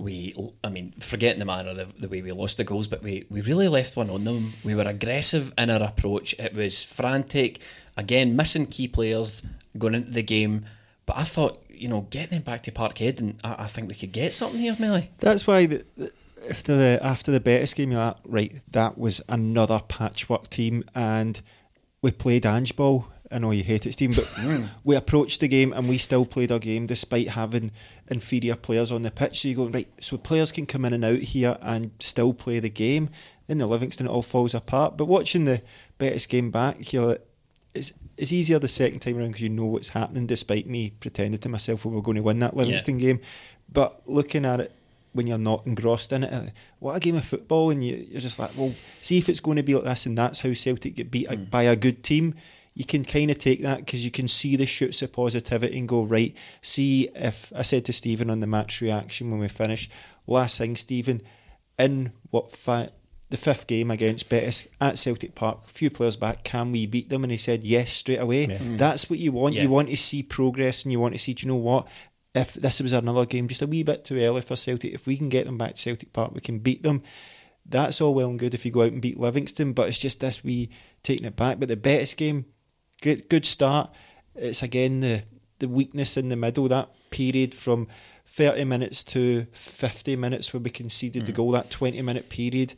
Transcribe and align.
we, 0.00 0.34
I 0.64 0.70
mean, 0.70 0.92
forgetting 0.98 1.38
the 1.38 1.44
manner 1.44 1.74
the, 1.74 1.86
the 1.98 2.08
way 2.08 2.22
we 2.22 2.32
lost 2.32 2.56
the 2.56 2.64
goals, 2.64 2.88
but 2.88 3.02
we, 3.02 3.26
we 3.28 3.42
really 3.42 3.68
left 3.68 3.96
one 3.96 4.10
on 4.10 4.24
them. 4.24 4.54
We 4.64 4.74
were 4.74 4.84
aggressive 4.84 5.52
in 5.58 5.68
our 5.70 5.82
approach. 5.82 6.34
It 6.38 6.54
was 6.54 6.82
frantic. 6.82 7.60
Again, 7.96 8.34
missing 8.34 8.66
key 8.66 8.88
players 8.88 9.42
going 9.76 9.94
into 9.94 10.10
the 10.10 10.22
game. 10.22 10.64
But 11.04 11.18
I 11.18 11.24
thought, 11.24 11.62
you 11.68 11.88
know, 11.88 12.06
get 12.10 12.30
them 12.30 12.42
back 12.42 12.62
to 12.64 12.72
Parkhead, 12.72 13.20
and 13.20 13.38
I, 13.44 13.64
I 13.64 13.66
think 13.66 13.88
we 13.88 13.94
could 13.94 14.12
get 14.12 14.32
something 14.32 14.60
here, 14.60 14.76
Melly. 14.78 15.10
That's 15.18 15.46
why 15.46 15.66
the, 15.66 15.84
the, 15.96 16.12
after 16.48 16.76
the 16.76 16.98
after 17.02 17.30
the 17.30 17.40
Betis 17.40 17.74
game, 17.74 17.92
you're 17.92 18.00
like, 18.00 18.16
right, 18.24 18.52
that 18.72 18.98
was 18.98 19.20
another 19.28 19.80
patchwork 19.86 20.48
team, 20.48 20.84
and 20.94 21.40
we 22.02 22.10
played 22.10 22.46
Ange 22.46 22.76
Ball. 22.76 23.06
I 23.32 23.38
know 23.38 23.52
you 23.52 23.62
hate 23.62 23.86
it, 23.86 23.92
Stephen, 23.92 24.16
but 24.16 24.24
mm. 24.42 24.68
we 24.82 24.96
approached 24.96 25.40
the 25.40 25.46
game 25.46 25.72
and 25.72 25.88
we 25.88 25.98
still 25.98 26.26
played 26.26 26.50
our 26.50 26.58
game 26.58 26.86
despite 26.86 27.28
having 27.28 27.70
inferior 28.08 28.56
players 28.56 28.90
on 28.90 29.02
the 29.02 29.10
pitch. 29.12 29.42
So 29.42 29.48
you 29.48 29.54
go 29.54 29.68
right, 29.68 29.88
so 30.00 30.18
players 30.18 30.50
can 30.50 30.66
come 30.66 30.84
in 30.84 30.92
and 30.92 31.04
out 31.04 31.20
here 31.20 31.56
and 31.62 31.92
still 32.00 32.34
play 32.34 32.58
the 32.58 32.70
game. 32.70 33.10
In 33.46 33.58
the 33.58 33.66
Livingston, 33.66 34.06
it 34.06 34.10
all 34.10 34.22
falls 34.22 34.54
apart. 34.54 34.96
But 34.96 35.06
watching 35.06 35.44
the 35.44 35.62
Betis 35.98 36.26
game 36.26 36.50
back, 36.50 36.92
you're 36.92 37.06
like, 37.06 37.26
it's 37.74 37.92
it's 38.16 38.32
easier 38.32 38.58
the 38.58 38.68
second 38.68 39.00
time 39.00 39.16
around 39.16 39.28
because 39.28 39.42
you 39.42 39.48
know 39.48 39.64
what's 39.66 39.88
happening. 39.88 40.26
Despite 40.26 40.66
me 40.66 40.90
pretending 40.98 41.40
to 41.40 41.48
myself 41.48 41.84
we 41.84 41.92
were 41.92 42.02
going 42.02 42.16
to 42.16 42.22
win 42.22 42.40
that 42.40 42.56
Livingston 42.56 42.98
game, 42.98 43.20
but 43.72 44.02
looking 44.06 44.44
at 44.44 44.60
it 44.60 44.72
when 45.12 45.26
you're 45.26 45.38
not 45.38 45.66
engrossed 45.66 46.12
in 46.12 46.24
it, 46.24 46.32
uh, 46.32 46.42
what 46.78 46.96
a 46.96 47.00
game 47.00 47.16
of 47.16 47.24
football, 47.24 47.70
and 47.70 47.84
you, 47.84 48.06
you're 48.10 48.20
just 48.20 48.38
like, 48.38 48.50
well, 48.56 48.74
see 49.00 49.18
if 49.18 49.28
it's 49.28 49.40
going 49.40 49.56
to 49.56 49.62
be 49.62 49.74
like 49.74 49.84
this, 49.84 50.06
and 50.06 50.16
that's 50.16 50.40
how 50.40 50.52
Celtic 50.54 50.94
get 50.94 51.10
beat 51.10 51.28
Mm. 51.28 51.50
by 51.50 51.64
a 51.64 51.76
good 51.76 52.02
team. 52.04 52.34
You 52.74 52.84
can 52.84 53.04
kind 53.04 53.30
of 53.30 53.38
take 53.38 53.62
that 53.62 53.78
because 53.78 54.04
you 54.04 54.10
can 54.12 54.28
see 54.28 54.54
the 54.56 54.64
shoots 54.66 55.02
of 55.02 55.12
positivity 55.12 55.76
and 55.78 55.88
go 55.88 56.04
right. 56.04 56.34
See 56.62 57.08
if 57.14 57.52
I 57.54 57.62
said 57.62 57.84
to 57.86 57.92
Stephen 57.92 58.30
on 58.30 58.40
the 58.40 58.46
match 58.46 58.80
reaction 58.80 59.30
when 59.30 59.40
we 59.40 59.48
finished 59.48 59.90
last 60.26 60.56
thing, 60.58 60.76
Stephen, 60.76 61.20
in 61.78 62.12
what 62.30 62.52
fi- 62.52 62.90
the 63.30 63.36
fifth 63.36 63.66
game 63.66 63.90
against 63.90 64.28
Betis 64.28 64.68
at 64.80 64.98
Celtic 64.98 65.34
Park, 65.34 65.64
a 65.64 65.68
few 65.68 65.90
players 65.90 66.16
back, 66.16 66.42
can 66.44 66.72
we 66.72 66.86
beat 66.86 67.08
them? 67.08 67.22
And 67.24 67.30
he 67.30 67.36
said 67.36 67.64
yes 67.64 67.92
straight 67.92 68.18
away. 68.20 68.46
That's 68.46 69.10
what 69.10 69.18
you 69.18 69.32
want. 69.32 69.54
Yeah. 69.56 69.62
You 69.62 69.70
want 69.70 69.88
to 69.88 69.96
see 69.96 70.22
progress, 70.22 70.84
and 70.84 70.92
you 70.92 71.00
want 71.00 71.14
to 71.14 71.18
see. 71.18 71.34
Do 71.34 71.46
you 71.46 71.52
know 71.52 71.58
what? 71.58 71.86
If 72.34 72.54
this 72.54 72.80
was 72.80 72.92
another 72.92 73.26
game, 73.26 73.48
just 73.48 73.62
a 73.62 73.66
wee 73.66 73.82
bit 73.82 74.04
too 74.04 74.20
early 74.20 74.40
for 74.40 74.56
Celtic, 74.56 74.92
if 74.92 75.06
we 75.06 75.16
can 75.16 75.28
get 75.28 75.46
them 75.46 75.58
back 75.58 75.74
to 75.74 75.80
Celtic 75.80 76.12
Park, 76.12 76.32
we 76.32 76.40
can 76.40 76.60
beat 76.60 76.82
them. 76.82 77.02
That's 77.66 78.00
all 78.00 78.14
well 78.14 78.30
and 78.30 78.38
good 78.38 78.54
if 78.54 78.64
you 78.64 78.70
go 78.70 78.82
out 78.82 78.92
and 78.92 79.02
beat 79.02 79.18
Livingston, 79.18 79.72
but 79.72 79.88
it's 79.88 79.98
just 79.98 80.20
this 80.20 80.42
wee 80.44 80.70
taking 81.02 81.26
it 81.26 81.36
back. 81.36 81.58
But 81.58 81.68
the 81.68 81.76
Betis 81.76 82.14
game, 82.14 82.46
good 83.02 83.28
good 83.28 83.46
start. 83.46 83.90
It's 84.34 84.62
again 84.62 85.00
the 85.00 85.22
the 85.58 85.68
weakness 85.68 86.16
in 86.16 86.28
the 86.28 86.36
middle. 86.36 86.68
That 86.68 86.88
period 87.10 87.54
from 87.54 87.88
thirty 88.24 88.64
minutes 88.64 89.04
to 89.04 89.46
fifty 89.52 90.16
minutes 90.16 90.52
where 90.52 90.60
we 90.60 90.70
conceded 90.70 91.26
the 91.26 91.32
hmm. 91.32 91.36
goal. 91.36 91.50
That 91.52 91.70
twenty 91.70 92.00
minute 92.02 92.28
period. 92.28 92.74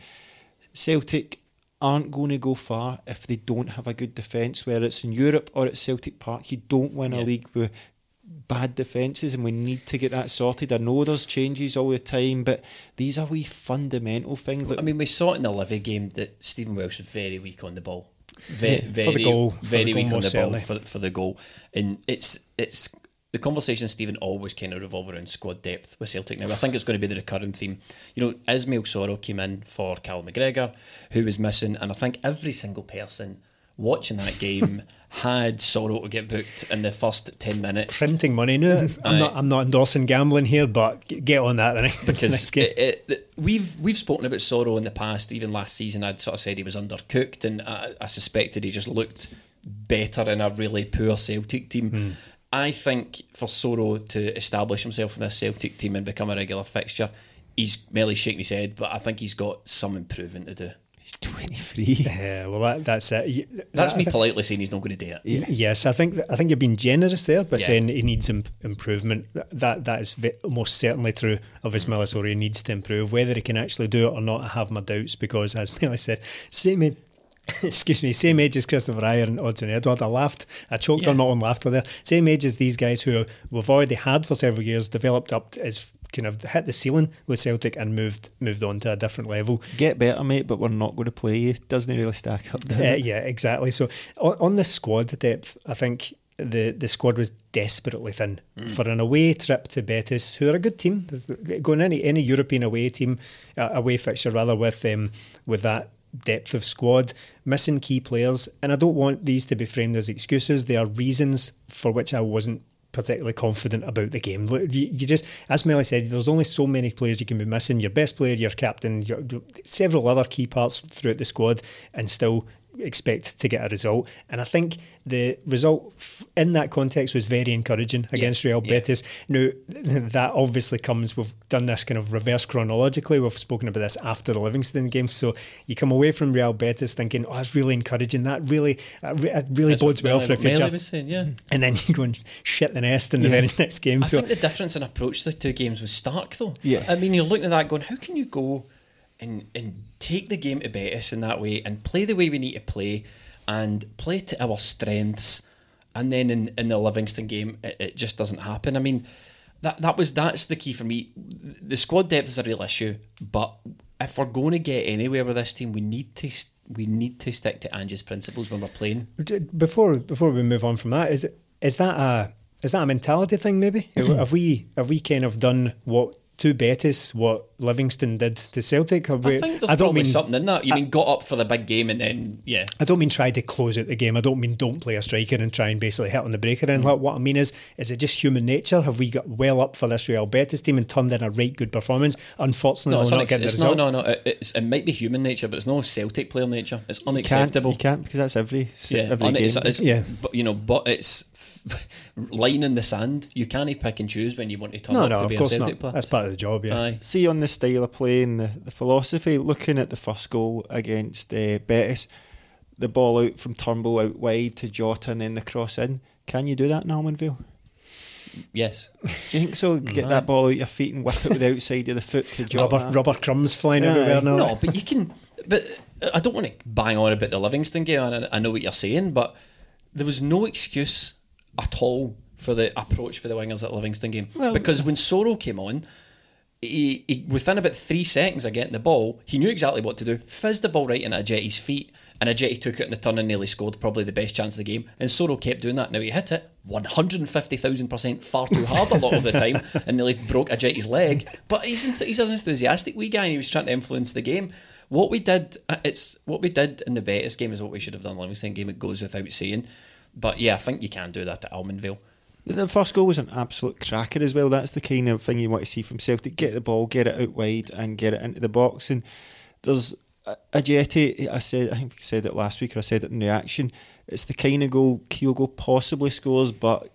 Celtic 0.74 1.38
aren't 1.80 2.12
going 2.12 2.30
to 2.30 2.38
go 2.38 2.54
far 2.54 3.00
if 3.06 3.26
they 3.26 3.36
don't 3.36 3.70
have 3.70 3.86
a 3.86 3.94
good 3.94 4.14
defence. 4.14 4.64
Whether 4.64 4.86
it's 4.86 5.04
in 5.04 5.12
Europe 5.12 5.50
or 5.52 5.66
at 5.66 5.76
Celtic 5.76 6.18
Park, 6.18 6.50
you 6.52 6.58
don't 6.68 6.94
win 6.94 7.12
a 7.12 7.22
league 7.22 7.48
with 7.54 7.72
bad 8.24 8.74
defences, 8.74 9.34
and 9.34 9.44
we 9.44 9.52
need 9.52 9.86
to 9.86 9.98
get 9.98 10.12
that 10.12 10.30
sorted. 10.30 10.72
I 10.72 10.78
know 10.78 11.04
there's 11.04 11.26
changes 11.26 11.76
all 11.76 11.88
the 11.88 11.98
time, 11.98 12.44
but 12.44 12.62
these 12.96 13.18
are 13.18 13.26
wee 13.26 13.42
fundamental 13.42 14.36
things. 14.36 14.70
Like 14.70 14.78
I 14.78 14.82
mean, 14.82 14.98
we 14.98 15.06
saw 15.06 15.32
it 15.32 15.36
in 15.36 15.42
the 15.42 15.52
Livy 15.52 15.78
game 15.78 16.10
that 16.10 16.42
Stephen 16.42 16.74
Welsh 16.74 16.98
was 16.98 17.08
very 17.08 17.38
weak 17.38 17.64
on 17.64 17.74
the 17.74 17.80
ball. 17.80 18.08
Very, 18.48 18.82
Yeah, 18.82 19.04
for 19.04 19.12
the 19.12 19.24
goal, 19.24 19.54
very 19.62 19.84
the 19.84 19.92
goal 19.92 20.02
weak 20.02 20.12
on 20.12 20.20
the 20.20 20.32
most 20.34 20.34
ball 20.34 20.58
for, 20.60 20.78
for 20.86 20.98
the 20.98 21.10
goal. 21.10 21.38
And 21.74 22.02
it's 22.06 22.38
it's 22.56 22.94
the 23.32 23.38
conversation, 23.38 23.88
Stephen, 23.88 24.16
always 24.16 24.52
kind 24.52 24.74
of 24.74 24.82
revolve 24.82 25.08
around 25.08 25.28
squad 25.28 25.62
depth 25.62 25.96
with 25.98 26.10
Celtic. 26.10 26.38
Now, 26.38 26.48
I 26.48 26.54
think 26.54 26.74
it's 26.74 26.84
going 26.84 27.00
to 27.00 27.06
be 27.06 27.12
the 27.12 27.18
recurring 27.18 27.52
theme. 27.52 27.78
You 28.14 28.26
know, 28.26 28.34
Ismail 28.46 28.82
Soro 28.82 29.20
came 29.20 29.40
in 29.40 29.62
for 29.62 29.96
Cal 29.96 30.22
McGregor, 30.22 30.74
who 31.12 31.24
was 31.24 31.38
missing, 31.38 31.76
and 31.76 31.90
I 31.90 31.94
think 31.94 32.18
every 32.22 32.52
single 32.52 32.82
person 32.82 33.40
watching 33.78 34.18
that 34.18 34.38
game 34.38 34.82
had 35.12 35.58
Soro 35.58 36.02
to 36.02 36.08
get 36.08 36.26
booked 36.26 36.64
in 36.70 36.80
the 36.80 36.90
first 36.90 37.38
10 37.38 37.60
minutes. 37.60 37.98
Printing 37.98 38.34
money. 38.34 38.56
No, 38.56 38.88
I'm 39.04 39.18
not. 39.18 39.36
I'm 39.36 39.48
not 39.48 39.66
endorsing 39.66 40.06
gambling 40.06 40.46
here, 40.46 40.66
but 40.66 41.06
get 41.06 41.38
on 41.38 41.56
that 41.56 41.74
the 41.74 41.82
next, 41.82 42.06
because 42.06 42.32
next 42.32 42.50
game. 42.50 42.72
it, 42.76 43.04
it, 43.08 43.32
we've 43.36 43.78
we've 43.78 43.98
spoken 43.98 44.24
about 44.24 44.38
Soro 44.38 44.78
in 44.78 44.84
the 44.84 44.90
past. 44.90 45.30
Even 45.30 45.52
last 45.52 45.76
season, 45.76 46.02
I'd 46.02 46.20
sort 46.20 46.34
of 46.34 46.40
said 46.40 46.56
he 46.56 46.64
was 46.64 46.76
undercooked, 46.76 47.44
and 47.44 47.60
I, 47.60 47.92
I 48.00 48.06
suspected 48.06 48.64
he 48.64 48.70
just 48.70 48.88
looked 48.88 49.34
better 49.66 50.22
in 50.30 50.40
a 50.40 50.48
really 50.48 50.86
poor 50.86 51.18
Celtic 51.18 51.68
team. 51.68 51.90
Hmm. 51.90 52.10
I 52.50 52.70
think 52.70 53.20
for 53.34 53.46
Soro 53.46 54.06
to 54.08 54.34
establish 54.34 54.82
himself 54.82 55.16
in 55.16 55.22
this 55.22 55.36
Celtic 55.36 55.76
team 55.76 55.94
and 55.94 56.06
become 56.06 56.30
a 56.30 56.36
regular 56.36 56.64
fixture, 56.64 57.10
he's 57.54 57.76
Melly's 57.92 58.18
shaking 58.18 58.38
his 58.38 58.48
head, 58.48 58.76
but 58.76 58.92
I 58.92 58.98
think 58.98 59.20
he's 59.20 59.34
got 59.34 59.68
some 59.68 59.94
improving 59.94 60.46
to 60.46 60.54
do. 60.54 60.70
He's 61.02 61.18
23. 61.18 61.84
yeah, 61.84 62.46
well, 62.46 62.60
that, 62.60 62.84
that's 62.84 63.10
it. 63.12 63.72
That's 63.74 63.94
I 63.94 63.96
me 63.98 64.04
think- 64.04 64.12
politely 64.12 64.42
saying 64.42 64.60
he's 64.60 64.70
not 64.72 64.80
going 64.80 64.96
to 64.96 65.04
do 65.04 65.14
it. 65.24 65.48
Yes, 65.48 65.86
I 65.86 65.92
think 65.92 66.18
I 66.30 66.36
think 66.36 66.50
you're 66.50 66.56
being 66.56 66.76
generous 66.76 67.26
there 67.26 67.44
by 67.44 67.56
Yeah. 67.58 67.66
saying 67.66 67.88
he 67.88 68.02
needs 68.02 68.30
im- 68.30 68.44
improvement. 68.62 69.26
That 69.34 69.84
that 69.84 70.00
is 70.00 70.14
ve- 70.14 70.32
most 70.48 70.76
certainly 70.76 71.12
true 71.12 71.38
of 71.62 71.72
his 71.72 71.84
mm. 71.86 71.90
Millisori. 71.90 72.30
He 72.30 72.34
needs 72.34 72.62
to 72.64 72.72
improve. 72.72 73.12
Whether 73.12 73.34
he 73.34 73.40
can 73.40 73.56
actually 73.56 73.88
do 73.88 74.08
it 74.08 74.12
or 74.12 74.20
not, 74.20 74.42
I 74.42 74.48
have 74.48 74.70
my 74.70 74.80
doubts 74.80 75.14
because, 75.16 75.54
as 75.54 75.70
Millie 75.82 75.96
said, 75.96 76.20
same 76.50 76.82
age, 76.82 76.96
excuse 77.62 78.02
me, 78.02 78.12
same 78.12 78.38
age 78.40 78.56
as 78.56 78.66
Kristoffer 78.66 79.02
Ajer 79.02 79.24
and 79.26 79.38
Odsonne 79.38 79.70
Edouard. 79.74 80.00
I 80.02 80.06
laughed. 80.06 80.46
I 80.70 80.76
choked 80.76 81.04
Yeah. 81.04 81.10
on 81.10 81.16
my 81.16 81.24
own 81.24 81.40
laughter 81.40 81.70
there. 81.70 81.84
Same 82.04 82.28
age 82.28 82.44
as 82.44 82.56
these 82.58 82.76
guys 82.76 83.02
who 83.02 83.24
we've 83.50 83.68
already 83.70 83.96
had 83.96 84.24
for 84.26 84.34
several 84.34 84.64
years, 84.66 84.88
developed 84.88 85.32
up 85.32 85.56
as 85.58 85.92
kind 86.12 86.26
of 86.26 86.42
hit 86.42 86.66
the 86.66 86.72
ceiling 86.74 87.08
with 87.26 87.40
Celtic 87.40 87.74
and 87.76 87.96
moved 87.96 88.28
moved 88.38 88.62
on 88.62 88.78
to 88.80 88.92
a 88.92 88.96
different 88.96 89.28
level. 89.30 89.62
Get 89.76 89.98
better, 89.98 90.22
mate, 90.22 90.46
but 90.46 90.58
we're 90.58 90.68
not 90.68 90.94
going 90.94 91.06
to 91.06 91.12
play 91.12 91.36
you. 91.38 91.54
Doesn't 91.68 91.94
really 91.96 92.12
stack 92.12 92.54
up 92.54 92.62
there. 92.64 92.94
Uh, 92.94 92.96
yeah, 92.96 93.18
exactly. 93.18 93.70
So 93.70 93.88
on, 94.18 94.36
on 94.38 94.54
the 94.56 94.64
squad 94.64 95.06
depth, 95.18 95.56
I 95.66 95.74
think 95.74 96.14
the 96.36 96.70
the 96.70 96.86
squad 96.88 97.16
was 97.18 97.30
desperately 97.30 98.12
thin 98.12 98.40
for 98.68 98.88
an 98.88 99.00
away 99.00 99.32
trip 99.34 99.68
to 99.68 99.82
Betis, 99.82 100.34
who 100.36 100.48
are 100.50 100.56
a 100.56 100.58
good 100.58 100.78
team. 100.78 101.06
Going 101.62 101.80
any 101.80 102.04
any 102.04 102.20
European 102.20 102.62
away 102.62 102.88
team, 102.90 103.18
uh, 103.56 103.70
away 103.72 103.96
fixture 103.96 104.30
rather 104.30 104.54
with 104.54 104.84
um, 104.84 105.10
with 105.46 105.62
that 105.62 105.90
depth 106.16 106.54
of 106.54 106.64
squad, 106.64 107.12
missing 107.44 107.80
key 107.80 108.00
players, 108.00 108.48
and 108.62 108.72
I 108.72 108.76
don't 108.76 108.94
want 108.94 109.24
these 109.24 109.44
to 109.46 109.56
be 109.56 109.66
framed 109.66 109.96
as 109.96 110.08
excuses. 110.08 110.64
They 110.64 110.76
are 110.76 110.86
reasons 110.86 111.52
for 111.68 111.90
which 111.92 112.12
I 112.12 112.20
wasn't 112.20 112.62
particularly 112.92 113.32
confident 113.32 113.84
about 113.84 114.10
the 114.10 114.20
game. 114.20 114.48
You, 114.48 114.68
you, 114.68 115.06
just, 115.06 115.24
as 115.48 115.64
Melly 115.64 115.84
said, 115.84 116.06
there's 116.06 116.28
only 116.28 116.44
so 116.44 116.66
many 116.66 116.90
players 116.90 117.20
you 117.20 117.26
can 117.26 117.38
be 117.38 117.44
missing. 117.44 117.80
Your 117.80 117.90
best 117.90 118.16
player, 118.16 118.34
your 118.34 118.50
captain, 118.50 119.02
your, 119.02 119.20
several 119.64 120.06
other 120.08 120.24
key 120.24 120.46
parts 120.46 120.80
throughout 120.80 121.18
the 121.18 121.24
squad, 121.24 121.62
and 121.94 122.10
still 122.10 122.46
expect 122.78 123.38
to 123.40 123.48
get 123.48 123.64
a 123.64 123.68
result. 123.68 124.08
And 124.28 124.40
I 124.40 124.44
think 124.44 124.76
the 125.04 125.38
result 125.46 126.24
in 126.36 126.52
that 126.52 126.70
context 126.70 127.14
was 127.14 127.26
very 127.26 127.52
encouraging 127.52 128.08
against 128.12 128.44
yeah, 128.44 128.52
Real 128.52 128.62
yeah. 128.64 128.70
Betis. 128.70 129.02
Now, 129.28 129.48
that 129.68 130.32
obviously 130.34 130.78
comes, 130.78 131.16
we've 131.16 131.32
done 131.48 131.66
this 131.66 131.84
kind 131.84 131.98
of 131.98 132.12
reverse 132.12 132.46
chronologically. 132.46 133.20
We've 133.20 133.32
spoken 133.32 133.68
about 133.68 133.80
this 133.80 133.96
after 133.96 134.32
the 134.32 134.40
Livingston 134.40 134.88
game. 134.88 135.08
So 135.08 135.34
you 135.66 135.74
come 135.74 135.90
away 135.90 136.12
from 136.12 136.32
Real 136.32 136.52
Betis 136.52 136.94
thinking, 136.94 137.26
oh, 137.26 137.38
it's 137.38 137.54
really 137.54 137.74
encouraging. 137.74 138.22
That 138.24 138.50
really, 138.50 138.78
uh, 139.02 139.14
really 139.14 139.72
That's 139.72 139.82
bodes 139.82 140.02
well 140.02 140.20
for 140.20 140.28
the 140.28 140.36
future. 140.36 140.78
Saying, 140.78 141.08
yeah. 141.08 141.26
And 141.50 141.62
then 141.62 141.76
you 141.86 141.94
go 141.94 142.02
and 142.02 142.18
shit 142.42 142.74
the 142.74 142.80
nest 142.80 143.14
in 143.14 143.22
the 143.22 143.28
very 143.28 143.50
next 143.58 143.80
game. 143.80 144.02
I 144.02 144.06
so 144.06 144.18
think 144.18 144.28
the 144.28 144.36
difference 144.36 144.76
in 144.76 144.82
approach 144.82 145.24
to 145.24 145.30
the 145.30 145.36
two 145.36 145.52
games 145.52 145.80
was 145.80 145.90
stark, 145.90 146.36
though. 146.36 146.54
Yeah. 146.62 146.84
I 146.88 146.94
mean, 146.94 147.14
you're 147.14 147.24
looking 147.24 147.44
at 147.44 147.50
that 147.50 147.68
going, 147.68 147.82
how 147.82 147.96
can 147.96 148.16
you 148.16 148.24
go 148.24 148.64
and 149.22 149.46
and 149.54 149.84
take 150.00 150.28
the 150.28 150.36
game 150.36 150.60
to 150.60 150.68
Betis 150.68 151.12
in 151.12 151.20
that 151.20 151.40
way 151.40 151.62
and 151.64 151.82
play 151.82 152.04
the 152.04 152.14
way 152.14 152.28
we 152.28 152.38
need 152.38 152.52
to 152.54 152.60
play 152.60 153.04
and 153.48 153.96
play 153.96 154.20
to 154.20 154.42
our 154.42 154.58
strengths. 154.58 155.42
And 155.94 156.12
then 156.12 156.30
in, 156.30 156.52
in 156.56 156.68
the 156.68 156.78
Livingston 156.78 157.26
game, 157.26 157.58
it, 157.62 157.76
it 157.78 157.96
just 157.96 158.16
doesn't 158.16 158.38
happen. 158.38 158.76
I 158.76 158.80
mean, 158.80 159.06
that 159.62 159.80
that 159.80 159.96
was 159.96 160.12
that's 160.12 160.46
the 160.46 160.56
key 160.56 160.72
for 160.72 160.84
me. 160.84 161.12
The 161.16 161.76
squad 161.76 162.08
depth 162.08 162.28
is 162.28 162.38
a 162.38 162.42
real 162.42 162.62
issue, 162.62 162.96
but 163.20 163.54
if 164.00 164.18
we're 164.18 164.24
going 164.24 164.52
to 164.52 164.58
get 164.58 164.82
anywhere 164.82 165.24
with 165.24 165.36
this 165.36 165.54
team, 165.54 165.72
we 165.72 165.80
need 165.80 166.14
to 166.16 166.30
we 166.68 166.86
need 166.86 167.20
to 167.20 167.32
stick 167.32 167.60
to 167.60 167.74
Ange's 167.74 168.02
principles 168.02 168.50
when 168.50 168.60
we're 168.60 168.68
playing. 168.68 169.06
Before 169.56 169.96
before 169.96 170.30
we 170.30 170.42
move 170.42 170.64
on 170.64 170.76
from 170.76 170.90
that, 170.90 171.12
is 171.12 171.24
it 171.24 171.38
is 171.60 171.76
that 171.76 171.96
a 171.96 172.32
is 172.62 172.72
that 172.72 172.82
a 172.82 172.86
mentality 172.86 173.36
thing? 173.36 173.60
Maybe 173.60 173.90
have 173.96 174.32
we 174.32 174.66
have 174.76 174.88
we 174.88 174.98
kind 174.98 175.24
of 175.24 175.38
done 175.38 175.74
what 175.84 176.16
to 176.38 176.54
Betis 176.54 177.14
what 177.14 177.46
Livingston 177.58 178.16
did 178.16 178.36
to 178.36 178.62
Celtic? 178.62 179.08
I 179.10 179.18
think 179.18 179.60
there's 179.60 179.64
I 179.64 179.76
don't 179.76 179.88
probably 179.88 180.02
mean, 180.02 180.12
something 180.12 180.34
in 180.34 180.46
that. 180.46 180.64
You 180.64 180.72
I, 180.72 180.76
mean 180.76 180.90
got 180.90 181.06
up 181.06 181.22
for 181.22 181.36
the 181.36 181.44
big 181.44 181.66
game 181.66 181.90
and 181.90 182.00
then 182.00 182.42
yeah. 182.44 182.66
I 182.80 182.84
don't 182.84 182.98
mean 182.98 183.08
try 183.08 183.30
to 183.30 183.42
close 183.42 183.78
out 183.78 183.86
the 183.86 183.96
game. 183.96 184.16
I 184.16 184.20
don't 184.20 184.40
mean 184.40 184.56
don't 184.56 184.80
play 184.80 184.96
a 184.96 185.02
striker 185.02 185.36
and 185.36 185.52
try 185.52 185.68
and 185.68 185.80
basically 185.80 186.10
hit 186.10 186.18
on 186.18 186.30
the 186.30 186.38
breaker. 186.38 186.70
And 186.70 186.82
mm. 186.84 186.98
what 186.98 187.14
I 187.14 187.18
mean 187.18 187.36
is, 187.36 187.52
is 187.76 187.90
it 187.90 187.98
just 187.98 188.22
human 188.22 188.44
nature? 188.44 188.82
Have 188.82 188.98
we 188.98 189.10
got 189.10 189.28
well 189.28 189.60
up 189.60 189.76
for 189.76 189.86
this 189.86 190.08
Real 190.08 190.26
Betis 190.26 190.60
team 190.60 190.78
and 190.78 190.88
turned 190.88 191.12
in 191.12 191.22
a 191.22 191.30
right 191.30 191.54
good 191.54 191.70
performance? 191.70 192.16
Unfortunately, 192.38 193.04
no, 193.10 193.18
not 193.18 193.28
getting 193.28 193.46
the. 193.46 193.64
No, 193.64 193.74
no, 193.74 193.90
no. 193.90 194.00
It, 194.00 194.52
it 194.54 194.64
might 194.64 194.84
be 194.84 194.92
human 194.92 195.22
nature, 195.22 195.48
but 195.48 195.56
it's 195.56 195.66
no 195.66 195.80
Celtic 195.80 196.30
player 196.30 196.46
nature. 196.46 196.80
It's 196.88 197.06
unacceptable. 197.06 197.72
You 197.72 197.76
can't, 197.76 198.00
you 198.00 198.02
can't 198.02 198.04
because 198.04 198.18
that's 198.18 198.36
every 198.36 198.70
yeah, 198.88 199.02
every 199.02 199.32
game. 199.32 199.44
It's, 199.44 199.56
it's, 199.56 199.80
yeah, 199.80 200.02
but 200.20 200.34
you 200.34 200.42
know, 200.42 200.54
but 200.54 200.88
it's 200.88 201.24
line 202.16 202.62
in 202.62 202.74
the 202.74 202.82
sand. 202.82 203.28
You 203.34 203.46
can't 203.46 203.80
pick 203.80 204.00
and 204.00 204.08
choose 204.08 204.36
when 204.36 204.50
you 204.50 204.58
want 204.58 204.72
to 204.72 204.80
turn 204.80 204.94
no, 204.94 205.04
up 205.04 205.10
no, 205.10 205.22
to 205.22 205.28
be 205.28 205.36
a 205.36 205.38
Celtic 205.38 205.60
not. 205.60 205.78
player. 205.78 205.92
That's 205.92 206.06
part 206.06 206.24
of 206.24 206.30
the 206.30 206.36
job, 206.36 206.64
yeah. 206.64 206.80
Aye. 206.80 206.98
See 207.00 207.26
on 207.26 207.40
the 207.40 207.48
style 207.48 207.84
of 207.84 207.92
play 207.92 208.22
and 208.22 208.40
the, 208.40 208.52
the 208.64 208.70
philosophy, 208.70 209.38
looking 209.38 209.78
at 209.78 209.88
the 209.88 209.96
first 209.96 210.30
goal 210.30 210.64
against 210.70 211.32
uh, 211.32 211.58
Betis, 211.66 212.08
the 212.78 212.88
ball 212.88 213.24
out 213.24 213.38
from 213.38 213.54
Turnbull 213.54 214.00
out 214.00 214.16
wide 214.16 214.56
to 214.56 214.68
Jota 214.68 215.12
and 215.12 215.20
then 215.20 215.34
the 215.34 215.42
cross 215.42 215.78
in. 215.78 216.00
Can 216.26 216.46
you 216.46 216.56
do 216.56 216.68
that 216.68 216.84
in 216.84 216.90
Almondvale? 216.90 217.38
Yes. 218.52 218.88
Do 219.02 219.38
you 219.38 219.44
think 219.44 219.56
so? 219.56 219.78
Get 219.78 220.08
that 220.08 220.26
ball 220.26 220.46
out 220.46 220.56
your 220.56 220.66
feet 220.66 220.94
and 220.94 221.04
whip 221.04 221.24
it 221.24 221.28
with 221.28 221.40
the 221.40 221.52
outside 221.52 221.88
of 221.88 221.96
the 221.96 222.00
foot 222.00 222.26
to 222.32 222.44
Jota. 222.44 222.76
Rubber, 222.76 222.92
rubber 222.92 223.14
crumbs 223.14 223.54
flying 223.54 223.84
yeah. 223.84 223.90
everywhere 223.90 224.22
now. 224.22 224.36
No, 224.36 224.58
but 224.60 224.74
you 224.74 224.82
can. 224.82 225.12
But 225.46 225.80
I 226.14 226.20
don't 226.20 226.34
want 226.34 226.46
to 226.46 226.52
bang 226.64 226.96
on 226.96 227.12
about 227.12 227.30
the 227.30 227.38
Livingston 227.38 227.84
game. 227.84 228.00
I, 228.00 228.28
I 228.32 228.38
know 228.38 228.50
what 228.50 228.62
you're 228.62 228.72
saying, 228.72 229.12
but 229.12 229.36
there 229.92 230.06
was 230.06 230.22
no 230.22 230.46
excuse 230.46 231.14
at 231.58 231.80
all 231.80 232.16
for 232.36 232.54
the 232.54 232.78
approach 232.78 233.18
for 233.18 233.28
the 233.28 233.34
wingers 233.34 233.62
at 233.62 233.72
Livingston 233.72 234.10
game. 234.10 234.28
Well, 234.34 234.52
because 234.52 234.82
when 234.82 234.96
Soro 234.96 235.38
came 235.38 235.58
on, 235.58 235.86
he, 236.60 237.04
he, 237.08 237.24
within 237.28 237.58
about 237.58 237.74
three 237.74 238.04
seconds 238.04 238.44
of 238.44 238.52
getting 238.52 238.72
the 238.72 238.78
ball, 238.78 239.20
he 239.24 239.38
knew 239.38 239.48
exactly 239.48 239.80
what 239.80 239.96
to 239.98 240.04
do. 240.04 240.18
Fizzed 240.18 240.62
the 240.62 240.68
ball 240.68 240.86
right 240.86 241.02
into 241.02 241.16
Ajeti's 241.16 241.58
feet, 241.58 241.92
and 242.20 242.30
Ajeti 242.30 242.60
took 242.60 242.78
it 242.78 242.84
in 242.84 242.90
the 242.90 242.96
turn 242.96 243.18
and 243.18 243.26
nearly 243.26 243.48
scored 243.48 243.80
probably 243.80 244.04
the 244.04 244.12
best 244.12 244.36
chance 244.36 244.54
of 244.54 244.58
the 244.58 244.72
game. 244.72 244.88
And 245.00 245.10
Soro 245.10 245.40
kept 245.40 245.60
doing 245.60 245.74
that. 245.76 245.90
Now 245.90 246.00
he 246.00 246.10
hit 246.10 246.30
it 246.30 246.48
150,000% 246.68 248.22
far 248.22 248.46
too 248.46 248.64
hard 248.64 248.92
a 248.92 248.98
lot 248.98 249.14
of 249.14 249.24
the 249.24 249.32
time 249.32 249.60
and 249.86 249.96
nearly 249.96 250.14
broke 250.14 250.48
Ajeti's 250.48 250.86
leg. 250.86 251.28
But 251.48 251.64
he's, 251.64 251.98
he's 251.98 252.20
an 252.20 252.30
enthusiastic 252.30 252.94
wee 252.94 253.08
guy 253.08 253.24
and 253.24 253.32
he 253.32 253.36
was 253.36 253.50
trying 253.50 253.66
to 253.66 253.72
influence 253.72 254.12
the 254.12 254.22
game. 254.22 254.52
What 254.88 255.10
we 255.10 255.18
did, 255.18 255.56
uh, 255.68 255.78
it's 255.82 256.16
what 256.24 256.42
we 256.42 256.48
did 256.48 256.82
in 256.86 256.94
the 256.94 257.02
Betis 257.02 257.34
game 257.34 257.52
is 257.52 257.60
what 257.60 257.72
we 257.72 257.80
should 257.80 257.94
have 257.94 258.04
done 258.04 258.12
in 258.12 258.16
the 258.18 258.20
Livingston 258.20 258.52
game. 258.52 258.68
It 258.68 258.78
goes 258.78 259.02
without 259.02 259.32
saying. 259.32 259.66
But 260.14 260.38
yeah, 260.38 260.54
I 260.54 260.58
think 260.58 260.82
you 260.82 260.88
can 260.88 261.10
do 261.10 261.24
that 261.24 261.44
at 261.44 261.52
Almondvale. 261.52 261.98
The 262.44 262.66
first 262.66 262.92
goal 262.92 263.06
was 263.06 263.18
an 263.18 263.30
absolute 263.32 263.78
cracker 263.80 264.20
as 264.22 264.34
well. 264.34 264.48
That's 264.48 264.72
the 264.72 264.80
kind 264.80 265.08
of 265.08 265.22
thing 265.22 265.38
you 265.38 265.48
want 265.48 265.62
to 265.62 265.70
see 265.70 265.82
from 265.82 266.00
Celtic: 266.00 266.36
get 266.36 266.54
the 266.54 266.60
ball, 266.60 266.86
get 266.86 267.06
it 267.06 267.20
out 267.20 267.30
wide, 267.30 267.70
and 267.70 267.96
get 267.96 268.14
it 268.14 268.22
into 268.22 268.40
the 268.40 268.48
box. 268.48 268.90
And 268.90 269.04
there's 269.62 269.94
a 270.26 270.36
Ajeti. 270.52 271.28
I 271.28 271.38
said, 271.38 271.70
I 271.70 271.76
think 271.76 271.94
I 271.98 272.02
said 272.02 272.26
it 272.26 272.34
last 272.34 272.60
week, 272.60 272.74
or 272.76 272.80
I 272.80 272.82
said 272.82 273.04
it 273.04 273.12
in 273.12 273.20
reaction. 273.20 273.70
It's 274.08 274.24
the 274.24 274.34
kind 274.34 274.62
of 274.64 274.70
goal 274.70 275.02
Kyogo 275.08 275.56
possibly 275.56 276.10
scores, 276.10 276.50
but 276.50 276.90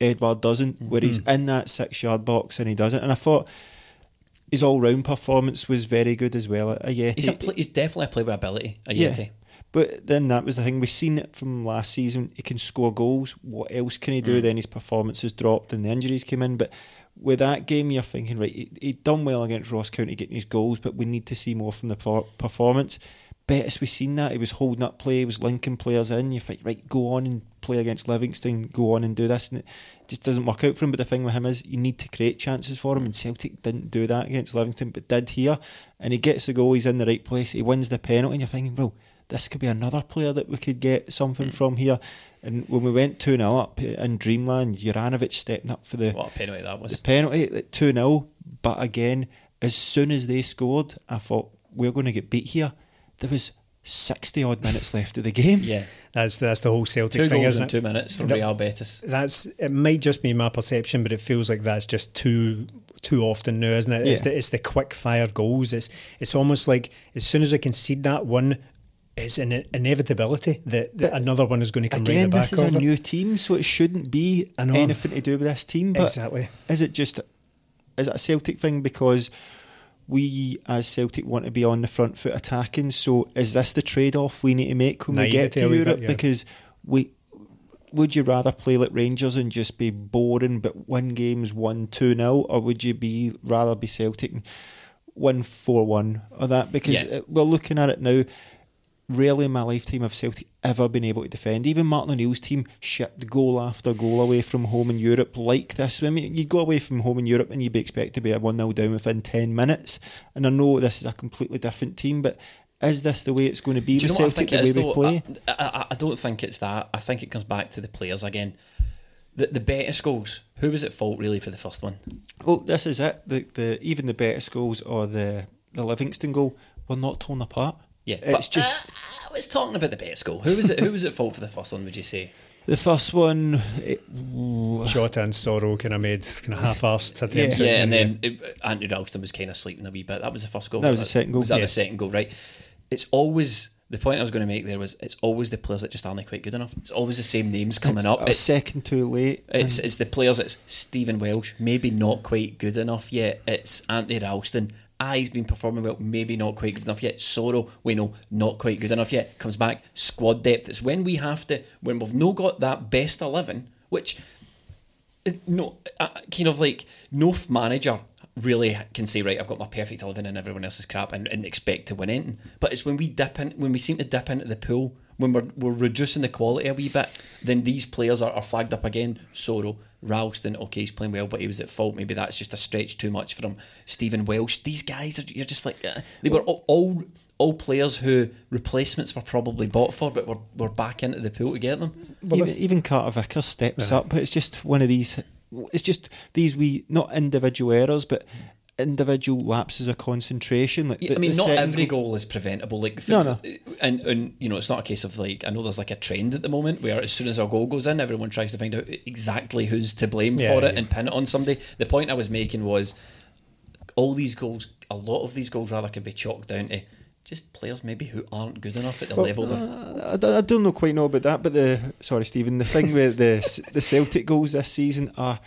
Edouard 0.00 0.40
doesn't. 0.40 0.74
Mm-hmm. 0.74 0.88
Where 0.88 1.00
he's 1.00 1.18
in 1.18 1.46
that 1.46 1.68
six-yard 1.70 2.24
box 2.24 2.58
and 2.58 2.68
he 2.68 2.74
doesn't. 2.74 3.00
And 3.00 3.12
I 3.12 3.14
thought 3.14 3.46
his 4.50 4.64
all-round 4.64 5.04
performance 5.04 5.68
was 5.68 5.84
very 5.84 6.16
good 6.16 6.34
as 6.34 6.48
well. 6.48 6.76
Ajeti. 6.76 7.14
He's, 7.16 7.28
a 7.28 7.52
he's 7.52 7.68
definitely 7.68 8.06
a 8.06 8.08
player 8.08 8.24
with 8.24 8.34
ability. 8.34 8.80
Ajeti. 8.88 9.18
Yeah. 9.18 9.28
But 9.72 10.06
then 10.06 10.28
that 10.28 10.44
was 10.44 10.56
the 10.56 10.62
thing. 10.62 10.80
We've 10.80 10.88
seen 10.88 11.18
it 11.18 11.36
from 11.36 11.64
last 11.64 11.92
season. 11.92 12.32
He 12.34 12.42
can 12.42 12.58
score 12.58 12.92
goals. 12.92 13.32
What 13.42 13.70
else 13.70 13.98
can 13.98 14.14
he 14.14 14.20
do? 14.20 14.38
Mm. 14.38 14.42
Then 14.42 14.56
his 14.56 14.66
performances 14.66 15.32
dropped 15.32 15.72
and 15.72 15.84
the 15.84 15.90
injuries 15.90 16.24
came 16.24 16.42
in. 16.42 16.56
But 16.56 16.72
with 17.20 17.40
that 17.40 17.66
game, 17.66 17.90
you're 17.90 18.02
thinking, 18.02 18.38
right, 18.38 18.50
he, 18.50 18.70
he 18.80 18.92
done 18.92 19.24
well 19.24 19.42
against 19.42 19.70
Ross 19.70 19.90
County 19.90 20.14
getting 20.14 20.34
his 20.34 20.44
goals, 20.44 20.78
but 20.78 20.94
we 20.94 21.04
need 21.04 21.26
to 21.26 21.36
see 21.36 21.54
more 21.54 21.72
from 21.72 21.90
the 21.90 21.96
performance. 22.38 22.98
Betis, 23.46 23.80
we've 23.80 23.88
seen 23.88 24.14
that. 24.16 24.32
He 24.32 24.38
was 24.38 24.52
holding 24.52 24.82
up 24.82 24.98
play, 24.98 25.20
he 25.20 25.24
was 25.24 25.42
linking 25.42 25.78
players 25.78 26.10
in. 26.10 26.32
You 26.32 26.40
think, 26.40 26.60
right, 26.64 26.86
go 26.88 27.08
on 27.12 27.26
and 27.26 27.42
play 27.62 27.78
against 27.78 28.06
Livingston, 28.06 28.64
go 28.64 28.92
on 28.92 29.04
and 29.04 29.16
do 29.16 29.26
this. 29.26 29.48
And 29.48 29.60
it 29.60 29.66
just 30.06 30.22
doesn't 30.22 30.44
work 30.44 30.64
out 30.64 30.76
for 30.76 30.84
him. 30.84 30.90
But 30.90 30.98
the 30.98 31.06
thing 31.06 31.24
with 31.24 31.32
him 31.32 31.46
is, 31.46 31.64
you 31.64 31.78
need 31.78 31.98
to 31.98 32.08
create 32.08 32.38
chances 32.38 32.78
for 32.78 32.96
him. 32.96 33.06
And 33.06 33.16
Celtic 33.16 33.62
didn't 33.62 33.90
do 33.90 34.06
that 34.06 34.26
against 34.26 34.54
Livingston, 34.54 34.90
but 34.90 35.08
did 35.08 35.30
here. 35.30 35.58
And 35.98 36.12
he 36.12 36.18
gets 36.18 36.44
the 36.44 36.52
goal, 36.52 36.74
he's 36.74 36.84
in 36.84 36.98
the 36.98 37.06
right 37.06 37.24
place, 37.24 37.52
he 37.52 37.62
wins 37.62 37.88
the 37.88 37.98
penalty, 37.98 38.34
and 38.34 38.40
you're 38.42 38.48
thinking, 38.48 38.76
well, 38.76 38.94
this 39.28 39.48
could 39.48 39.60
be 39.60 39.66
another 39.66 40.02
player 40.02 40.32
that 40.32 40.48
we 40.48 40.56
could 40.56 40.80
get 40.80 41.12
something 41.12 41.48
mm. 41.48 41.54
from 41.54 41.76
here. 41.76 41.98
And 42.42 42.68
when 42.68 42.82
we 42.82 42.90
went 42.90 43.18
2 43.18 43.36
0 43.36 43.56
up 43.56 43.80
in 43.80 44.16
Dreamland, 44.16 44.76
Juranovic 44.76 45.32
stepping 45.32 45.70
up 45.70 45.84
for 45.84 45.96
the. 45.96 46.12
What 46.12 46.28
a 46.28 46.38
penalty 46.38 46.62
that 46.62 46.80
was. 46.80 46.92
The 46.92 47.02
penalty 47.02 47.62
2 47.62 47.92
0. 47.92 48.28
But 48.62 48.82
again, 48.82 49.26
as 49.60 49.74
soon 49.74 50.10
as 50.10 50.26
they 50.26 50.42
scored, 50.42 50.94
I 51.08 51.18
thought, 51.18 51.50
we're 51.72 51.92
going 51.92 52.06
to 52.06 52.12
get 52.12 52.30
beat 52.30 52.46
here. 52.46 52.72
There 53.18 53.30
was 53.30 53.52
60 53.82 54.42
odd 54.42 54.62
minutes 54.62 54.94
left 54.94 55.18
of 55.18 55.24
the 55.24 55.32
game. 55.32 55.60
Yeah, 55.62 55.84
that's 56.12 56.36
that's 56.36 56.60
the 56.60 56.70
whole 56.70 56.86
Celtic 56.86 57.22
two 57.22 57.28
thing, 57.28 57.42
goals 57.42 57.54
isn't 57.54 57.62
in 57.62 57.66
it? 57.66 57.70
Two 57.70 57.80
minutes 57.80 58.16
for 58.16 58.26
Real 58.26 58.54
Betis. 58.54 59.02
That's 59.04 59.46
it. 59.58 59.70
Might 59.70 60.00
just 60.00 60.22
be 60.22 60.32
my 60.32 60.48
perception, 60.48 61.02
but 61.02 61.12
it 61.12 61.20
feels 61.20 61.50
like 61.50 61.62
that's 61.62 61.86
just 61.86 62.14
too 62.14 62.66
too 63.00 63.22
often 63.22 63.60
now, 63.60 63.70
isn't 63.70 63.92
it? 63.92 64.06
Yeah. 64.06 64.12
It's 64.12 64.22
the 64.22 64.36
it's 64.36 64.48
the 64.50 64.58
quick 64.58 64.94
fire 64.94 65.26
goals. 65.26 65.72
It's 65.72 65.88
it's 66.20 66.34
almost 66.34 66.68
like 66.68 66.90
as 67.14 67.26
soon 67.26 67.42
as 67.42 67.52
I 67.52 67.58
concede 67.58 68.02
that 68.02 68.26
one, 68.26 68.58
it's 69.18 69.38
an 69.38 69.64
inevitability 69.72 70.62
that, 70.66 70.96
that 70.98 71.12
another 71.12 71.44
one 71.44 71.60
is 71.60 71.70
going 71.70 71.82
to 71.82 71.88
come 71.88 72.02
again, 72.02 72.24
right 72.24 72.32
back. 72.32 72.50
This 72.50 72.52
is 72.54 72.60
a 72.60 72.78
new 72.78 72.96
team, 72.96 73.38
so 73.38 73.54
it 73.54 73.64
shouldn't 73.64 74.10
be 74.10 74.52
anything 74.58 75.12
to 75.12 75.20
do 75.20 75.32
with 75.32 75.42
this 75.42 75.64
team. 75.64 75.92
But 75.92 76.04
exactly. 76.04 76.48
Is 76.68 76.80
it 76.80 76.92
just 76.92 77.20
is 77.96 78.08
it 78.08 78.14
a 78.14 78.18
Celtic 78.18 78.58
thing 78.58 78.80
because 78.80 79.30
we 80.06 80.58
as 80.66 80.86
Celtic 80.86 81.26
want 81.26 81.44
to 81.44 81.50
be 81.50 81.64
on 81.64 81.82
the 81.82 81.88
front 81.88 82.16
foot 82.16 82.34
attacking? 82.34 82.92
So 82.92 83.28
is 83.34 83.52
this 83.52 83.72
the 83.72 83.82
trade 83.82 84.16
off 84.16 84.42
we 84.42 84.54
need 84.54 84.68
to 84.68 84.74
make 84.74 85.06
when 85.06 85.16
we 85.16 85.30
get 85.30 85.52
to 85.52 85.60
Europe? 85.60 85.96
Bit, 85.96 86.02
yeah. 86.02 86.06
Because 86.06 86.44
we 86.84 87.10
would 87.92 88.14
you 88.14 88.22
rather 88.22 88.52
play 88.52 88.76
like 88.76 88.90
Rangers 88.92 89.36
and 89.36 89.50
just 89.50 89.78
be 89.78 89.90
boring 89.90 90.60
but 90.60 90.88
win 90.88 91.14
games 91.14 91.52
one 91.52 91.86
two 91.86 92.14
0 92.14 92.46
or 92.48 92.60
would 92.60 92.84
you 92.84 92.94
be 92.94 93.32
rather 93.42 93.74
be 93.74 93.86
Celtic 93.86 94.32
and 94.32 94.42
win 95.14 95.42
four 95.42 95.86
one 95.86 96.22
or 96.30 96.46
that? 96.46 96.72
Because 96.72 97.02
yeah. 97.02 97.20
we're 97.26 97.42
looking 97.42 97.78
at 97.78 97.90
it 97.90 98.00
now 98.00 98.24
rarely 99.08 99.46
in 99.46 99.52
my 99.52 99.62
lifetime 99.62 100.02
have 100.02 100.14
Celtic 100.14 100.48
ever 100.62 100.88
been 100.88 101.04
able 101.04 101.22
to 101.22 101.28
defend. 101.28 101.66
Even 101.66 101.86
Martin 101.86 102.12
O'Neill's 102.12 102.40
team 102.40 102.66
shipped 102.78 103.28
goal 103.28 103.60
after 103.60 103.94
goal 103.94 104.20
away 104.20 104.42
from 104.42 104.64
home 104.64 104.90
in 104.90 104.98
Europe 104.98 105.36
like 105.36 105.76
this. 105.76 106.02
I 106.02 106.10
mean, 106.10 106.34
you 106.34 106.44
go 106.44 106.58
away 106.58 106.78
from 106.78 107.00
home 107.00 107.18
in 107.18 107.26
Europe 107.26 107.50
and 107.50 107.62
you'd 107.62 107.72
be 107.72 107.80
expected 107.80 108.14
to 108.14 108.20
be 108.20 108.32
a 108.32 108.38
1 108.38 108.56
0 108.56 108.72
down 108.72 108.92
within 108.92 109.22
10 109.22 109.54
minutes. 109.54 109.98
And 110.34 110.46
I 110.46 110.50
know 110.50 110.78
this 110.78 111.00
is 111.00 111.06
a 111.06 111.12
completely 111.12 111.58
different 111.58 111.96
team, 111.96 112.20
but 112.20 112.36
is 112.82 113.02
this 113.02 113.24
the 113.24 113.32
way 113.32 113.46
it's 113.46 113.60
going 113.60 113.78
to 113.78 113.84
be 113.84 113.96
with 113.96 114.14
Celtic, 114.14 114.48
the 114.48 114.56
way 114.56 114.72
we 114.72 114.92
play? 114.92 115.22
I, 115.48 115.52
I, 115.58 115.86
I, 115.90 115.94
don't 115.94 116.18
think 116.18 116.44
it's 116.44 116.58
that. 116.58 116.88
I 116.92 116.98
think 116.98 117.22
it 117.22 117.30
comes 117.30 117.44
back 117.44 117.70
to 117.70 117.80
the 117.80 117.88
players 117.88 118.22
again. 118.22 118.56
The, 119.34 119.46
the 119.46 119.60
Betis 119.60 120.00
goals, 120.00 120.42
who 120.58 120.70
was 120.70 120.84
at 120.84 120.92
fault 120.92 121.18
really 121.18 121.40
for 121.40 121.50
the 121.50 121.56
first 121.56 121.82
one? 121.82 121.98
Well, 122.44 122.58
this 122.58 122.86
is 122.86 123.00
it. 123.00 123.22
The, 123.26 123.40
the 123.54 123.78
Even 123.80 124.06
the 124.06 124.14
Betis 124.14 124.48
goals 124.48 124.80
or 124.82 125.06
the, 125.06 125.46
the 125.72 125.84
Livingston 125.84 126.32
goal 126.32 126.56
were 126.88 126.96
not 126.96 127.20
torn 127.20 127.40
apart 127.40 127.76
Yeah, 128.08 128.16
it's 128.22 128.48
but, 128.48 128.50
just 128.52 128.88
uh, 128.88 129.28
I 129.30 129.32
was 129.34 129.46
talking 129.46 129.74
about 129.74 129.90
the 129.90 129.96
best 129.96 130.24
goal. 130.24 130.40
Who 130.40 130.56
was 130.56 130.70
it? 130.70 130.80
Who 130.80 130.90
was 130.92 131.04
at 131.04 131.12
fault 131.14 131.34
for 131.34 131.40
the 131.40 131.48
first 131.48 131.72
one? 131.72 131.84
Would 131.84 131.96
you 131.96 132.02
say? 132.02 132.30
the 132.66 132.76
first 132.76 133.14
one. 133.14 133.62
It, 133.82 134.02
Jota 134.86 135.22
and 135.22 135.32
Soro 135.32 135.78
kind 135.78 135.94
of 135.94 136.00
made 136.02 136.22
kind 136.42 136.52
of 136.54 136.60
half-assed 136.60 137.22
attempts. 137.22 137.58
Yeah. 137.58 137.66
at 137.66 137.70
Yeah, 137.72 137.82
and 137.82 137.92
the- 137.92 137.96
then 137.96 138.18
it, 138.22 138.58
Anthony 138.62 138.88
Ralston 138.88 139.20
was 139.22 139.32
kind 139.32 139.48
of 139.50 139.56
sleeping 139.56 139.86
a 139.86 139.90
wee 139.90 140.02
bit. 140.02 140.20
That 140.22 140.32
was 140.32 140.42
the 140.42 140.48
first 140.48 140.70
goal. 140.70 140.80
That 140.82 140.90
was 140.90 141.00
the 141.00 141.06
second 141.06 141.32
goal. 141.32 141.40
Was 141.40 141.48
that 141.48 141.56
Yeah. 141.56 141.60
the 141.62 141.66
second 141.68 141.96
goal? 141.98 142.10
Right. 142.10 142.30
It's 142.90 143.06
always 143.10 143.70
the 143.90 143.96
point 143.98 144.18
I 144.18 144.22
was 144.22 144.30
going 144.30 144.46
to 144.46 144.46
make. 144.46 144.66
There 144.66 144.78
was 144.78 144.96
it's 145.00 145.16
always 145.22 145.48
the 145.50 145.56
players 145.58 145.80
that 145.82 145.90
just 145.90 146.04
aren't 146.04 146.26
quite 146.26 146.42
good 146.42 146.52
enough. 146.54 146.74
It's 146.76 146.90
always 146.90 147.16
the 147.16 147.22
same 147.22 147.50
names 147.50 147.78
coming 147.78 147.98
it's 147.98 148.06
up. 148.06 148.20
a 148.22 148.30
It's 148.30 148.38
second 148.40 148.84
too 148.84 149.06
late. 149.06 149.44
It's 149.48 149.78
it's 149.78 149.96
the 149.96 150.04
players. 150.06 150.38
It's 150.38 150.58
Stephen 150.66 151.18
Welsh, 151.18 151.54
maybe 151.58 151.90
not 151.90 152.22
quite 152.22 152.58
good 152.58 152.76
enough 152.76 153.12
yet. 153.12 153.40
It's 153.46 153.82
Anthony 153.88 154.18
Ralston. 154.18 154.72
Ah, 155.00 155.12
he's 155.12 155.30
been 155.30 155.44
performing 155.44 155.84
well, 155.84 155.96
maybe 156.00 156.36
not 156.36 156.56
quite 156.56 156.74
good 156.74 156.84
enough 156.84 157.02
yet. 157.02 157.18
Soro, 157.18 157.70
we 157.84 157.94
know, 157.94 158.14
not 158.30 158.58
quite 158.58 158.80
good 158.80 158.90
enough 158.90 159.12
yet. 159.12 159.38
Comes 159.38 159.56
back, 159.56 159.84
squad 159.94 160.42
depth. 160.42 160.68
It's 160.68 160.82
when 160.82 161.04
we 161.04 161.16
have 161.16 161.46
to, 161.46 161.62
when 161.80 162.00
we've 162.00 162.14
no 162.14 162.32
got 162.32 162.58
that 162.60 162.90
best 162.90 163.20
11, 163.20 163.68
which, 163.90 164.20
uh, 165.26 165.32
no, 165.46 165.76
uh, 166.00 166.08
kind 166.32 166.48
of 166.48 166.58
like, 166.58 166.84
no 167.12 167.32
manager 167.48 168.00
really 168.42 168.76
can 168.92 169.06
say, 169.06 169.22
right, 169.22 169.38
I've 169.40 169.46
got 169.46 169.58
my 169.58 169.66
perfect 169.66 170.02
11 170.02 170.26
and 170.26 170.36
everyone 170.36 170.64
else 170.64 170.80
is 170.80 170.86
crap 170.86 171.12
and, 171.12 171.28
and 171.28 171.44
expect 171.44 171.86
to 171.88 171.94
win 171.94 172.10
anything. 172.10 172.38
But 172.58 172.72
it's 172.72 172.84
when 172.84 172.96
we 172.96 173.06
dip 173.06 173.38
in, 173.38 173.52
when 173.52 173.72
we 173.72 173.78
seem 173.78 173.98
to 173.98 174.04
dip 174.04 174.30
into 174.30 174.46
the 174.46 174.56
pool, 174.56 174.96
when 175.16 175.32
we're, 175.32 175.46
we're 175.56 175.72
reducing 175.72 176.22
the 176.22 176.28
quality 176.28 176.68
a 176.68 176.74
wee 176.74 176.88
bit, 176.88 177.08
then 177.42 177.62
these 177.62 177.86
players 177.86 178.22
are, 178.22 178.32
are 178.32 178.42
flagged 178.42 178.72
up 178.72 178.84
again. 178.84 179.20
Soro, 179.32 179.76
Ralston, 180.02 180.56
okay, 180.56 180.80
he's 180.80 180.90
playing 180.90 181.12
well, 181.12 181.26
but 181.26 181.40
he 181.40 181.46
was 181.46 181.60
at 181.60 181.68
fault. 181.68 181.96
Maybe 181.96 182.14
that's 182.14 182.38
just 182.38 182.54
a 182.54 182.56
stretch 182.56 182.98
too 182.98 183.10
much 183.10 183.34
for 183.34 183.46
him. 183.46 183.56
Stephen 183.84 184.24
Welsh, 184.24 184.58
these 184.58 184.82
guys 184.82 185.18
are 185.18 185.24
you're 185.26 185.44
just 185.44 185.66
like 185.66 185.84
uh, 185.84 186.00
they 186.22 186.30
were 186.30 186.42
all, 186.42 186.64
all 186.66 187.04
all 187.38 187.54
players 187.54 187.98
who 187.98 188.28
replacements 188.50 189.14
were 189.14 189.22
probably 189.22 189.66
bought 189.66 189.94
for, 189.94 190.10
but 190.10 190.26
we're, 190.26 190.38
we're 190.56 190.68
back 190.68 191.02
into 191.02 191.20
the 191.20 191.30
pool 191.30 191.52
to 191.52 191.58
get 191.58 191.78
them. 191.78 192.16
even, 192.24 192.48
even 192.56 192.82
Carter 192.82 193.20
Vickers 193.20 193.46
steps 193.46 193.90
up, 193.92 194.08
but 194.08 194.20
it's 194.20 194.30
just 194.30 194.64
one 194.64 194.82
of 194.82 194.88
these. 194.88 195.22
It's 195.72 195.82
just 195.82 196.10
these 196.34 196.54
we 196.54 196.84
not 196.88 197.12
individual 197.14 197.72
errors, 197.72 198.04
but 198.04 198.24
individual 198.78 199.44
lapses 199.44 199.88
of 199.88 199.98
concentration. 199.98 200.88
Like 200.88 201.00
the- 201.00 201.16
I 201.16 201.18
mean, 201.18 201.36
not 201.36 201.50
every 201.50 201.86
goal- 201.86 202.04
goal 202.04 202.14
is 202.14 202.24
preventable. 202.24 202.80
Like, 202.80 203.06
No, 203.08 203.22
no. 203.22 203.38
and 203.80 204.00
and 204.00 204.34
you 204.38 204.48
know, 204.48 204.56
it's 204.56 204.68
not 204.70 204.78
a 204.80 204.82
case 204.82 205.04
of 205.04 205.18
like 205.18 205.44
I 205.46 205.50
know 205.50 205.62
there's 205.62 205.78
like 205.78 205.90
a 205.90 205.96
trend 205.96 206.34
at 206.34 206.42
the 206.42 206.48
moment 206.48 206.80
where 206.82 207.02
as 207.02 207.12
soon 207.12 207.28
as 207.28 207.38
a 207.38 207.46
goal 207.46 207.66
goes 207.66 207.86
in, 207.86 208.00
everyone 208.00 208.30
tries 208.30 208.52
to 208.52 208.58
find 208.58 208.74
out 208.74 208.88
exactly 209.06 209.66
who's 209.66 209.94
to 209.94 210.06
blame 210.06 210.38
Yeah, 210.38 210.52
for 210.58 210.64
it 210.64 210.72
yeah. 210.74 210.78
and 210.78 210.88
pin 210.90 211.08
it 211.08 211.12
on 211.14 211.26
somebody. 211.26 211.60
The 211.78 211.86
point 211.86 212.10
I 212.10 212.14
was 212.14 212.30
making 212.30 212.64
was 212.64 212.94
all 213.96 214.14
these 214.14 214.34
goals, 214.34 214.68
a 214.90 214.96
lot 214.96 215.24
of 215.24 215.34
these 215.34 215.50
goals 215.50 215.72
rather 215.72 215.88
could 215.88 216.04
be 216.04 216.12
chalked 216.12 216.48
down 216.48 216.68
to 216.68 216.82
just 217.24 217.52
players 217.52 217.82
maybe 217.84 218.06
who 218.06 218.24
aren't 218.32 218.60
good 218.60 218.76
enough 218.76 219.02
at 219.02 219.08
the 219.10 219.20
level. 219.20 219.44
they're 219.46 219.58
uh, 219.58 220.12
I, 220.14 220.16
don't- 220.16 220.36
I 220.36 220.40
don't 220.40 220.62
know 220.62 220.72
quite 220.72 220.94
know 220.94 221.06
about 221.06 221.22
that, 221.22 221.42
but 221.42 221.52
the 221.52 221.92
sorry, 222.00 222.24
Stephen. 222.24 222.58
The 222.58 222.64
thing 222.64 222.92
with 222.94 223.16
the 223.16 223.62
the 223.72 223.80
Celtic 223.80 224.24
goals 224.24 224.52
this 224.52 224.68
season 224.70 225.12
are 225.16 225.40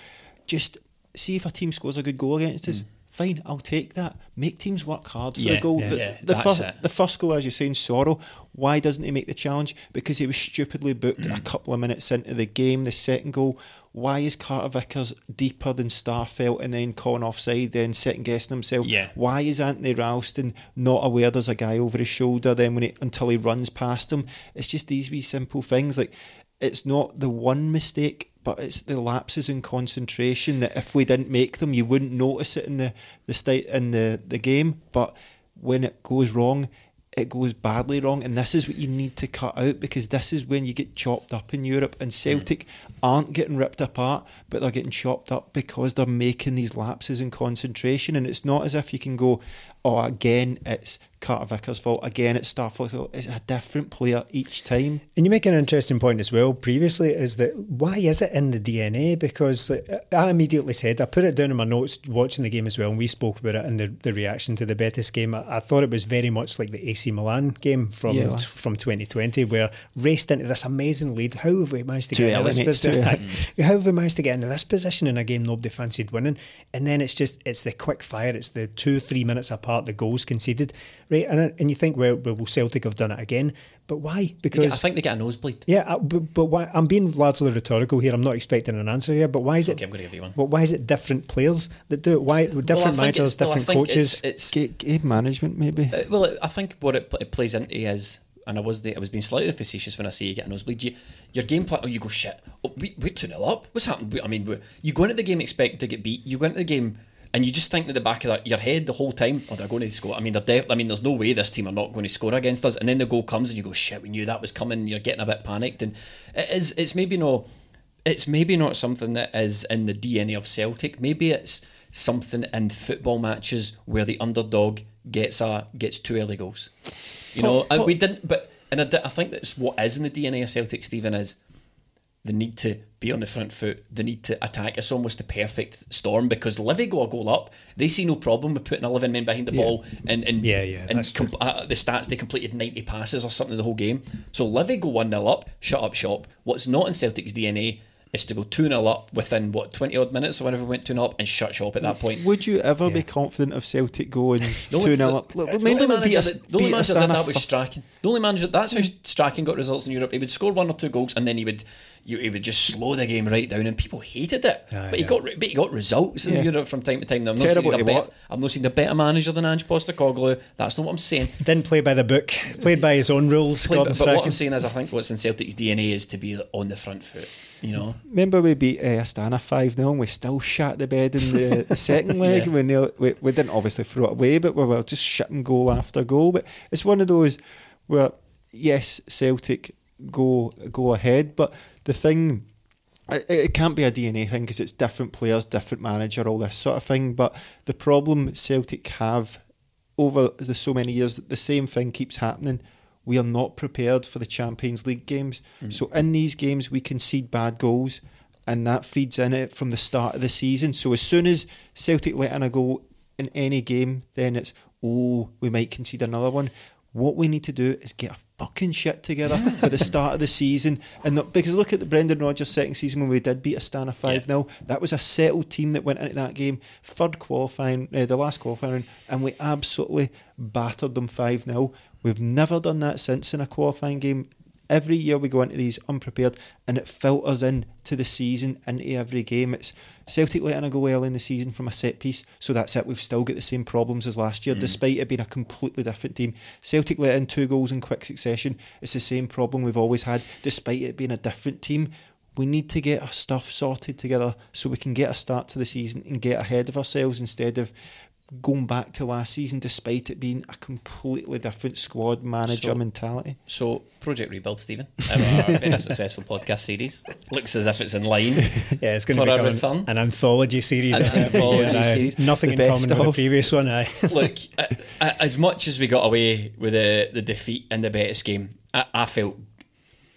just 0.45 0.77
see 1.15 1.35
if 1.37 1.45
a 1.45 1.51
team 1.51 1.71
scores 1.71 1.97
a 1.97 2.03
good 2.03 2.17
goal 2.17 2.37
against 2.37 2.67
us. 2.67 2.79
Mm. 2.81 2.85
Fine, 3.11 3.41
I'll 3.45 3.59
take 3.59 3.95
that. 3.95 4.15
Make 4.37 4.57
teams 4.57 4.85
work 4.85 5.05
hard 5.05 5.35
for 5.35 5.41
Yeah, 5.41 5.55
the 5.55 5.59
goal. 5.59 5.81
yeah, 5.81 5.89
the 5.89 5.97
yeah, 5.97 6.17
the 6.23 6.35
first 6.35 6.63
the 6.81 6.89
first 6.89 7.19
goal, 7.19 7.33
as 7.33 7.43
you're 7.43 7.51
saying, 7.51 7.73
Soro. 7.73 8.21
Why 8.53 8.79
doesn't 8.79 9.03
he 9.03 9.11
make 9.11 9.27
the 9.27 9.33
challenge? 9.33 9.75
Because 9.91 10.17
he 10.17 10.27
was 10.27 10.37
stupidly 10.37 10.93
booked 10.93 11.25
a 11.25 11.29
mm. 11.29 11.43
couple 11.43 11.73
of 11.73 11.81
minutes 11.81 12.09
into 12.09 12.33
the 12.33 12.45
game. 12.45 12.85
The 12.85 12.91
second 12.91 13.33
goal. 13.33 13.59
Why 13.91 14.19
is 14.19 14.37
Carter 14.37 14.69
Vickers 14.69 15.13
deeper 15.35 15.73
than 15.73 15.87
Starfelt 15.87 16.61
and 16.61 16.73
then 16.73 16.93
calling 16.93 17.25
offside, 17.25 17.73
then 17.73 17.93
second 17.93 18.23
guessing 18.23 18.55
himself? 18.55 18.87
Yeah. 18.87 19.09
Why 19.15 19.41
is 19.41 19.59
Anthony 19.59 19.93
Ralston 19.93 20.53
not 20.77 21.05
aware 21.05 21.29
there's 21.29 21.49
a 21.49 21.55
guy 21.55 21.77
over 21.77 21.97
his 21.97 22.07
shoulder 22.07 22.55
then 22.55 22.73
when 22.73 22.83
he, 22.83 22.93
until 23.01 23.27
he 23.27 23.35
runs 23.35 23.69
past 23.69 24.09
him? 24.13 24.27
It's 24.55 24.67
just 24.67 24.87
these 24.87 25.11
wee 25.11 25.19
simple 25.19 25.61
things. 25.61 25.97
Like 25.97 26.13
it's 26.61 26.85
not 26.85 27.19
the 27.19 27.29
one 27.29 27.73
mistake, 27.73 28.30
but 28.43 28.59
it's 28.59 28.81
the 28.81 28.99
lapses 28.99 29.49
in 29.49 29.61
concentration 29.61 30.59
that 30.61 30.75
if 30.75 30.95
we 30.95 31.05
didn't 31.05 31.29
make 31.29 31.59
them, 31.59 31.73
you 31.73 31.85
wouldn't 31.85 32.11
notice 32.11 32.57
it 32.57 32.65
in 32.65 32.77
the 32.77 32.93
the 33.27 33.33
state 33.33 33.65
in 33.67 33.91
the 33.91 34.19
the 34.25 34.39
game. 34.39 34.81
But 34.91 35.15
when 35.59 35.83
it 35.83 36.01
goes 36.03 36.31
wrong, 36.31 36.69
it 37.17 37.27
goes 37.27 37.53
badly 37.53 37.99
wrong, 37.99 38.23
and 38.23 38.37
this 38.37 38.55
is 38.55 38.69
what 38.69 38.77
you 38.77 38.87
need 38.87 39.17
to 39.17 39.27
cut 39.27 39.57
out 39.57 39.81
because 39.81 40.07
this 40.07 40.31
is 40.31 40.45
when 40.45 40.65
you 40.65 40.73
get 40.73 40.95
chopped 40.95 41.33
up 41.33 41.53
in 41.53 41.65
Europe. 41.65 41.97
And 41.99 42.13
Celtic 42.13 42.65
aren't 43.03 43.33
getting 43.33 43.57
ripped 43.57 43.81
apart, 43.81 44.25
but 44.49 44.61
they're 44.61 44.71
getting 44.71 44.91
chopped 44.91 45.29
up 45.29 45.51
because 45.51 45.93
they're 45.93 46.05
making 46.05 46.55
these 46.55 46.77
lapses 46.77 47.19
in 47.19 47.29
concentration. 47.29 48.15
And 48.15 48.25
it's 48.25 48.45
not 48.45 48.63
as 48.63 48.75
if 48.75 48.93
you 48.93 48.99
can 48.99 49.17
go, 49.17 49.41
oh, 49.83 49.99
again, 49.99 50.59
it's 50.65 50.99
Carter 51.21 51.45
Vickers' 51.45 51.77
fault, 51.77 51.99
again, 52.01 52.35
it's 52.35 52.51
Starfelt's 52.51 52.93
fault. 52.93 53.11
It's 53.13 53.27
a 53.27 53.39
different 53.45 53.91
player 53.91 54.23
each 54.31 54.63
time. 54.63 55.01
And 55.15 55.23
you 55.23 55.29
make 55.29 55.45
an 55.45 55.53
interesting 55.53 55.99
point 55.99 56.19
as 56.19 56.31
well 56.31 56.51
previously 56.53 57.13
is 57.13 57.35
that 57.35 57.55
why 57.55 57.97
is 57.97 58.23
it 58.23 58.31
in 58.31 58.49
the 58.49 58.59
DNA? 58.59 59.17
Because 59.19 59.69
like, 59.69 59.87
I 60.11 60.31
immediately 60.31 60.73
said, 60.73 60.99
I 60.99 61.05
put 61.05 61.23
it 61.23 61.35
down 61.35 61.51
in 61.51 61.57
my 61.57 61.63
notes 61.63 61.99
watching 62.09 62.43
the 62.43 62.49
game 62.49 62.65
as 62.65 62.79
well, 62.79 62.89
and 62.89 62.97
we 62.97 63.05
spoke 63.05 63.39
about 63.39 63.53
it 63.53 63.65
in 63.65 63.77
the, 63.77 63.93
the 64.01 64.13
reaction 64.13 64.55
to 64.55 64.65
the 64.65 64.73
Betis 64.73 65.11
game. 65.11 65.35
I, 65.35 65.57
I 65.57 65.59
thought 65.59 65.83
it 65.83 65.91
was 65.91 66.05
very 66.05 66.31
much 66.31 66.57
like 66.57 66.71
the 66.71 66.89
AC 66.89 67.11
Milan 67.11 67.49
game 67.49 67.89
from 67.89 68.15
Yeah, 68.15 68.29
last- 68.29 68.59
from 68.59 68.75
2020, 68.75 69.45
where 69.45 69.69
raced 69.95 70.31
into 70.31 70.47
this 70.47 70.65
amazing 70.65 71.15
lead. 71.15 71.35
How 71.35 71.55
have 71.59 71.71
we 71.71 71.83
managed 71.83 72.09
to 72.09 72.15
get 72.15 72.33
into 72.33 72.43
this 72.45 72.57
mate, 72.57 72.67
it's 72.67 72.81
too 72.81 72.89
position? 72.89 73.63
How 73.63 73.73
have 73.73 73.85
we 73.85 73.91
managed 73.91 74.15
to 74.15 74.23
get 74.23 74.33
into 74.35 74.47
this 74.47 74.63
position 74.63 75.07
in 75.07 75.17
a 75.19 75.23
game 75.23 75.43
nobody 75.43 75.69
fancied 75.69 76.09
winning? 76.09 76.37
And 76.73 76.87
then 76.87 76.99
it's 76.99 77.13
just, 77.13 77.43
it's 77.45 77.61
the 77.61 77.71
quick 77.73 78.01
fire, 78.01 78.29
it's 78.35 78.49
the 78.49 78.65
two, 78.65 78.99
three 78.99 79.23
minutes 79.23 79.51
apart, 79.51 79.70
the 79.79 79.93
goals 79.93 80.25
conceded, 80.25 80.73
right? 81.09 81.25
And, 81.29 81.53
and 81.57 81.69
you 81.69 81.75
think, 81.75 81.95
well, 81.95 82.15
well, 82.17 82.35
will 82.35 82.45
Celtic 82.45 82.83
have 82.83 82.95
done 82.95 83.11
it 83.11 83.19
again? 83.19 83.53
But 83.87 83.97
why? 83.97 84.35
Because 84.41 84.73
I 84.73 84.75
think 84.75 84.95
they 84.95 85.01
get 85.01 85.15
a 85.15 85.19
nosebleed. 85.19 85.63
yeah, 85.67 85.83
uh, 85.85 85.99
but, 85.99 86.33
but 86.33 86.45
why, 86.45 86.69
I'm 86.73 86.87
being 86.87 87.11
largely 87.11 87.51
rhetorical 87.51 87.99
here. 87.99 88.13
I'm 88.13 88.21
not 88.21 88.35
expecting 88.35 88.79
an 88.79 88.89
answer 88.89 89.13
here. 89.13 89.27
But 89.27 89.43
why 89.43 89.57
is 89.59 89.69
it? 89.69 89.73
Okay, 89.73 89.85
I'm 89.85 89.91
gonna 89.91 90.03
give 90.03 90.13
you 90.13 90.21
one. 90.21 90.33
But 90.35 90.45
why 90.45 90.61
is 90.61 90.73
it 90.73 90.85
different 90.85 91.27
players 91.27 91.69
that 91.89 92.01
do 92.01 92.13
it? 92.13 92.23
Why 92.23 92.47
different 92.47 92.69
Well, 92.69 92.93
managers, 92.95 93.35
it's- 93.35 93.39
well, 93.39 93.55
different 93.55 93.67
think 93.67 93.87
coaches? 93.87 94.21
It's, 94.23 94.55
it's 94.55 94.77
Game 94.77 95.07
management, 95.07 95.57
maybe. 95.57 95.89
Uh, 95.93 96.03
well, 96.09 96.35
I 96.41 96.47
think 96.47 96.75
what 96.79 96.95
it, 96.95 97.13
it 97.21 97.31
plays 97.31 97.55
into 97.55 97.75
is, 97.77 98.19
and 98.47 98.57
I 98.57 98.61
was 98.61 98.81
the, 98.81 98.95
I 98.95 98.99
was 98.99 99.09
being 99.09 99.21
slightly 99.21 99.51
facetious 99.51 99.97
when 99.97 100.07
I 100.07 100.09
say 100.09 100.25
you 100.25 100.33
get 100.35 100.47
a 100.47 100.49
nosebleed. 100.49 100.83
You, 100.83 100.95
your 101.33 101.43
game 101.43 101.63
plan, 101.63 101.81
oh, 101.83 101.87
you 101.87 101.99
go 101.99 102.07
shit. 102.07 102.39
Oh, 102.63 102.73
we 102.77 102.95
we're 102.99 103.09
two 103.09 103.27
0 103.27 103.41
up. 103.43 103.67
What's 103.71 103.85
happened? 103.85 104.19
I 104.23 104.27
mean, 104.27 104.45
we 104.45 104.57
you 104.81 104.93
go 104.93 105.03
into 105.03 105.15
the 105.15 105.23
game 105.23 105.39
expecting 105.41 105.77
to 105.79 105.87
get 105.87 106.01
beat. 106.03 106.25
You 106.25 106.37
go 106.37 106.45
into 106.45 106.57
the 106.57 106.63
game 106.63 106.97
and 107.33 107.45
you 107.45 107.51
just 107.51 107.71
think 107.71 107.87
in 107.87 107.93
the 107.93 108.01
back 108.01 108.25
of 108.25 108.29
that, 108.29 108.45
your 108.45 108.59
head 108.59 108.85
the 108.87 108.93
whole 108.93 109.13
time, 109.13 109.43
oh, 109.49 109.55
they're 109.55 109.67
going 109.67 109.81
to 109.81 109.91
score. 109.91 110.15
I 110.15 110.19
mean, 110.19 110.33
they're 110.33 110.41
def- 110.41 110.69
I 110.69 110.75
mean, 110.75 110.87
there's 110.87 111.03
no 111.03 111.11
way 111.11 111.31
this 111.31 111.49
team 111.49 111.67
are 111.67 111.71
not 111.71 111.93
going 111.93 112.03
to 112.03 112.09
score 112.09 112.33
against 112.33 112.65
us. 112.65 112.75
And 112.75 112.89
then 112.89 112.97
the 112.97 113.05
goal 113.05 113.23
comes 113.23 113.49
and 113.49 113.57
you 113.57 113.63
go 113.63 113.71
shit. 113.71 114.01
We 114.01 114.09
knew 114.09 114.25
that 114.25 114.41
was 114.41 114.51
coming. 114.51 114.87
You're 114.87 114.99
getting 114.99 115.21
a 115.21 115.25
bit 115.25 115.43
panicked, 115.43 115.81
and 115.81 115.95
it 116.35 116.49
is. 116.49 116.73
It's 116.73 116.93
maybe 116.93 117.17
no. 117.17 117.45
It's 118.03 118.27
maybe 118.27 118.57
not 118.57 118.75
something 118.75 119.13
that 119.13 119.33
is 119.33 119.63
in 119.65 119.85
the 119.85 119.93
DNA 119.93 120.35
of 120.35 120.47
Celtic. 120.47 120.99
Maybe 120.99 121.31
it's 121.31 121.61
something 121.91 122.45
in 122.53 122.69
football 122.69 123.19
matches 123.19 123.77
where 123.85 124.05
the 124.05 124.19
underdog 124.19 124.81
gets 125.09 125.39
a 125.39 125.67
gets 125.77 125.99
two 125.99 126.17
early 126.17 126.35
goals. 126.35 126.69
You 127.33 127.43
know, 127.43 127.65
and 127.71 127.85
we 127.85 127.93
didn't. 127.93 128.27
But 128.27 128.51
and 128.71 128.81
I, 128.81 129.01
I 129.05 129.09
think 129.09 129.31
that's 129.31 129.57
what 129.57 129.79
is 129.79 129.95
in 129.95 130.03
the 130.03 130.09
DNA 130.09 130.43
of 130.43 130.49
Celtic. 130.49 130.83
Stephen 130.83 131.13
is 131.13 131.37
the 132.23 132.33
need 132.33 132.55
to 132.57 132.77
be 132.99 133.11
on 133.11 133.19
the 133.19 133.25
front 133.25 133.51
foot, 133.51 133.83
the 133.91 134.03
need 134.03 134.23
to 134.23 134.37
attack. 134.45 134.77
It's 134.77 134.91
almost 134.91 135.17
the 135.17 135.23
perfect 135.23 135.91
storm 135.91 136.27
because 136.27 136.59
Livy 136.59 136.85
go 136.85 137.03
a 137.03 137.07
goal 137.07 137.27
up. 137.29 137.49
They 137.75 137.87
see 137.87 138.05
no 138.05 138.15
problem 138.15 138.53
with 138.53 138.63
putting 138.63 138.85
11 138.85 139.11
men 139.11 139.25
behind 139.25 139.47
the 139.47 139.51
ball 139.53 139.83
and, 140.05 140.23
and, 140.25 140.45
Yeah, 140.45 140.61
yeah, 140.61 140.85
and 140.87 141.11
com- 141.15 141.33
uh, 141.41 141.65
the 141.65 141.73
stats, 141.73 142.05
they 142.05 142.15
completed 142.15 142.53
90 142.53 142.83
passes 142.83 143.25
or 143.25 143.31
something 143.31 143.57
the 143.57 143.63
whole 143.63 143.73
game. 143.73 144.03
So 144.31 144.45
Livy 144.45 144.77
go 144.77 144.89
1 144.89 145.09
0 145.09 145.25
up, 145.25 145.49
shut 145.59 145.81
up 145.83 145.95
shop. 145.95 146.27
What's 146.43 146.67
not 146.67 146.87
in 146.87 146.93
Celtic's 146.93 147.33
DNA 147.33 147.79
is 148.13 148.25
to 148.25 148.33
go 148.33 148.43
2 148.43 148.67
0 148.67 148.85
up 148.85 149.13
within, 149.13 149.51
what, 149.51 149.71
20 149.71 149.95
odd 149.95 150.11
minutes 150.11 150.41
or 150.41 150.45
whenever 150.45 150.63
we 150.63 150.69
went 150.69 150.85
2 150.85 150.93
0 150.93 151.03
up 151.03 151.15
and 151.17 151.27
shut 151.27 151.55
shop 151.55 151.75
at 151.75 151.81
that 151.83 151.99
point. 151.99 152.23
Would 152.25 152.45
you 152.45 152.59
ever 152.59 152.89
be 152.89 153.03
confident 153.03 153.53
of 153.53 153.63
Celtic 153.63 154.09
going 154.09 154.39
The 154.69 154.71
2 154.71 154.75
only- 154.77 154.95
0 154.97 154.97
the- 154.97 155.15
up? 155.15 155.35
Look, 155.35 155.51
the 155.51 155.57
Remember 155.57 155.83
only 155.83 155.87
when 155.87 156.03
beat 156.03 156.15
manager 156.15 156.19
us, 156.19 156.31
that- 156.31 156.51
the 156.51 156.57
only 156.57 156.71
manager 156.71 156.93
that 156.93 157.07
did 157.07 157.09
that 157.09 157.25
was 157.25 157.35
fir- 157.35 157.39
Strachan. 157.39 157.83
The 158.01 158.07
only 158.09 158.21
manager 158.21 158.47
that's 158.47 158.73
how 158.73 158.81
hmm. 158.81 158.87
Strachan 159.03 159.45
got 159.45 159.55
results 159.55 159.87
in 159.87 159.93
Europe. 159.93 160.11
He 160.11 160.17
would 160.17 160.29
score 160.29 160.51
one 160.51 160.69
or 160.69 160.73
two 160.73 160.89
goals 160.89 161.15
and 161.15 161.27
then 161.27 161.37
he 161.37 161.45
would 161.45 161.63
you, 162.03 162.17
he 162.17 162.29
would 162.31 162.43
just 162.43 162.65
slow 162.65 162.95
the 162.95 163.05
game 163.05 163.27
right 163.27 163.47
down 163.47 163.67
and 163.67 163.77
people 163.77 163.99
hated 163.99 164.43
it. 164.43 164.65
Aye, 164.71 164.87
but 164.89 164.95
he 164.95 165.01
yeah. 165.01 165.07
got 165.07 165.23
but 165.23 165.43
he 165.43 165.53
got 165.53 165.71
results 165.71 166.25
in 166.25 166.35
Yeah. 166.35 166.51
Europe 166.51 166.67
from 166.67 166.81
time 166.81 166.99
to 166.99 167.05
time. 167.05 167.21
Now, 167.21 167.31
I'm 167.31 167.37
not 167.37 167.47
Terrible 167.47 167.71
saying 167.71 167.85
he's 167.85 167.95
a 167.95 167.99
better, 167.99 168.11
I've 168.29 168.39
not 168.39 168.51
seen 168.51 168.65
a 168.65 168.69
better 168.71 168.95
manager 168.95 169.31
than 169.31 169.45
Ange 169.45 169.67
Postecoglou. 169.67 170.41
That's 170.57 170.77
not 170.77 170.85
what 170.85 170.91
I'm 170.91 170.97
saying. 170.97 171.27
Didn't 171.43 171.65
play 171.65 171.81
by 171.81 171.93
the 171.93 172.03
book, 172.03 172.29
played 172.59 172.81
by 172.81 172.95
his 172.95 173.09
own 173.09 173.29
rules. 173.29 173.67
But, 173.67 173.75
but 173.75 173.79
what 173.79 173.87
I'm 173.89 173.93
Strachan. 173.93 174.31
saying 174.31 174.53
is, 174.53 174.65
I 174.65 174.69
think 174.69 174.91
what's 174.91 175.11
in 175.11 175.17
Celtic's 175.17 175.55
DNA 175.55 175.91
is 175.91 176.07
to 176.07 176.17
be 176.17 176.41
on 176.51 176.67
the 176.67 176.75
front 176.75 177.03
foot. 177.03 177.29
You 177.61 177.73
know, 177.73 177.95
Remember 178.09 178.41
we 178.41 178.55
beat 178.55 178.79
uh, 178.79 179.01
Astana 179.01 179.39
5 179.39 179.73
0 179.75 179.91
and 179.91 179.99
we 179.99 180.07
still 180.07 180.39
shat 180.39 180.79
the 180.79 180.87
bed 180.87 181.15
in 181.15 181.31
the, 181.31 181.63
the 181.63 181.75
second 181.75 182.19
leg. 182.19 182.47
Yeah. 182.47 182.53
we, 182.53 182.63
nearly, 182.63 182.91
we, 182.97 183.15
we 183.21 183.31
didn't 183.31 183.51
obviously 183.51 183.83
throw 183.83 184.05
it 184.05 184.11
away, 184.13 184.39
but 184.39 184.55
we 184.55 184.65
were 184.65 184.81
just 184.83 185.03
shitting 185.03 185.43
goal 185.43 185.71
after 185.71 186.03
goal. 186.03 186.31
But 186.31 186.45
it's 186.71 186.83
one 186.83 187.01
of 187.01 187.07
those 187.07 187.37
where, 187.87 188.11
yes, 188.51 188.99
Celtic 189.07 189.75
go 190.09 190.51
go 190.71 190.93
ahead, 190.93 191.35
but 191.35 191.53
the 191.83 191.93
thing. 191.93 192.45
It, 193.09 193.25
it 193.29 193.53
can't 193.53 193.75
be 193.75 193.83
a 193.83 193.91
DNA 193.91 194.29
thing 194.29 194.43
because 194.43 194.59
it's 194.59 194.71
different 194.71 195.11
players, 195.11 195.45
different 195.45 195.83
manager, 195.83 196.27
all 196.27 196.37
this 196.37 196.55
sort 196.55 196.77
of 196.77 196.83
thing. 196.83 197.13
But 197.13 197.35
the 197.65 197.73
problem 197.73 198.33
Celtic 198.33 198.87
have 198.87 199.43
over 199.97 200.29
the 200.37 200.55
so 200.55 200.73
many 200.73 200.93
years 200.93 201.17
the 201.17 201.35
same 201.35 201.67
thing 201.67 201.91
keeps 201.91 202.17
happening. 202.17 202.61
We 203.05 203.17
are 203.17 203.23
not 203.23 203.55
prepared 203.55 204.05
for 204.05 204.19
the 204.19 204.25
Champions 204.25 204.85
League 204.85 205.05
games. 205.05 205.41
So 205.69 205.87
in 205.87 206.11
these 206.11 206.35
games, 206.35 206.69
we 206.69 206.81
concede 206.81 207.31
bad 207.31 207.57
goals, 207.57 208.01
and 208.45 208.65
that 208.67 208.85
feeds 208.85 209.17
in 209.17 209.33
it 209.33 209.53
from 209.53 209.69
the 209.71 209.77
start 209.77 210.15
of 210.15 210.21
the 210.21 210.29
season. 210.29 210.73
So 210.73 210.93
as 210.93 211.01
soon 211.01 211.25
as 211.25 211.47
Celtic 211.73 212.15
let 212.15 212.31
in 212.31 212.43
a 212.43 212.49
goal 212.49 212.83
in 213.17 213.29
any 213.33 213.61
game, 213.61 214.03
then 214.15 214.35
it's 214.35 214.53
oh 214.83 215.29
we 215.39 215.49
might 215.49 215.71
concede 215.71 216.01
another 216.01 216.29
one. 216.29 216.49
What 216.93 217.15
we 217.15 217.29
need 217.29 217.45
to 217.45 217.53
do 217.53 217.77
is 217.81 217.93
get 217.93 218.11
a 218.11 218.17
fucking 218.37 218.73
shit 218.73 219.01
together 219.03 219.37
for 219.59 219.69
the 219.69 219.77
start 219.77 220.15
of 220.15 220.19
the 220.19 220.27
season, 220.27 220.79
and 221.05 221.15
not, 221.15 221.31
because 221.31 221.55
look 221.55 221.71
at 221.71 221.79
the 221.79 221.85
Brendan 221.85 222.19
Rodgers 222.19 222.49
second 222.49 222.75
season 222.75 222.99
when 222.99 223.09
we 223.09 223.19
did 223.19 223.41
beat 223.41 223.57
Astana 223.57 223.93
five 223.93 224.25
0 224.25 224.47
That 224.65 224.81
was 224.81 224.91
a 224.91 224.99
settled 224.99 225.49
team 225.49 225.73
that 225.73 225.83
went 225.85 225.99
into 225.99 226.15
that 226.15 226.33
game, 226.33 226.59
third 226.83 227.19
qualifying, 227.19 227.87
uh, 227.93 228.05
the 228.05 228.17
last 228.17 228.39
qualifying, 228.39 228.85
and 229.07 229.23
we 229.23 229.35
absolutely 229.39 230.09
battered 230.37 230.95
them 230.95 231.07
five 231.07 231.43
0 231.43 231.71
We've 232.03 232.21
never 232.21 232.59
done 232.59 232.79
that 232.79 232.99
since 232.99 233.33
in 233.33 233.41
a 233.41 233.47
qualifying 233.47 233.99
game. 233.99 234.29
Every 234.69 234.95
year 234.95 235.17
we 235.17 235.27
go 235.27 235.41
into 235.41 235.57
these 235.57 235.79
unprepared, 235.89 236.37
and 236.65 236.77
it 236.77 236.87
filters 236.87 237.43
in 237.43 237.65
to 237.83 237.97
the 237.97 238.05
season 238.05 238.61
into 238.65 238.89
every 238.93 239.21
game. 239.21 239.53
It's 239.53 239.73
Celtic 240.07 240.41
letting 240.41 240.63
a 240.63 240.69
go 240.69 240.87
early 240.87 241.07
in 241.07 241.13
the 241.13 241.19
season 241.19 241.51
from 241.51 241.67
a 241.67 241.71
set 241.73 241.99
piece, 241.99 242.23
so 242.39 242.53
that's 242.53 242.75
it. 242.77 242.85
We've 242.85 243.01
still 243.01 243.23
got 243.23 243.35
the 243.35 243.41
same 243.41 243.65
problems 243.65 244.07
as 244.07 244.17
last 244.17 244.45
year, 244.45 244.55
mm. 244.55 244.61
despite 244.61 244.97
it 244.97 245.09
being 245.09 245.21
a 245.21 245.25
completely 245.25 245.83
different 245.83 246.15
team. 246.15 246.33
Celtic 246.61 246.99
let 246.99 247.15
in 247.15 247.27
two 247.27 247.47
goals 247.47 247.71
in 247.73 247.81
quick 247.81 248.05
succession. 248.05 248.57
It's 248.81 248.93
the 248.93 249.01
same 249.01 249.27
problem 249.27 249.63
we've 249.63 249.77
always 249.77 250.03
had, 250.03 250.23
despite 250.41 250.81
it 250.81 250.97
being 250.97 251.11
a 251.11 251.17
different 251.17 251.61
team. 251.61 251.91
We 252.37 252.45
need 252.45 252.69
to 252.69 252.79
get 252.79 253.01
our 253.01 253.11
stuff 253.11 253.51
sorted 253.51 253.97
together 253.97 254.35
so 254.53 254.69
we 254.69 254.77
can 254.77 254.93
get 254.93 255.09
a 255.09 255.13
start 255.13 255.49
to 255.49 255.59
the 255.59 255.65
season 255.65 256.03
and 256.07 256.21
get 256.21 256.41
ahead 256.41 256.69
of 256.69 256.77
ourselves 256.77 257.19
instead 257.19 257.57
of 257.57 257.73
going 258.41 258.65
back 258.65 258.93
to 258.93 259.03
last 259.05 259.33
season, 259.33 259.59
despite 259.59 260.09
it 260.09 260.19
being 260.19 260.45
a 260.47 260.53
completely 260.57 261.37
different 261.39 261.77
squad 261.77 262.23
manager 262.23 262.69
So- 262.69 262.75
mentality. 262.75 263.35
So, 263.45 263.81
Project 263.99 264.31
Rebuild, 264.31 264.59
Stephen, 264.59 264.87
our 265.11 265.17
very 265.17 265.77
successful 265.79 266.23
podcast 266.23 266.59
series, 266.59 267.03
looks 267.31 267.55
as 267.55 267.67
if 267.67 267.81
it's 267.81 267.93
in 267.93 268.03
line 268.03 268.33
Yeah, 268.81 268.95
it's 268.95 269.05
going 269.05 269.17
for 269.17 269.25
to 269.25 269.33
a 269.33 269.37
become 269.37 269.45
return. 269.53 269.77
an, 269.79 269.89
an 269.89 269.97
anthology 269.97 270.61
series. 270.61 270.97
An 270.99 271.05
anthology 271.25 271.77
aye. 271.77 271.81
series. 271.81 272.17
Nothing 272.19 272.49
The 272.49 272.53
in 272.53 272.57
best 272.57 272.89
common 272.89 272.97
with 273.07 273.15
the 273.15 273.21
previous 273.21 273.51
one. 273.51 273.67
Aye. 273.67 273.89
Look, 274.11 274.37
uh, 274.57 274.65
uh, 275.01 275.11
as 275.19 275.37
much 275.37 275.67
as 275.67 275.79
we 275.79 275.87
got 275.87 276.05
away 276.05 276.53
with 276.57 276.73
the, 276.73 277.09
the 277.13 277.21
defeat 277.21 277.67
in 277.69 277.81
the 277.81 277.89
Betis 277.89 278.23
game, 278.23 278.57
I, 278.73 278.85
I 278.93 279.05
felt 279.05 279.37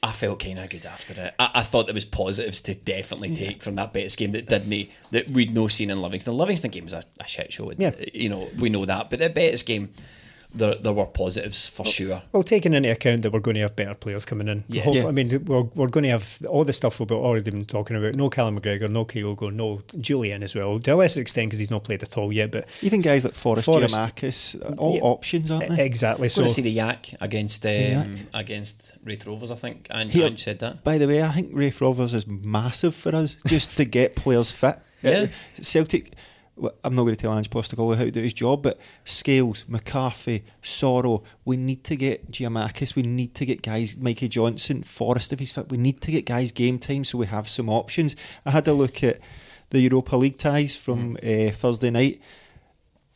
I 0.05 0.13
felt 0.13 0.39
kind 0.39 0.59
of 0.59 0.69
good 0.69 0.85
after 0.85 1.15
it. 1.19 1.35
I, 1.39 1.51
I 1.55 1.63
thought 1.63 1.87
there 1.87 1.95
was 1.95 2.05
positives 2.05 2.61
to 2.63 2.75
definitely 2.75 3.35
take 3.35 3.63
from 3.63 3.77
that 3.77 3.95
Betis 3.95 4.17
game 4.17 4.33
that 4.33 4.47
didn't 4.47 4.91
that 5.13 5.31
we'd 5.31 5.55
no 5.55 5.67
seen 5.67 5.89
in 5.89 6.03
Livingston. 6.03 6.35
The 6.35 6.39
Livingston 6.39 6.71
game 6.71 6.85
was 6.85 6.93
a, 6.93 7.03
a 7.21 7.27
shit 7.27 7.51
show. 7.51 7.73
Yeah. 7.73 7.93
you 8.13 8.29
know 8.29 8.51
we 8.59 8.69
know 8.69 8.85
that, 8.85 9.09
but 9.09 9.19
the 9.19 9.31
Betis 9.31 9.63
game. 9.63 9.95
There, 10.57 10.77
there 10.77 10.93
were 10.93 11.07
positives 11.07 11.69
for 11.69 11.85
sure. 11.85 12.23
Well, 12.31 12.45
taking 12.45 12.75
into 12.75 12.89
account 12.91 13.23
that 13.23 13.33
we're 13.33 13.41
going 13.41 13.57
to 13.57 13.63
have 13.63 13.75
better 13.75 13.95
players 13.95 14.25
coming 14.25 14.47
in. 14.47 14.63
Yeah. 14.69 14.83
Hopefully- 14.83 15.03
Yeah. 15.03 15.09
I 15.09 15.13
mean, 15.13 15.45
we're, 15.47 15.63
we're 15.75 15.89
going 15.89 16.05
to 16.05 16.11
have 16.11 16.39
all 16.49 16.65
the 16.65 16.73
stuff 16.73 17.01
we've 17.01 17.11
already 17.11 17.51
been 17.51 17.65
talking 17.65 17.97
about. 17.97 18.15
No 18.15 18.31
Callum 18.31 18.61
McGregor, 18.61 18.89
no 18.89 19.05
Kyogo, 19.05 19.53
no 19.53 19.79
Jullien 19.97 20.43
as 20.43 20.55
well. 20.55 20.79
To 20.79 20.91
a 20.93 20.95
lesser 20.95 21.21
extent 21.21 21.49
because 21.49 21.59
he's 21.59 21.71
not 21.73 21.83
played 21.83 22.03
at 22.05 22.17
all 22.17 22.33
yet. 22.33 22.53
But 22.53 22.69
Even 22.83 23.01
guys 23.01 23.25
like 23.25 23.35
Forrest, 23.35 23.67
Forrest- 23.67 23.95
Giakoumakis, 23.97 24.75
all 24.79 24.95
Yeah. 24.95 25.01
options, 25.03 25.51
aren't 25.51 25.71
they? 25.77 25.85
exactly. 25.85 26.29
So 26.29 26.43
So 26.43 26.47
to 26.49 26.55
see 26.55 26.63
the 26.63 26.71
Yak 26.71 27.11
against 27.21 27.67
um, 27.67 27.73
Yak. 27.73 28.07
against 28.33 28.93
Raith 29.03 29.27
Rovers, 29.27 29.51
I 29.51 29.57
think, 29.57 29.89
and 29.91 30.11
Here- 30.13 30.27
Ange 30.27 30.43
said 30.45 30.61
that. 30.61 30.85
By 30.85 30.99
the 30.99 31.09
way, 31.09 31.23
I 31.23 31.33
think 31.33 31.51
Raith 31.53 31.81
Rovers 31.81 32.15
is 32.15 32.27
massive 32.29 32.95
for 32.95 33.15
us 33.15 33.37
just 33.47 33.77
to 33.77 33.85
get 33.85 34.15
players 34.15 34.53
fit. 34.53 34.77
Yeah. 35.03 35.11
Uh, 35.11 35.27
Celtic, 35.61 36.13
well, 36.13 36.21
I'm 36.57 36.95
not 36.95 37.03
going 37.03 37.17
to 37.17 37.21
tell 37.21 37.37
Ange 37.37 37.51
Postecoglou 37.51 37.97
how 37.97 38.05
to 38.05 38.11
do 38.11 38.21
his 38.21 38.33
job, 38.33 38.63
but 38.63 38.79
Scales, 39.05 39.65
McCarthy, 39.67 40.45
Soro, 40.63 41.25
we 41.45 41.57
need 41.57 41.83
to 41.85 41.97
get 41.97 42.31
Giakoumakis, 42.31 42.95
we 42.95 43.03
need 43.03 43.35
to 43.35 43.45
get 43.45 43.63
guys, 43.63 43.97
Mikey 43.97 44.29
Johnston, 44.29 44.85
Forrest 44.85 45.33
if 45.33 45.41
he's 45.41 45.53
fit, 45.53 45.69
we 45.69 45.79
need 45.79 46.01
to 46.03 46.13
get 46.13 46.27
guys 46.27 46.53
game 46.53 46.79
time 46.79 47.03
so 47.05 47.19
we 47.19 47.27
have 47.27 47.49
some 47.49 47.69
options. 47.69 48.15
I 48.47 48.53
had 48.53 48.69
a 48.69 48.73
look 48.73 49.03
at 49.03 49.19
the 49.71 49.81
Europa 49.81 50.17
League 50.17 50.39
ties 50.39 50.77
from 50.77 51.17
uh, 51.17 51.51
Thursday 51.51 51.91
night. 51.91 52.21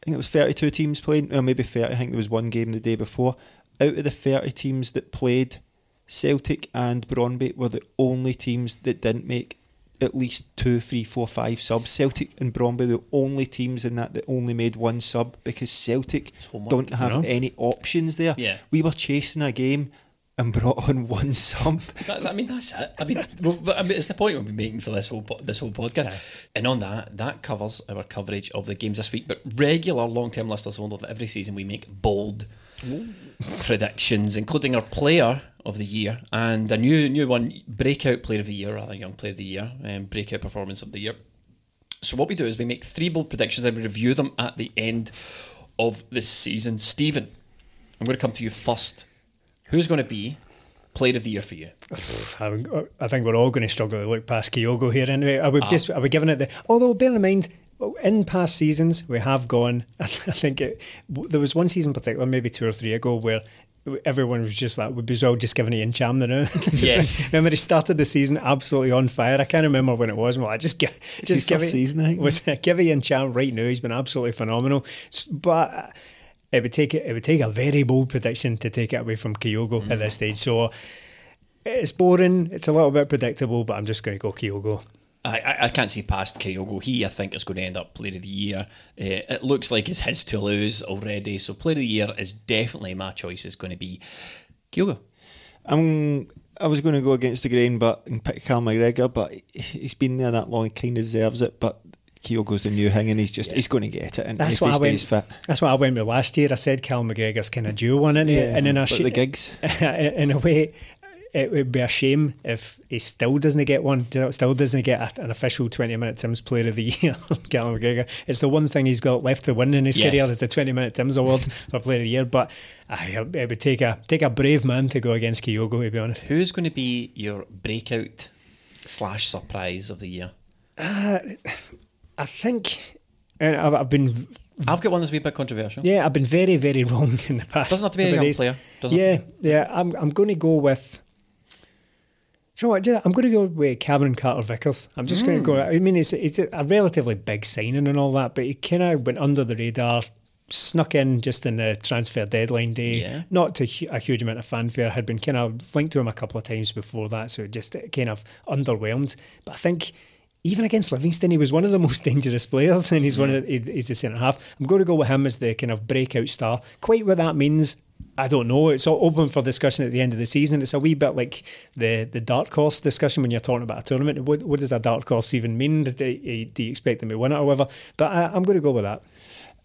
I 0.03 0.05
think 0.05 0.14
it 0.14 0.18
was 0.18 0.28
32 0.28 0.70
teams 0.70 1.01
playing, 1.01 1.32
or 1.32 1.43
maybe 1.43 1.62
30. 1.62 1.93
I 1.93 1.97
think 1.97 2.11
there 2.11 2.18
was 2.18 2.28
one 2.28 2.51
game 2.51 2.72
the 2.72 2.80
day 2.80 2.97
before. 2.97 3.36
Out 3.80 3.97
of 3.97 4.05
the 4.05 4.11
30 4.11 4.51
teams 4.51 4.93
that 4.93 5.12
played, 5.12 5.59
Celtic 6.09 6.68
and 6.74 7.07
Brøndby 7.07 7.57
were 7.57 7.68
the 7.68 7.82
only 7.99 8.34
teams 8.34 8.76
that 8.76 9.01
didn't 9.01 9.26
make 9.26 9.57
at 10.01 10.14
least 10.14 10.57
two, 10.57 10.80
three, 10.80 11.05
four, 11.05 11.26
five 11.26 11.61
subs. 11.61 11.90
Celtic 11.90 12.40
and 12.40 12.53
Brøndby 12.53 12.88
the 12.88 13.03
only 13.12 13.46
teams 13.46 13.84
in 13.84 13.96
that 13.96 14.14
that 14.14 14.24
only 14.28 14.55
made 14.55 14.76
one 14.76 15.01
sub 15.01 15.36
because 15.44 15.70
Celtic 15.70 16.32
don't 16.68 16.90
have 16.90 17.12
know? 17.12 17.22
any 17.26 17.53
options 17.57 18.16
there. 18.16 18.34
Yeah. 18.38 18.59
We 18.70 18.82
were 18.82 18.92
chasing 18.92 19.42
a 19.42 19.53
game 19.53 19.90
and 20.38 20.53
brought 20.53 20.88
on 20.88 21.09
one 21.09 21.34
sub. 21.34 21.80
That's, 22.07 22.24
I 22.24 22.32
mean, 22.32 22.46
that's 22.46 22.72
it. 22.72 22.94
I 22.99 23.05
mean, 23.05 23.18
I 23.18 23.82
mean, 23.82 23.92
it's 23.92 24.07
the 24.07 24.14
point 24.14 24.36
we've 24.36 24.46
been 24.46 24.57
making 24.57 24.80
for 24.80 24.90
this 24.90 25.09
whole 25.09 25.26
this 25.42 25.59
whole 25.59 25.72
podcast. 25.72 26.14
And 26.55 26.66
on 26.66 26.80
that, 26.80 27.16
that 27.16 27.42
covers 27.42 27.82
our 27.88 28.05
coverage 28.05 28.51
of 28.53 28.66
the 28.66 28.74
games 28.74 28.99
this 28.99 29.12
week. 29.12 29.26
But 29.26 29.40
regular 29.57 30.05
long 30.05 30.30
term 30.30 30.49
listeners 30.49 30.78
will 30.78 30.88
know 30.88 30.96
that 30.99 31.11
every 31.11 31.26
season 31.26 31.55
we 31.55 31.64
make 31.64 31.88
bold 31.88 32.46
predictions, 33.64 34.36
including 34.36 34.74
our 34.76 34.82
player 34.82 35.42
of 35.68 35.76
the 35.76 35.84
year 35.84 36.20
and 36.32 36.72
a 36.72 36.76
new 36.78 37.08
new 37.08 37.28
one, 37.28 37.52
breakout 37.68 38.22
player 38.22 38.40
of 38.40 38.46
the 38.46 38.54
year, 38.54 38.74
rather 38.74 38.94
young 38.94 39.12
player 39.12 39.32
of 39.32 39.36
the 39.36 39.44
year, 39.44 39.70
and 39.84 40.08
breakout 40.08 40.40
performance 40.40 40.82
of 40.82 40.92
the 40.92 40.98
year. 40.98 41.14
So 42.00 42.16
what 42.16 42.28
we 42.28 42.34
do 42.34 42.46
is 42.46 42.58
we 42.58 42.64
make 42.64 42.84
three 42.84 43.10
bold 43.10 43.28
predictions 43.28 43.66
and 43.66 43.76
we 43.76 43.82
review 43.82 44.14
them 44.14 44.32
at 44.38 44.56
the 44.56 44.72
end 44.76 45.10
of 45.78 46.02
the 46.10 46.22
season. 46.22 46.78
Stephen, 46.78 47.28
I'm 48.00 48.06
going 48.06 48.16
to 48.16 48.20
come 48.20 48.32
to 48.32 48.44
you 48.44 48.50
first. 48.50 49.04
Who's 49.64 49.86
going 49.86 50.02
to 50.02 50.08
be 50.08 50.38
player 50.94 51.16
of 51.16 51.24
the 51.24 51.30
year 51.30 51.42
for 51.42 51.54
you? 51.54 51.70
I, 52.40 53.08
think 53.08 53.26
we're 53.26 53.36
all 53.36 53.50
going 53.50 53.62
to 53.66 53.68
struggle 53.68 54.00
to 54.00 54.08
look 54.08 54.26
past 54.26 54.52
Kyogo 54.52 54.92
here 54.92 55.10
anyway. 55.10 55.38
I 55.38 55.48
would 55.48 55.64
ah. 55.64 55.68
just, 55.68 55.90
I 55.90 55.98
would 55.98 56.10
giving 56.10 56.30
it 56.30 56.36
the. 56.36 56.48
Although, 56.68 56.94
bear 56.94 57.14
in 57.14 57.20
mind, 57.20 57.48
in 58.02 58.24
past 58.24 58.56
seasons 58.56 59.08
we 59.08 59.18
have 59.20 59.48
gone. 59.48 59.84
I 60.00 60.06
think 60.06 60.60
it, 60.60 60.80
there 61.08 61.40
was 61.40 61.54
one 61.54 61.68
season 61.68 61.90
in 61.90 61.94
particular, 61.94 62.26
maybe 62.26 62.50
two 62.50 62.66
or 62.66 62.72
three 62.72 62.94
ago, 62.94 63.16
where 63.16 63.42
everyone 64.05 64.43
was 64.43 64.55
just 64.55 64.78
like, 64.78 64.95
we'd 64.95 65.07
be 65.07 65.18
all 65.24 65.36
just 65.36 65.55
giving 65.55 65.72
it 65.72 65.80
in 65.80 65.93
Cham 65.93 66.18
now. 66.18 66.47
Yes. 66.72 67.24
remember 67.32 67.51
he 67.51 67.57
started 67.57 67.99
the 67.99 68.05
season 68.05 68.39
absolutely 68.39 68.93
on 68.93 69.09
fire. 69.09 69.41
I 69.41 69.45
can't 69.45 69.64
remember 69.64 69.95
when 69.95 70.11
it 70.11 70.16
was. 70.16 70.39
Well, 70.39 70.49
I 70.49 70.57
just 70.57 70.78
give, 70.78 70.99
just 71.24 71.47
give 71.47 71.62
it. 71.62 71.66
season, 71.66 72.01
I. 72.01 72.16
Was 72.16 72.41
give 72.62 72.80
it 72.80 72.86
in 72.86 73.01
Cham 73.01 73.32
right 73.32 73.53
now. 73.53 73.64
He's 73.64 73.80
been 73.80 73.93
absolutely 73.93 74.32
phenomenal. 74.32 74.84
But. 75.30 75.95
It 76.51 76.62
would 76.62 76.72
take 76.72 76.95
it. 76.95 77.05
It 77.05 77.12
would 77.12 77.24
take 77.24 77.43
a 77.43 77.51
very 77.51 77.82
bold 77.82 78.09
prediction 78.09 78.57
to 78.57 78.70
take 78.70 78.95
it 78.95 78.97
away 78.97 79.16
from 79.16 79.36
Kyogo 79.36 79.82
at 79.91 79.99
this 79.99 80.14
mm. 80.14 80.16
stage. 80.16 80.36
So 80.36 80.70
it's 81.66 81.93
boring. 81.93 82.49
It's 82.53 82.68
a 82.68 82.72
little 82.72 82.91
bit 82.91 83.09
predictable, 83.11 83.64
but 83.64 83.74
I'm 83.74 83.84
just 83.84 84.03
going 84.03 84.18
to 84.18 84.22
go 84.22 84.32
Kyogo. 84.32 84.82
I, 85.29 85.39
I, 85.39 85.64
I 85.66 85.68
can't 85.68 85.91
see 85.91 86.03
past 86.03 86.39
Kyogo. 86.39 86.83
He, 86.83 87.05
I 87.05 87.09
think, 87.09 87.35
is 87.35 87.45
going 87.45 87.57
to 87.57 87.62
end 87.62 87.76
up 87.76 87.95
Player 87.95 88.16
of 88.16 88.22
the 88.22 88.29
Year. 88.29 88.66
Uh, 89.01 89.05
it 89.35 89.43
looks 89.43 89.70
like 89.70 89.89
it's 89.89 90.01
his 90.01 90.24
to 90.24 90.39
lose 90.41 90.83
already. 90.83 91.39
So 91.39 91.55
Player 91.55 91.74
of 91.74 91.79
the 91.79 91.87
Year 91.87 92.09
is 92.18 92.33
definitely 92.33 92.95
my 92.95 93.12
choice. 93.12 93.45
Is 93.45 93.57
going 93.57 93.70
to 93.70 93.76
be 93.76 94.01
Kyogo. 94.72 94.99
I'm, 95.64 96.29
I 96.61 96.66
was 96.66 96.81
going 96.81 96.95
to 96.95 97.03
go 97.03 97.12
against 97.12 97.43
the 97.43 97.49
grain, 97.51 97.79
but 97.79 98.07
and 98.07 98.22
pick 98.24 98.43
Cal 98.43 98.62
McGregor, 98.62 99.12
but 99.12 99.35
he's 99.55 99.95
been 99.95 100.16
there 100.16 100.31
that 100.31 100.49
long, 100.49 100.64
he 100.64 100.70
kind 100.70 100.97
of 100.97 101.05
deserves 101.05 101.43
it. 101.43 101.61
But 101.61 101.81
Kyogo's 102.22 102.64
the 102.64 102.70
new 102.70 102.91
thing, 102.91 103.11
and 103.11 103.20
he's 103.20 103.31
just 103.31 103.53
he's 103.53 103.68
going 103.68 103.83
to 103.83 103.89
get 103.89 104.18
it. 104.18 104.26
And 104.26 104.39
That's 104.39 104.57
if 104.57 104.61
what 104.62 104.70
he 104.70 104.76
I 104.76 104.81
went. 104.81 105.01
stays 105.01 105.05
fit, 105.24 105.37
That's 105.47 105.62
what 105.62 105.70
I 105.70 105.74
went 105.74 105.97
with 105.97 106.07
last 106.07 106.37
year. 106.37 106.49
I 106.51 106.55
said 106.57 106.83
Cal 106.83 107.05
McGregor's 107.05 107.51
kind 107.51 107.66
of 107.66 107.74
due 107.76 107.97
one 107.97 108.16
in 108.16 108.29
it, 108.29 108.57
and 108.57 108.66
in 108.66 108.76
a 108.76 108.83
but 108.83 108.89
sh- 108.89 108.99
the 109.03 109.11
gigs. 109.11 109.51
in 109.83 110.31
a 110.31 110.39
way, 110.39 110.74
it 111.35 111.51
would 111.51 111.70
be 111.72 111.81
a 111.81 111.89
shame 111.89 112.35
if 112.45 112.81
he 112.89 112.99
still 112.99 113.39
doesn't 113.39 113.64
get 113.64 113.83
one. 113.83 114.07
Still 114.31 114.55
doesn't 114.55 114.83
get 114.83 115.18
a, 115.18 115.22
an 115.22 115.31
official 115.31 115.68
twenty 115.68 115.97
minute 115.97 116.16
Tim's 116.18 116.41
Player 116.41 116.68
of 116.68 116.76
the 116.76 116.85
Year. 116.85 117.16
Cal 117.51 117.68
McGregor. 117.68 118.09
It's 118.26 118.41
the 118.41 118.49
one 118.49 118.68
thing 118.68 118.87
he's 118.87 119.01
got 119.01 119.22
left 119.22 119.45
to 119.45 119.55
win 119.55 119.74
in 119.74 119.85
his 119.85 119.99
Yes. 119.99 120.11
career 120.11 120.31
is 120.31 120.39
the 120.39 120.49
twenty 120.49 120.72
minute 120.72 120.95
Tim's 120.95 121.16
Award 121.16 121.43
for 121.70 121.81
Player 121.81 121.99
of 121.99 122.03
the 122.03 122.09
Year. 122.09 122.24
But 122.24 122.51
I, 122.89 123.26
it 123.35 123.49
would 123.51 123.61
take 123.61 123.81
a 123.81 124.01
take 124.07 124.22
a 124.22 124.31
brave 124.31 124.64
man 124.64 124.89
to 124.91 125.01
go 125.01 125.12
against 125.12 125.45
Kyogo. 125.45 125.83
To 125.85 125.91
be 125.91 125.99
honest. 125.99 126.24
Who's 126.26 126.53
going 126.53 126.64
to 126.64 126.70
be 126.70 127.12
your 127.14 127.45
breakout 127.51 128.29
slash 128.85 129.29
surprise 129.29 129.91
of 129.91 130.01
the 130.01 130.09
year? 130.09 130.31
Uh, 130.76 131.18
I 132.16 132.26
think. 132.26 132.97
I've, 133.41 133.72
I've 133.74 133.89
been 133.91 134.26
I've 134.66 134.81
got 134.81 134.91
one 134.91 135.01
that's 135.01 135.12
a 135.12 135.20
bit 135.20 135.35
controversial. 135.35 135.87
Yeah, 135.87 136.05
I've 136.05 136.12
been 136.12 136.24
very, 136.26 136.57
very 136.57 136.83
wrong 136.85 137.18
in 137.29 137.37
the 137.37 137.47
past. 137.47 137.70
Doesn't 137.70 137.85
have 137.85 137.93
to 137.93 137.99
be 137.99 138.05
a 138.05 138.11
young 138.11 138.20
days. 138.24 138.37
player, 138.39 138.57
yeah, 138.83 139.18
yeah. 139.41 139.68
I'm, 139.70 139.95
I'm 139.95 140.11
going 140.11 140.29
to 140.31 140.35
go 140.35 140.57
with. 140.57 141.01
You 142.61 142.66
know 142.66 142.70
what? 142.70 142.88
I'm 142.88 143.12
going 143.12 143.24
to 143.24 143.30
go 143.30 143.44
with 143.44 143.78
Cameron 143.78 144.16
Carter 144.16 144.42
Vickers. 144.42 144.88
I'm 144.96 145.06
just 145.06 145.24
going 145.24 145.38
to 145.38 145.44
go. 145.44 145.54
Mm. 145.54 145.76
I 145.76 145.78
mean, 145.78 145.96
it's, 145.96 146.12
it's 146.12 146.40
a 146.40 146.64
relatively 146.64 147.14
big 147.14 147.44
signing 147.44 147.86
and 147.86 147.96
all 147.96 148.11
that, 148.12 148.34
but 148.34 148.44
he 148.44 148.54
kind 148.54 148.82
of 148.82 149.06
went 149.06 149.18
under 149.18 149.44
the 149.44 149.54
radar, 149.54 150.02
snuck 150.48 150.96
in 150.96 151.20
just 151.20 151.46
in 151.46 151.54
the 151.54 151.78
transfer 151.80 152.26
deadline 152.26 152.72
day. 152.72 153.02
Yeah. 153.02 153.22
Not 153.30 153.54
to 153.56 153.66
hu- 153.66 153.86
a 153.90 154.00
huge 154.00 154.22
amount 154.22 154.40
of 154.40 154.44
fanfare. 154.44 154.90
Had 154.90 155.06
been 155.06 155.20
kind 155.20 155.36
of 155.36 155.72
linked 155.76 155.92
to 155.92 156.00
him 156.00 156.09
a 156.09 156.12
couple 156.12 156.36
of 156.36 156.44
times 156.44 156.72
before 156.72 157.09
that, 157.11 157.30
so 157.30 157.42
it 157.42 157.52
just 157.52 157.76
kind 157.92 158.09
of 158.09 158.24
underwhelmed. 158.48 159.14
But 159.44 159.54
I 159.54 159.59
think 159.59 159.92
even 160.42 160.64
against 160.64 160.90
Livingston, 160.90 161.30
he 161.30 161.38
was 161.38 161.52
one 161.52 161.64
of 161.64 161.70
the 161.70 161.78
most 161.88 162.02
dangerous 162.02 162.46
players, 162.46 162.90
and 162.90 163.04
he's 163.04 163.20
one 163.20 163.30
of 163.30 163.44
mm. 163.44 163.64
the, 163.64 163.72
he's 163.72 163.86
the 163.86 163.94
centre 163.94 164.18
half. 164.18 164.56
I'm 164.59 164.66
going 164.66 164.80
to 164.80 164.84
go 164.84 164.96
with 164.96 165.06
him 165.06 165.26
as 165.26 165.36
the 165.36 165.54
kind 165.54 165.70
of 165.70 165.86
breakout 165.86 166.28
star. 166.28 166.61
Quite 166.80 167.06
what 167.06 167.18
that 167.18 167.36
means, 167.36 167.76
I 168.18 168.28
don't 168.28 168.48
know. 168.48 168.68
It's 168.70 168.86
all 168.86 168.98
open 169.06 169.28
for 169.28 169.42
discussion 169.42 169.86
at 169.86 169.92
the 169.92 170.00
end 170.00 170.12
of 170.12 170.18
the 170.18 170.26
season. 170.26 170.60
It's 170.60 170.74
a 170.74 170.78
wee 170.78 170.94
bit 170.94 171.14
like 171.16 171.42
the 171.76 172.04
the 172.04 172.20
dark 172.20 172.52
horse 172.52 172.80
discussion 172.80 173.22
when 173.22 173.30
you're 173.30 173.40
talking 173.40 173.62
about 173.62 173.78
a 173.78 173.82
tournament. 173.82 174.18
What, 174.20 174.42
what 174.42 174.60
does 174.60 174.72
a 174.72 174.78
dark 174.78 175.08
horse 175.08 175.32
even 175.34 175.56
mean? 175.56 175.84
Do, 175.84 175.92
do 175.92 176.62
you 176.62 176.70
expect 176.70 177.00
them 177.00 177.08
to 177.10 177.18
win 177.18 177.32
it 177.32 177.36
or 177.36 177.44
whatever? 177.46 177.70
But 177.96 178.12
I, 178.12 178.24
I'm 178.34 178.42
going 178.42 178.58
to 178.58 178.62
go 178.62 178.72
with 178.72 178.84
that. 178.84 179.02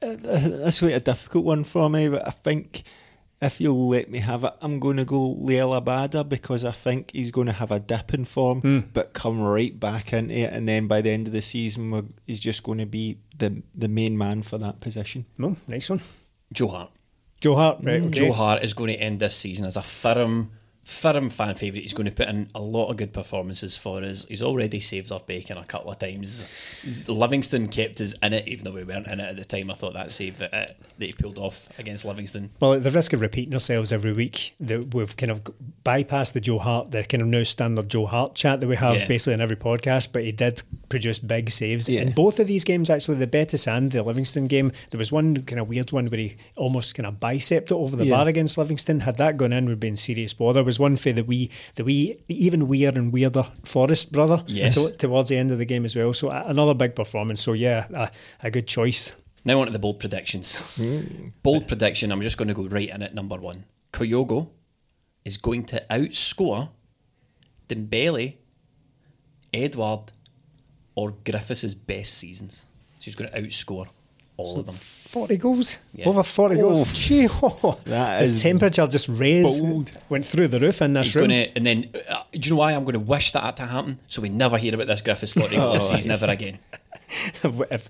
Uh, 0.01 0.15
that's 0.21 0.79
quite 0.79 0.93
a 0.93 0.99
difficult 0.99 1.45
one 1.45 1.63
for 1.63 1.89
me, 1.89 2.09
but 2.09 2.27
I 2.27 2.31
think 2.31 2.83
if 3.41 3.59
you'll 3.59 3.89
let 3.89 4.09
me 4.09 4.19
have 4.19 4.43
it, 4.43 4.53
I'm 4.61 4.79
going 4.79 4.97
to 4.97 5.05
go 5.05 5.35
Liel 5.35 5.73
Abada 5.81 6.27
because 6.27 6.63
I 6.63 6.71
think 6.71 7.11
he's 7.11 7.31
going 7.31 7.47
to 7.47 7.53
have 7.53 7.71
a 7.71 7.79
dip 7.79 8.13
in 8.13 8.23
form, 8.25 8.61
Mm. 8.61 8.83
but 8.93 9.13
come 9.13 9.41
right 9.41 9.77
back 9.77 10.13
into 10.13 10.33
it, 10.33 10.53
and 10.53 10.67
then 10.67 10.87
by 10.87 11.01
the 11.01 11.09
end 11.09 11.27
of 11.27 11.33
the 11.33 11.41
season, 11.41 12.13
he's 12.27 12.39
just 12.39 12.63
going 12.63 12.77
to 12.79 12.85
be 12.85 13.17
the 13.37 13.63
the 13.73 13.87
main 13.87 14.17
man 14.17 14.43
for 14.43 14.57
that 14.59 14.79
position. 14.81 15.25
No, 15.37 15.55
nice 15.67 15.89
one. 15.89 16.01
Joe 16.53 16.67
Hart. 16.67 16.91
Joe 17.43 17.55
Hart, 17.55 17.79
right? 17.83 18.01
okay. 18.01 18.09
Joe 18.09 18.31
Hart 18.31 18.63
is 18.63 18.73
going 18.73 18.87
to 18.87 18.95
end 18.95 19.19
this 19.19 19.35
season 19.35 19.65
as 19.65 19.75
a 19.75 19.81
firm, 19.81 20.51
firm 20.83 21.29
fan 21.29 21.55
favourite. 21.55 21.83
He's 21.83 21.93
going 21.93 22.05
to 22.07 22.11
put 22.11 22.27
in 22.27 22.49
a 22.53 22.59
lot 22.61 22.89
of 22.89 22.97
good 22.97 23.13
performances 23.13 23.75
for 23.77 24.03
us. 24.03 24.25
He's 24.27 24.41
already 24.41 24.79
saved 24.81 25.11
our 25.11 25.21
bacon 25.21 25.57
a 25.57 25.63
couple 25.63 25.91
of 25.91 25.97
times. 25.99 26.45
Livingston 27.07 27.67
kept 27.67 28.01
us 28.01 28.13
in 28.21 28.33
it, 28.33 28.47
even 28.47 28.63
though 28.65 28.71
we 28.71 28.83
weren't 28.83 29.07
in 29.07 29.19
it 29.19 29.29
at 29.29 29.35
the 29.37 29.45
time. 29.45 29.71
I 29.71 29.75
thought 29.75 29.93
that 29.93 30.11
save 30.11 30.41
uh, 30.41 30.47
that 30.49 30.75
he 30.99 31.13
pulled 31.13 31.37
off 31.37 31.69
against 31.79 32.05
Livingston. 32.05 32.51
Well, 32.59 32.73
at 32.73 32.83
the 32.83 32.91
risk 32.91 33.13
of 33.13 33.21
repeating 33.21 33.53
ourselves 33.53 33.91
every 33.93 34.13
week, 34.13 34.53
that 34.59 34.93
we've 34.93 35.15
kind 35.15 35.31
of 35.31 35.41
bypassed 35.85 36.33
the 36.33 36.41
Joe 36.41 36.59
Hart, 36.59 36.91
the 36.91 37.03
kind 37.03 37.21
of 37.21 37.27
now 37.27 37.43
standard 37.43 37.89
Joe 37.89 38.05
Hart 38.05 38.35
chat 38.35 38.59
that 38.59 38.67
we 38.67 38.75
have 38.75 38.95
Yeah. 38.97 39.07
basically 39.07 39.33
in 39.35 39.41
every 39.41 39.55
podcast. 39.57 40.11
But 40.13 40.23
he 40.23 40.31
did 40.31 40.61
produce 40.89 41.19
big 41.19 41.49
saves 41.49 41.87
Yeah. 41.89 42.01
in 42.01 42.11
both 42.11 42.39
of 42.39 42.47
these 42.47 42.63
games. 42.63 42.89
Actually, 42.89 43.17
the 43.17 43.27
Betis 43.27 43.67
and 43.67 43.91
the 43.91 44.03
Livingston 44.03 44.47
game, 44.47 44.71
there 44.91 44.97
was 44.99 45.11
one 45.11 45.43
kind 45.43 45.59
of 45.59 45.67
weird 45.69 45.91
one 45.91 46.07
where 46.07 46.19
he 46.19 46.35
almost 46.57 46.95
kind 46.95 47.07
of 47.07 47.19
bicepped 47.19 47.71
it 47.71 47.75
over 47.75 47.95
the 47.95 48.05
Yeah. 48.05 48.17
bar 48.17 48.27
against 48.27 48.57
Livingston. 48.57 49.01
Had 49.01 49.17
that 49.17 49.37
gone 49.37 49.53
in, 49.53 49.65
would 49.67 49.79
be 49.79 49.87
in 49.87 49.95
serious 49.95 50.33
bother. 50.33 50.63
There 50.73 50.79
was 50.85 50.91
one 50.91 50.95
for 50.95 51.11
the 51.11 51.23
wee, 51.23 51.51
the 51.75 51.83
wee, 51.83 52.17
even 52.27 52.67
weirder 52.67 52.99
and 52.99 53.13
weirder 53.13 53.45
Forest 53.63 54.11
brother. 54.11 54.43
Yes. 54.47 54.75
to- 54.75 54.95
towards 54.97 55.29
the 55.29 55.37
end 55.37 55.51
of 55.51 55.57
the 55.59 55.65
game 55.65 55.85
as 55.85 55.95
well. 55.95 56.13
So 56.13 56.29
another 56.29 56.73
big 56.73 56.95
performance. 56.95 57.41
So 57.41 57.53
yeah, 57.53 57.85
a, 57.93 58.09
a 58.41 58.49
good 58.51 58.65
choice. 58.67 59.13
Now 59.45 59.59
on 59.59 59.67
to 59.67 59.71
the 59.73 59.79
bold 59.79 59.99
predictions. 59.99 60.61
Hmm. 60.75 61.29
Bold 61.43 61.67
prediction. 61.67 62.11
I'm 62.11 62.21
just 62.21 62.37
going 62.37 62.47
to 62.47 62.53
go 62.55 62.63
right 62.63 62.89
in 62.89 63.03
at 63.03 63.13
number 63.13 63.37
one. 63.37 63.65
Kyogo 63.91 64.49
is 65.25 65.37
going 65.37 65.65
to 65.65 65.83
outscore 65.89 66.69
Dembele, 67.69 68.37
Edouard, 69.53 70.11
or 70.95 71.11
Griffiths' 71.25 71.73
best 71.73 72.13
seasons. 72.15 72.65
So 72.99 73.05
he's 73.05 73.15
going 73.15 73.31
to 73.31 73.41
outscore 73.41 73.87
all 74.37 74.59
of 74.59 74.65
them. 74.65 74.75
40 74.75 75.37
goals? 75.37 75.77
Yeah. 75.93 76.07
Over 76.09 76.23
40 76.23 76.55
goals? 76.55 76.91
Gee, 76.93 77.27
oh, 77.43 77.77
That 77.85 78.19
the 78.19 78.25
is 78.25 78.41
temperature 78.41 78.87
just 78.87 79.07
raised, 79.09 79.61
bold. 79.63 79.91
went 80.09 80.25
through 80.25 80.47
the 80.47 80.59
roof 80.59 80.81
in 80.81 80.93
this 80.93 81.07
He's 81.07 81.15
room. 81.15 81.29
to, 81.29 81.35
and 81.55 81.65
then, 81.65 81.89
uh, 82.09 82.23
do 82.31 82.39
you 82.49 82.55
know 82.55 82.59
why 82.59 82.71
I'm 82.73 82.83
going 82.83 82.93
to 82.93 82.99
wish 82.99 83.31
that 83.31 83.55
to 83.57 83.65
happen? 83.67 83.99
So 84.07 84.21
we 84.23 84.29
never 84.29 84.57
hear 84.57 84.73
about 84.73 84.87
this 84.87 85.01
Griffiths 85.01 85.33
40 85.33 85.55
goal 85.55 85.73
this 85.73 85.87
season 85.89 86.11
ever 86.11 86.25
again. 86.25 86.57
If, 87.43 87.89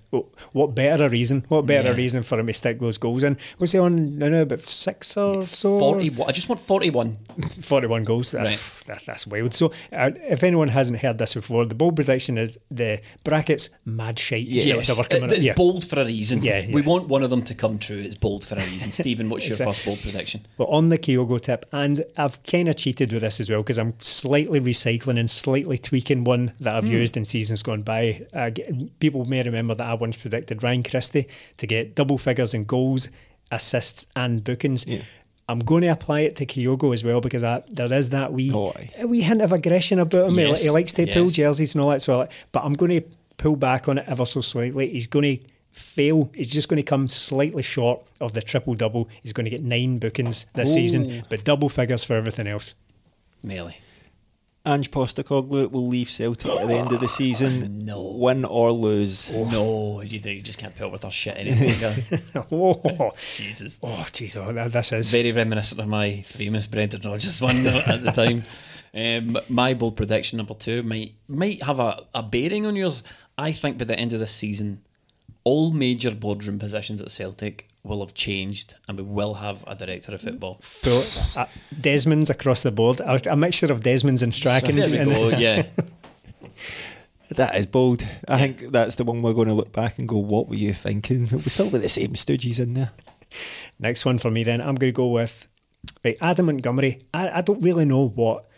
what 0.52 0.74
better 0.74 1.04
a 1.04 1.08
reason? 1.08 1.44
What 1.48 1.66
better 1.66 1.90
Yeah. 1.90 1.96
reason 1.96 2.22
for 2.22 2.38
him 2.38 2.46
to 2.46 2.54
stick 2.54 2.80
those 2.80 2.98
goals 2.98 3.24
in? 3.24 3.36
Was 3.58 3.72
he 3.72 3.78
on 3.78 4.18
now 4.18 4.32
about 4.42 4.62
six 4.62 5.16
or 5.16 5.42
so? 5.42 5.78
41. 5.78 6.28
I 6.28 6.32
just 6.32 6.48
want 6.48 6.60
41. 6.60 7.16
41 7.62 8.04
goals. 8.04 8.30
That's, 8.32 8.80
that, 8.84 9.02
that's 9.06 9.26
wild. 9.26 9.54
So, 9.54 9.72
uh, 9.92 10.10
if 10.28 10.42
anyone 10.42 10.68
hasn't 10.68 11.00
heard 11.00 11.18
this 11.18 11.34
before, 11.34 11.64
the 11.66 11.74
bold 11.74 11.96
prediction 11.96 12.38
is 12.38 12.58
the 12.70 13.00
brackets 13.24 13.70
mad 13.84 14.18
shite. 14.18 14.46
Yes, 14.46 14.66
it- 14.88 15.32
it's 15.32 15.44
Yeah. 15.44 15.54
bold 15.54 15.84
for 15.84 16.00
a 16.00 16.04
reason. 16.04 16.42
Yeah, 16.42 16.60
yeah. 16.60 16.74
We 16.74 16.82
want 16.82 17.08
one 17.08 17.22
of 17.22 17.30
them 17.30 17.42
to 17.42 17.54
come 17.54 17.78
true. 17.78 17.98
It's 17.98 18.14
bold 18.14 18.44
for 18.44 18.54
a 18.56 18.58
reason. 18.60 18.90
Stephen, 19.04 19.28
what's 19.28 19.46
your 19.46 19.52
Exactly. 19.54 19.72
first 19.74 19.84
bold 19.86 20.00
prediction? 20.00 20.42
But 20.56 20.64
on 20.64 20.88
the 20.88 20.98
Kyogo 20.98 21.40
tip, 21.40 21.66
and 21.72 22.04
I've 22.16 22.42
kind 22.44 22.68
of 22.68 22.76
cheated 22.76 23.12
with 23.12 23.22
this 23.22 23.40
as 23.40 23.50
well 23.50 23.62
because 23.62 23.78
I'm 23.78 23.94
slightly 24.00 24.60
recycling 24.60 25.18
and 25.18 25.28
slightly 25.30 25.78
tweaking 25.78 26.24
one 26.24 26.52
that 26.60 26.74
I've 26.74 26.86
used 26.86 27.16
in 27.16 27.24
seasons 27.24 27.62
gone 27.62 27.82
by. 27.82 28.26
Uh, 28.32 28.50
g- 28.50 28.90
people 29.14 29.30
may 29.30 29.42
remember 29.42 29.74
that 29.76 29.86
I 29.86 29.94
once 29.94 30.16
predicted 30.16 30.62
Ryan 30.64 30.82
Christie 30.82 31.28
to 31.58 31.66
get 31.68 31.94
double 31.94 32.18
figures 32.18 32.52
in 32.52 32.64
goals, 32.64 33.08
assists, 33.52 34.08
and 34.16 34.42
bookings. 34.42 34.86
I'm 35.48 35.58
going 35.60 35.82
to 35.82 35.88
apply 35.88 36.20
it 36.20 36.36
to 36.36 36.46
Kyogo 36.46 36.92
as 36.92 37.04
well 37.04 37.20
because 37.20 37.44
I, 37.44 37.62
there 37.68 37.92
is 37.92 38.10
that 38.10 38.32
wee, 38.32 38.50
Oh, 38.52 38.72
a 38.98 39.06
wee 39.06 39.20
hint 39.20 39.40
of 39.42 39.52
aggression 39.52 39.98
about 40.00 40.28
him. 40.28 40.34
He- 40.38 40.42
Yes, 40.48 40.62
He, 40.64 40.70
likes 40.70 40.92
to 40.94 41.06
pull 41.06 41.28
jerseys 41.28 41.74
and 41.74 41.84
all 41.84 41.90
that. 41.90 42.02
So, 42.02 42.22
I- 42.22 42.28
but 42.50 42.64
I'm 42.64 42.72
going 42.72 42.90
to 43.02 43.02
pull 43.36 43.54
back 43.56 43.86
on 43.88 43.98
it 43.98 44.04
ever 44.08 44.24
so 44.26 44.40
slightly. 44.40 44.88
He's 44.90 45.06
going 45.06 45.38
to 45.38 45.44
fail. 45.70 46.30
He's 46.34 46.50
just 46.50 46.68
going 46.68 46.78
to 46.78 46.82
come 46.82 47.06
slightly 47.08 47.62
short 47.62 48.00
of 48.20 48.32
the 48.34 48.40
triple 48.42 48.74
double. 48.74 49.08
He's 49.22 49.32
going 49.34 49.44
to 49.44 49.50
get 49.50 49.62
nine 49.62 49.98
bookings 49.98 50.46
this 50.54 50.74
season, 50.74 51.24
but 51.28 51.44
double 51.44 51.68
figures 51.68 52.02
for 52.04 52.14
everything 52.16 52.46
else. 52.48 52.74
Melly. 53.42 53.76
Ange 54.66 54.90
Postecoglou 54.90 55.70
will 55.70 55.86
leave 55.88 56.08
Celtic 56.08 56.50
at 56.50 56.68
the 56.68 56.74
end 56.74 56.90
of 56.92 57.00
the 57.00 57.08
season. 57.20 57.80
No. 57.80 58.02
win 58.16 58.44
or 58.46 58.72
lose. 58.72 59.30
Oh. 59.34 59.44
No, 59.44 60.00
you 60.00 60.18
think 60.18 60.36
you 60.36 60.40
just 60.40 60.58
can't 60.58 60.74
put 60.74 60.86
up 60.86 60.92
with 60.92 61.04
our 61.04 61.10
shit 61.10 61.36
any 61.36 61.50
longer? 61.50 61.94
oh, 62.52 63.12
Jesus. 63.36 63.78
oh, 63.82 64.06
Jesus. 64.12 64.42
oh, 64.42 64.52
that- 64.54 64.72
this 64.72 64.92
is 64.92 65.10
Very 65.12 65.32
reminiscent 65.32 65.80
of 65.80 65.88
my 65.88 66.22
famous 66.22 66.66
Brendan 66.66 67.02
Rodgers 67.04 67.40
one 67.42 67.56
at 67.66 68.02
the 68.02 68.10
time. 68.12 68.44
Um, 68.94 69.36
my 69.48 69.74
bold 69.74 69.96
prediction 69.96 70.36
number 70.36 70.54
two 70.54 70.82
might 70.84 71.14
might 71.28 71.62
have 71.64 71.80
a, 71.80 72.06
a 72.14 72.22
bearing 72.22 72.64
on 72.64 72.76
yours. 72.76 73.02
I 73.36 73.50
think 73.52 73.76
by 73.76 73.84
the 73.86 73.98
end 73.98 74.12
of 74.12 74.20
this 74.20 74.30
season, 74.30 74.82
all 75.42 75.72
major 75.72 76.14
boardroom 76.14 76.58
positions 76.60 77.02
at 77.02 77.10
Celtic 77.10 77.68
will 77.84 78.00
have 78.00 78.14
changed, 78.14 78.74
and 78.88 78.98
we 78.98 79.04
will 79.04 79.34
have 79.34 79.62
a 79.66 79.74
director 79.74 80.14
of 80.14 80.20
football. 80.22 80.58
so, 80.60 81.40
uh, 81.40 81.46
Desmonds 81.80 82.30
across 82.30 82.62
the 82.62 82.72
board. 82.72 83.00
A, 83.00 83.32
a 83.32 83.36
mixture 83.36 83.70
of 83.72 83.82
Desmonds 83.82 84.22
and 84.22 84.32
Strackens. 84.32 84.92
There 84.92 85.06
we 85.06 85.30
go. 85.30 85.38
Yeah, 85.38 85.66
That 87.30 87.56
is 87.56 87.66
bold. 87.66 88.06
I 88.28 88.38
think 88.38 88.70
that's 88.72 88.96
the 88.96 89.04
one 89.04 89.22
we're 89.22 89.32
going 89.32 89.48
to 89.48 89.54
look 89.54 89.72
back 89.72 89.98
and 89.98 90.06
go, 90.06 90.18
"What 90.18 90.48
were 90.48 90.56
you 90.56 90.74
thinking?" 90.74 91.28
We 91.32 91.42
still 91.42 91.70
with 91.70 91.82
the 91.82 91.88
same 91.88 92.12
stooges 92.12 92.60
in 92.60 92.74
there. 92.74 92.90
Next 93.78 94.04
one 94.04 94.18
for 94.18 94.30
me, 94.30 94.44
then 94.44 94.60
I'm 94.60 94.74
going 94.76 94.92
to 94.92 94.96
go 94.96 95.08
with 95.08 95.48
right 96.04 96.16
Adam 96.20 96.46
Montgomery. 96.46 97.00
I, 97.12 97.38
I 97.38 97.40
don't 97.40 97.62
really 97.62 97.86
know 97.86 98.08
what 98.08 98.48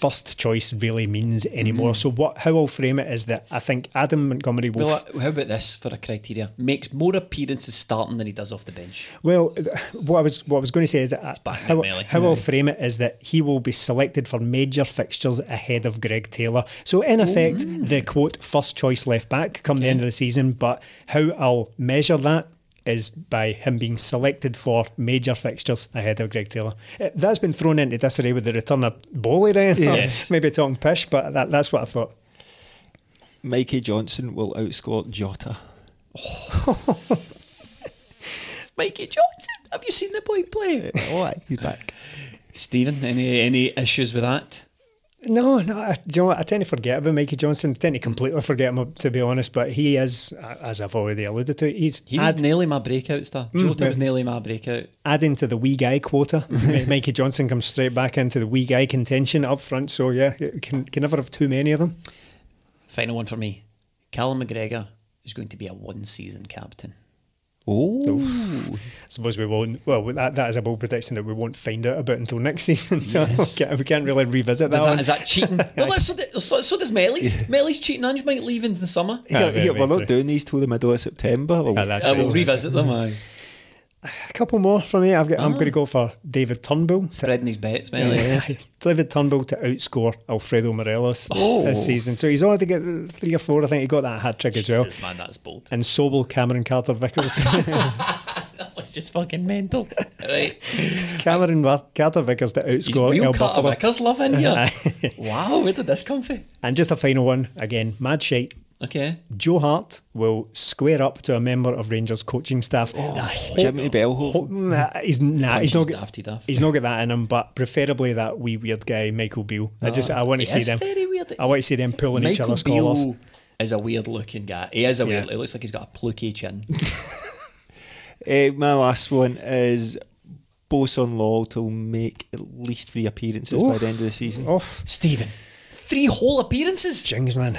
first 0.00 0.38
choice 0.38 0.72
really 0.72 1.06
means 1.06 1.44
anymore. 1.46 1.92
Mm. 1.92 1.96
So 1.96 2.10
what 2.10 2.38
how 2.38 2.56
I'll 2.56 2.66
frame 2.66 2.98
it 2.98 3.12
is 3.12 3.26
that 3.26 3.46
I 3.50 3.58
think 3.58 3.88
Adam 3.94 4.28
Montgomery 4.28 4.70
will. 4.70 4.86
Well, 4.86 5.04
f- 5.08 5.20
how 5.22 5.28
about 5.28 5.48
this 5.48 5.76
for 5.76 5.88
a 5.88 5.98
criteria? 5.98 6.52
Makes 6.56 6.92
more 6.92 7.16
appearances 7.16 7.74
starting 7.74 8.16
than 8.18 8.26
he 8.26 8.32
does 8.32 8.52
off 8.52 8.64
the 8.64 8.72
bench. 8.72 9.08
Well, 9.22 9.54
what 9.94 10.18
I 10.18 10.22
was 10.22 10.46
what 10.46 10.58
I 10.58 10.60
was 10.60 10.70
going 10.70 10.84
to 10.84 10.88
say 10.90 11.00
is 11.00 11.10
that 11.10 11.24
I- 11.24 11.52
how, 11.52 11.82
how 11.82 12.22
I'll 12.24 12.36
frame 12.36 12.68
it 12.68 12.78
is 12.80 12.98
that 12.98 13.18
he 13.20 13.42
will 13.42 13.60
be 13.60 13.72
selected 13.72 14.28
for 14.28 14.38
major 14.38 14.84
fixtures 14.84 15.40
ahead 15.40 15.86
of 15.86 16.00
Greg 16.00 16.30
Taylor. 16.30 16.64
So 16.84 17.02
in 17.02 17.20
effect, 17.20 17.60
the 17.66 18.02
quote 18.02 18.42
first 18.42 18.76
choice 18.76 19.06
left 19.06 19.28
back 19.28 19.62
come 19.62 19.78
the 19.78 19.88
end 19.88 20.00
of 20.00 20.06
the 20.06 20.12
season. 20.12 20.52
But 20.52 20.82
how 21.08 21.30
I'll 21.32 21.70
measure 21.78 22.16
that 22.18 22.48
is 22.88 23.10
by 23.10 23.52
him 23.52 23.78
being 23.78 23.98
selected 23.98 24.56
for 24.56 24.84
major 24.96 25.34
fixtures 25.34 25.88
ahead 25.94 26.20
of 26.20 26.30
Greg 26.30 26.48
Taylor. 26.48 26.72
Uh, 26.98 27.10
That's 27.14 27.38
been 27.38 27.52
thrown 27.52 27.78
into 27.78 27.98
disarray 27.98 28.32
with 28.32 28.44
the 28.44 28.52
return 28.52 28.82
of 28.84 28.94
Boli, 29.12 29.52
Ryan. 29.52 29.76
Yes. 29.82 30.30
Maybe 30.30 30.50
talking 30.50 30.76
pish, 30.76 31.08
but 31.08 31.32
that, 31.34 31.50
that's 31.50 31.72
what 31.72 31.82
I 31.82 31.84
thought. 31.84 32.14
Mikey 33.42 33.80
Johnston 33.80 34.34
will 34.34 34.52
outscore 34.54 35.08
Jota. 35.08 35.56
Mikey 38.76 39.06
Johnston, 39.06 39.56
have 39.72 39.84
you 39.84 39.92
seen 39.92 40.10
the 40.12 40.22
boy 40.22 40.42
play? 40.44 40.90
oh, 41.10 41.32
he's 41.48 41.58
back. 41.58 41.92
Stephen, 42.52 43.04
any 43.04 43.40
any 43.40 43.66
issues 43.76 44.14
with 44.14 44.22
that? 44.22 44.66
No, 45.24 45.58
no. 45.60 45.76
I, 45.76 45.96
you 46.06 46.22
know 46.22 46.26
what? 46.26 46.38
I 46.38 46.42
tend 46.42 46.62
to 46.62 46.68
forget 46.68 46.98
about 46.98 47.12
Mikey 47.14 47.34
Johnston. 47.34 47.72
I 47.72 47.74
tend 47.74 47.94
to 47.96 47.98
completely 47.98 48.40
forget 48.40 48.72
him, 48.72 48.92
to 48.94 49.10
be 49.10 49.20
honest. 49.20 49.52
But 49.52 49.72
he 49.72 49.96
is, 49.96 50.32
as 50.32 50.80
I've 50.80 50.94
already 50.94 51.24
alluded 51.24 51.58
to, 51.58 51.72
he's 51.72 52.02
He 52.06 52.18
was 52.18 52.36
add- 52.36 52.40
nearly 52.40 52.66
my 52.66 52.78
breakout 52.78 53.26
star. 53.26 53.48
Mm, 53.52 53.60
Jota 53.60 53.86
was 53.86 53.96
nearly 53.98 54.22
my 54.22 54.38
breakout. 54.38 54.84
adding 55.04 55.34
to 55.36 55.46
the 55.48 55.56
wee 55.56 55.74
guy 55.76 55.98
quota. 55.98 56.44
Mikey 56.88 57.10
Johnston 57.12 57.48
comes 57.48 57.66
straight 57.66 57.94
back 57.94 58.16
into 58.16 58.38
the 58.38 58.46
wee 58.46 58.64
guy 58.64 58.86
contention 58.86 59.44
up 59.44 59.60
front. 59.60 59.90
So 59.90 60.10
yeah, 60.10 60.34
can 60.62 60.84
can 60.84 61.00
never 61.00 61.16
have 61.16 61.30
too 61.32 61.48
many 61.48 61.72
of 61.72 61.80
them. 61.80 61.96
Final 62.86 63.16
one 63.16 63.26
for 63.26 63.36
me. 63.36 63.64
Callum 64.12 64.40
McGregor 64.40 64.86
is 65.24 65.32
going 65.34 65.48
to 65.48 65.56
be 65.56 65.66
a 65.66 65.74
one 65.74 66.04
season 66.04 66.46
captain. 66.46 66.94
Oh, 67.70 68.70
I 68.72 68.78
suppose 69.10 69.36
we 69.36 69.44
won't. 69.44 69.80
Well, 69.86 70.02
that, 70.14 70.34
that 70.36 70.48
is 70.48 70.56
a 70.56 70.62
bold 70.62 70.80
prediction 70.80 71.16
that 71.16 71.24
we 71.24 71.34
won't 71.34 71.54
find 71.54 71.86
out 71.86 71.98
about 71.98 72.18
until 72.18 72.38
next 72.38 72.62
season. 72.64 73.02
So 73.02 73.24
we, 73.24 73.44
can't, 73.56 73.78
we 73.78 73.84
can't 73.84 74.04
really 74.06 74.24
revisit 74.24 74.70
that. 74.70 74.78
Is 74.78 74.84
that, 74.84 74.90
one. 74.90 74.98
is 75.00 75.06
that 75.08 75.26
cheating? 75.26 75.56
well, 75.76 75.88
that's, 75.90 76.06
so, 76.06 76.14
the, 76.14 76.40
so, 76.40 76.62
so 76.62 76.78
does 76.78 76.90
Melly's. 76.90 77.46
Melly's 77.48 77.78
cheating. 77.78 78.04
Ange 78.06 78.24
might 78.24 78.42
leave 78.42 78.64
in 78.64 78.72
the 78.74 78.86
summer. 78.86 79.20
Ah, 79.24 79.26
yeah, 79.28 79.50
yeah, 79.50 79.70
we're 79.72 79.86
not 79.86 79.98
true. 79.98 80.06
doing 80.06 80.26
these 80.26 80.44
till 80.44 80.60
the 80.60 80.66
middle 80.66 80.92
of 80.92 81.00
September. 81.00 81.62
We'll 81.62 81.78
Ah, 81.78 81.84
that's 81.84 82.06
I 82.06 82.14
true. 82.14 82.24
will 82.24 82.30
revisit 82.30 82.72
them. 82.72 82.88
aye. 82.90 83.14
A 84.30 84.32
couple 84.32 84.58
more 84.58 84.80
from 84.80 85.02
me. 85.02 85.14
I've 85.14 85.28
got, 85.28 85.40
I'm 85.40 85.52
ah. 85.52 85.54
going 85.54 85.66
to 85.66 85.70
go 85.70 85.86
for 85.86 86.12
David 86.28 86.62
Turnbull. 86.62 87.10
Spreading 87.10 87.46
his 87.46 87.56
bets, 87.56 87.90
Melly. 87.90 88.40
David 88.80 89.10
Turnbull 89.10 89.44
to 89.44 89.56
outscore 89.56 90.14
Alfredo 90.28 90.72
Morelos 90.72 91.28
Oh. 91.32 91.64
this 91.64 91.84
season. 91.84 92.14
So 92.14 92.28
he's 92.28 92.44
already 92.44 92.66
got 92.66 92.82
three 93.10 93.34
or 93.34 93.38
four. 93.38 93.64
I 93.64 93.66
think 93.66 93.80
he 93.80 93.86
got 93.88 94.02
that 94.02 94.20
hat 94.20 94.38
trick 94.38 94.56
as 94.56 94.68
well. 94.68 94.86
Man, 95.02 95.16
that's 95.16 95.36
bold. 95.36 95.68
And 95.72 95.82
Sobel 95.82 96.28
Cameron 96.28 96.64
Carter 96.64 96.92
Vickers. 96.94 97.44
That's 98.78 98.92
just 98.92 99.12
fucking 99.12 99.44
mental. 99.44 99.88
Right. 100.22 100.60
Cameron 101.18 101.64
Carter 101.96 102.22
Vickers 102.22 102.52
to 102.52 102.62
outscore 102.62 103.10
real 103.10 103.24
El 103.24 103.34
Carter. 103.34 103.62
Vickers 103.62 104.00
love 104.00 104.20
in 104.20 104.34
here. 104.34 104.68
wow, 105.18 105.60
where 105.60 105.72
did 105.72 105.88
this 105.88 106.04
come 106.04 106.22
from? 106.22 106.44
And 106.62 106.76
just 106.76 106.92
a 106.92 106.96
final 106.96 107.24
one 107.24 107.48
again, 107.56 107.94
mad 107.98 108.22
shite. 108.22 108.54
Okay. 108.80 109.18
Joe 109.36 109.58
Hart 109.58 110.00
will 110.14 110.48
square 110.52 111.02
up 111.02 111.20
to 111.22 111.34
a 111.34 111.40
member 111.40 111.72
of 111.74 111.90
Rangers 111.90 112.22
coaching 112.22 112.62
staff. 112.62 112.92
Oh, 112.94 113.14
Nice. 113.14 113.52
Jimmy 113.54 113.88
Bell. 113.88 114.14
Ho- 114.14 114.46
nah, 114.48 114.90
he's 115.00 115.20
nah, 115.20 115.58
he's 115.58 115.74
not 115.74 115.88
got, 115.88 116.12
daft. 116.12 116.46
he's 116.46 116.60
not 116.60 116.70
got 116.70 116.82
that 116.82 117.02
in 117.02 117.10
him, 117.10 117.26
but 117.26 117.56
preferably 117.56 118.12
that 118.12 118.38
wee 118.38 118.56
weird 118.56 118.86
guy 118.86 119.10
Michael 119.10 119.42
Beale. 119.42 119.72
I 119.82 119.90
just 119.90 120.10
I 120.12 120.22
want 120.22 120.42
to 120.42 120.46
see 120.46 120.62
them. 120.62 120.78
very 120.78 121.06
weird. 121.08 121.34
I 121.40 121.46
want 121.46 121.58
to 121.58 121.66
see 121.66 121.74
them 121.74 121.92
pulling 121.92 122.22
each 122.24 122.38
Michael 122.38 122.52
other's 122.52 122.62
collars. 122.62 123.04
Beale 123.04 123.16
is 123.58 123.72
a 123.72 123.78
weird 123.78 124.06
looking 124.06 124.46
guy. 124.46 124.68
He 124.72 124.84
is 124.84 125.00
a 125.00 125.06
weird. 125.06 125.26
Yeah. 125.26 125.34
It 125.34 125.38
looks 125.38 125.54
like 125.54 125.62
he's 125.62 125.72
got 125.72 125.82
a 125.82 125.86
plucky 125.86 126.32
chin. 126.32 126.64
Uh, 128.26 128.50
my 128.56 128.74
last 128.74 129.10
one 129.12 129.36
is 129.38 129.96
Bosun 130.68 131.16
Lawal 131.16 131.48
to 131.50 131.70
make 131.70 132.26
at 132.32 132.40
least 132.58 132.90
three 132.90 133.06
appearances 133.06 133.62
by 133.62 133.78
the 133.78 133.86
end 133.86 133.98
of 133.98 134.04
the 134.04 134.10
season. 134.10 134.46
Off. 134.48 134.82
Stephen, 134.86 135.28
three 135.88 136.06
whole 136.06 136.40
appearances. 136.40 137.02
Jings, 137.02 137.34
man. 137.34 137.54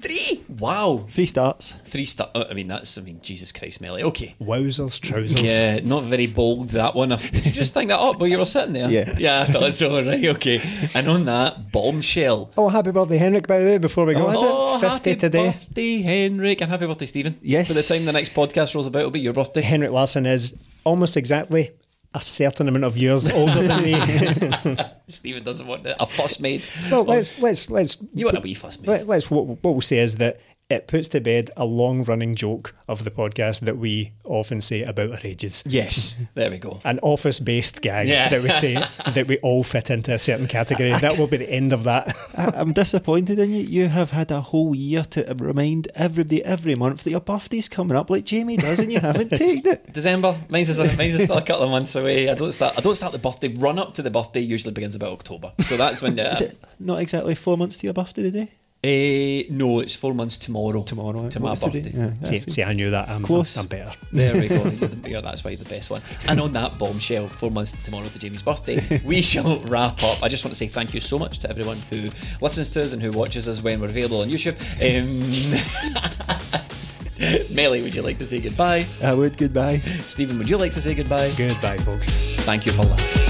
Three. 0.00 0.44
Wow. 0.58 1.06
Three 1.08 1.26
starts. 1.26 1.72
Three 1.84 2.04
star. 2.04 2.28
Uh, 2.34 2.44
I 2.50 2.54
mean, 2.54 2.68
that's. 2.68 2.98
I 2.98 3.02
mean, 3.02 3.20
Jesus 3.22 3.52
Christ, 3.52 3.80
Melly. 3.80 4.02
Okay. 4.02 4.34
Wowzers, 4.40 5.00
trousers. 5.00 5.40
Yeah, 5.40 5.80
not 5.84 6.04
very 6.04 6.26
bold 6.26 6.70
that 6.70 6.94
one. 6.94 7.10
Did 7.10 7.46
you 7.46 7.52
just 7.52 7.72
think 7.74 7.88
that 7.88 8.00
up 8.00 8.18
while 8.18 8.28
you 8.28 8.38
were 8.38 8.44
sitting 8.44 8.72
there? 8.72 8.90
Yeah. 8.90 9.14
Yeah, 9.18 9.40
I 9.42 9.44
thought 9.44 9.72
so. 9.72 9.90
Right, 10.00 10.24
okay. 10.24 10.60
And 10.94 11.08
on 11.08 11.24
that 11.26 11.72
bombshell. 11.72 12.50
Oh, 12.56 12.68
happy 12.68 12.90
birthday, 12.90 13.18
Henrik, 13.18 13.46
by 13.46 13.58
the 13.58 13.66
way, 13.66 13.78
before 13.78 14.04
we 14.06 14.14
go. 14.14 14.24
Oh, 14.26 14.76
Is 14.76 14.82
it 14.82 14.88
50 14.90 15.10
happy 15.10 15.16
today? 15.18 15.46
birthday, 15.46 16.02
Henrik, 16.02 16.60
and 16.62 16.70
happy 16.70 16.86
birthday, 16.86 17.06
Stephen. 17.06 17.38
Yes. 17.42 17.68
By 17.68 17.74
the 17.74 17.82
time 17.82 18.06
the 18.06 18.12
next 18.12 18.34
podcast 18.34 18.74
rolls 18.74 18.86
about, 18.86 19.00
it'll 19.00 19.10
be 19.10 19.20
your 19.20 19.32
birthday. 19.32 19.60
Henrik 19.60 19.90
Larsson 19.90 20.26
is 20.26 20.56
almost 20.84 21.16
exactly 21.16 21.72
a 22.14 22.20
certain 22.20 22.68
amount 22.68 22.84
of 22.84 22.96
years 22.96 23.30
older 23.30 23.62
than 23.62 23.82
me. 23.84 24.76
Stephen 25.06 25.42
doesn't 25.44 25.66
want 25.66 25.86
a 25.86 26.06
fuss 26.06 26.40
made. 26.40 26.66
well, 26.90 27.04
let's 27.04 27.38
let's 27.38 27.70
let's 27.70 27.98
You 28.12 28.26
want 28.26 28.38
a 28.38 28.40
wee 28.40 28.54
fuss 28.54 28.78
made. 28.80 28.88
let, 28.88 29.06
let's 29.08 29.30
what, 29.30 29.46
what 29.46 29.62
we'll 29.62 29.80
say 29.80 29.98
is 29.98 30.16
that 30.16 30.40
it 30.70 30.86
puts 30.86 31.08
to 31.08 31.20
bed 31.20 31.50
a 31.56 31.64
long 31.64 32.02
running 32.04 32.36
joke 32.36 32.74
of 32.88 33.04
the 33.04 33.10
podcast 33.10 33.60
that 33.60 33.76
we 33.76 34.12
often 34.24 34.60
say 34.60 34.82
about 34.82 35.10
our 35.10 35.18
ages. 35.24 35.62
Yes. 35.66 36.16
There 36.34 36.50
we 36.50 36.58
go. 36.58 36.78
An 36.84 37.00
office 37.02 37.40
based 37.40 37.82
gag 37.82 38.06
Yeah. 38.08 38.28
that 38.28 38.42
we 38.42 38.50
say 38.50 38.74
that 39.14 39.26
we 39.26 39.38
all 39.38 39.64
fit 39.64 39.90
into 39.90 40.14
a 40.14 40.18
certain 40.18 40.46
category. 40.46 40.92
That 40.92 41.18
will 41.18 41.26
be 41.26 41.38
the 41.38 41.50
end 41.50 41.72
of 41.72 41.84
that. 41.84 42.14
I, 42.36 42.52
I'm 42.54 42.72
disappointed 42.72 43.38
in 43.40 43.52
you. 43.52 43.62
You 43.62 43.88
have 43.88 44.12
had 44.12 44.30
a 44.30 44.40
whole 44.40 44.74
year 44.74 45.02
to 45.02 45.34
remind 45.38 45.88
everybody 45.94 46.44
every 46.44 46.76
month 46.76 47.02
that 47.04 47.10
your 47.10 47.20
birthday's 47.20 47.68
coming 47.68 47.96
up 47.96 48.08
like 48.08 48.24
Jamie 48.24 48.56
does 48.56 48.78
and 48.78 48.92
you 48.92 49.00
haven't 49.00 49.30
taken 49.36 49.72
it. 49.72 49.92
December. 49.92 50.36
Mine's 50.48 50.68
is, 50.68 50.78
mine's 50.96 51.16
is 51.16 51.24
still 51.24 51.36
a 51.38 51.42
couple 51.42 51.64
of 51.64 51.70
months 51.70 51.94
away. 51.96 52.30
I 52.30 52.34
don't 52.34 52.52
start. 52.52 52.74
I 52.78 52.80
don't 52.80 52.94
start 52.94 53.12
the 53.12 53.18
birthday 53.18 53.48
run 53.48 53.78
up 53.78 53.94
to 53.94 54.02
the 54.02 54.10
birthday. 54.10 54.40
Usually 54.40 54.72
begins 54.72 54.94
about 54.94 55.10
October. 55.12 55.52
So 55.66 55.76
that's 55.76 56.00
when. 56.00 56.18
Uh, 56.20 56.30
Is 56.32 56.40
it 56.42 56.58
not 56.78 57.00
exactly 57.00 57.34
four 57.34 57.56
months 57.58 57.76
to 57.78 57.86
your 57.88 57.94
birthday 57.94 58.22
today? 58.22 58.50
Eh, 58.82 59.44
no, 59.50 59.80
it's 59.80 59.94
four 59.94 60.14
months 60.14 60.36
tomorrow. 60.38 60.82
Tomorrow. 60.82 61.28
to 61.28 61.40
my 61.40 61.50
What's 61.50 61.60
the 61.62 61.70
day? 61.70 61.80
birthday. 61.82 62.14
Yeah, 62.20 62.26
See, 62.26 62.36
see, 62.48 62.62
I 62.62 62.72
knew 62.72 62.90
that. 62.90 63.08
I'm, 63.08 63.22
Close. 63.22 63.56
I'm, 63.56 63.62
I'm 63.62 63.68
better. 63.68 63.92
There 64.12 64.34
we 64.34 64.48
go. 64.48 64.54
You're 64.64 64.88
the- 64.88 65.08
you're- 65.10 65.22
that's 65.22 65.44
why 65.44 65.50
you're 65.50 65.58
the 65.58 65.68
best 65.68 65.90
one. 65.90 66.00
And 66.28 66.40
on 66.40 66.52
that 66.54 66.78
bombshell, 66.78 67.28
four 67.28 67.50
months 67.50 67.72
tomorrow 67.84 68.08
to 68.08 68.18
Jamie's 68.18 68.42
birthday, 68.42 68.80
we 69.04 69.20
shall 69.30 69.58
wrap 69.60 70.02
up. 70.02 70.22
I 70.22 70.28
just 70.28 70.44
want 70.44 70.52
to 70.52 70.58
say 70.58 70.66
thank 70.68 70.94
you 70.94 71.00
so 71.00 71.18
much 71.18 71.38
to 71.40 71.50
everyone 71.50 71.78
who 71.90 72.10
listens 72.40 72.68
to 72.70 72.82
us 72.82 72.92
and 72.92 73.02
who 73.02 73.10
watches 73.10 73.46
us 73.48 73.62
when 73.62 73.80
we're 73.80 73.88
available 73.88 74.20
on 74.22 74.28
YouTube. 74.30 74.56
Um, 74.80 75.30
Melly, 77.54 77.82
would 77.82 77.94
you 77.94 78.00
like 78.02 78.18
to 78.18 78.26
say 78.26 78.40
goodbye? 78.40 78.86
I 79.02 79.12
would. 79.12 79.36
Goodbye. 79.36 79.78
Stephen, 80.04 80.38
would 80.38 80.48
you 80.48 80.56
like 80.56 80.72
to 80.74 80.80
say 80.80 80.94
goodbye? 80.94 81.32
Goodbye, 81.36 81.76
folks. 81.78 82.08
Thank 82.46 82.64
you 82.64 82.72
for 82.72 82.82
listening. 82.84 83.29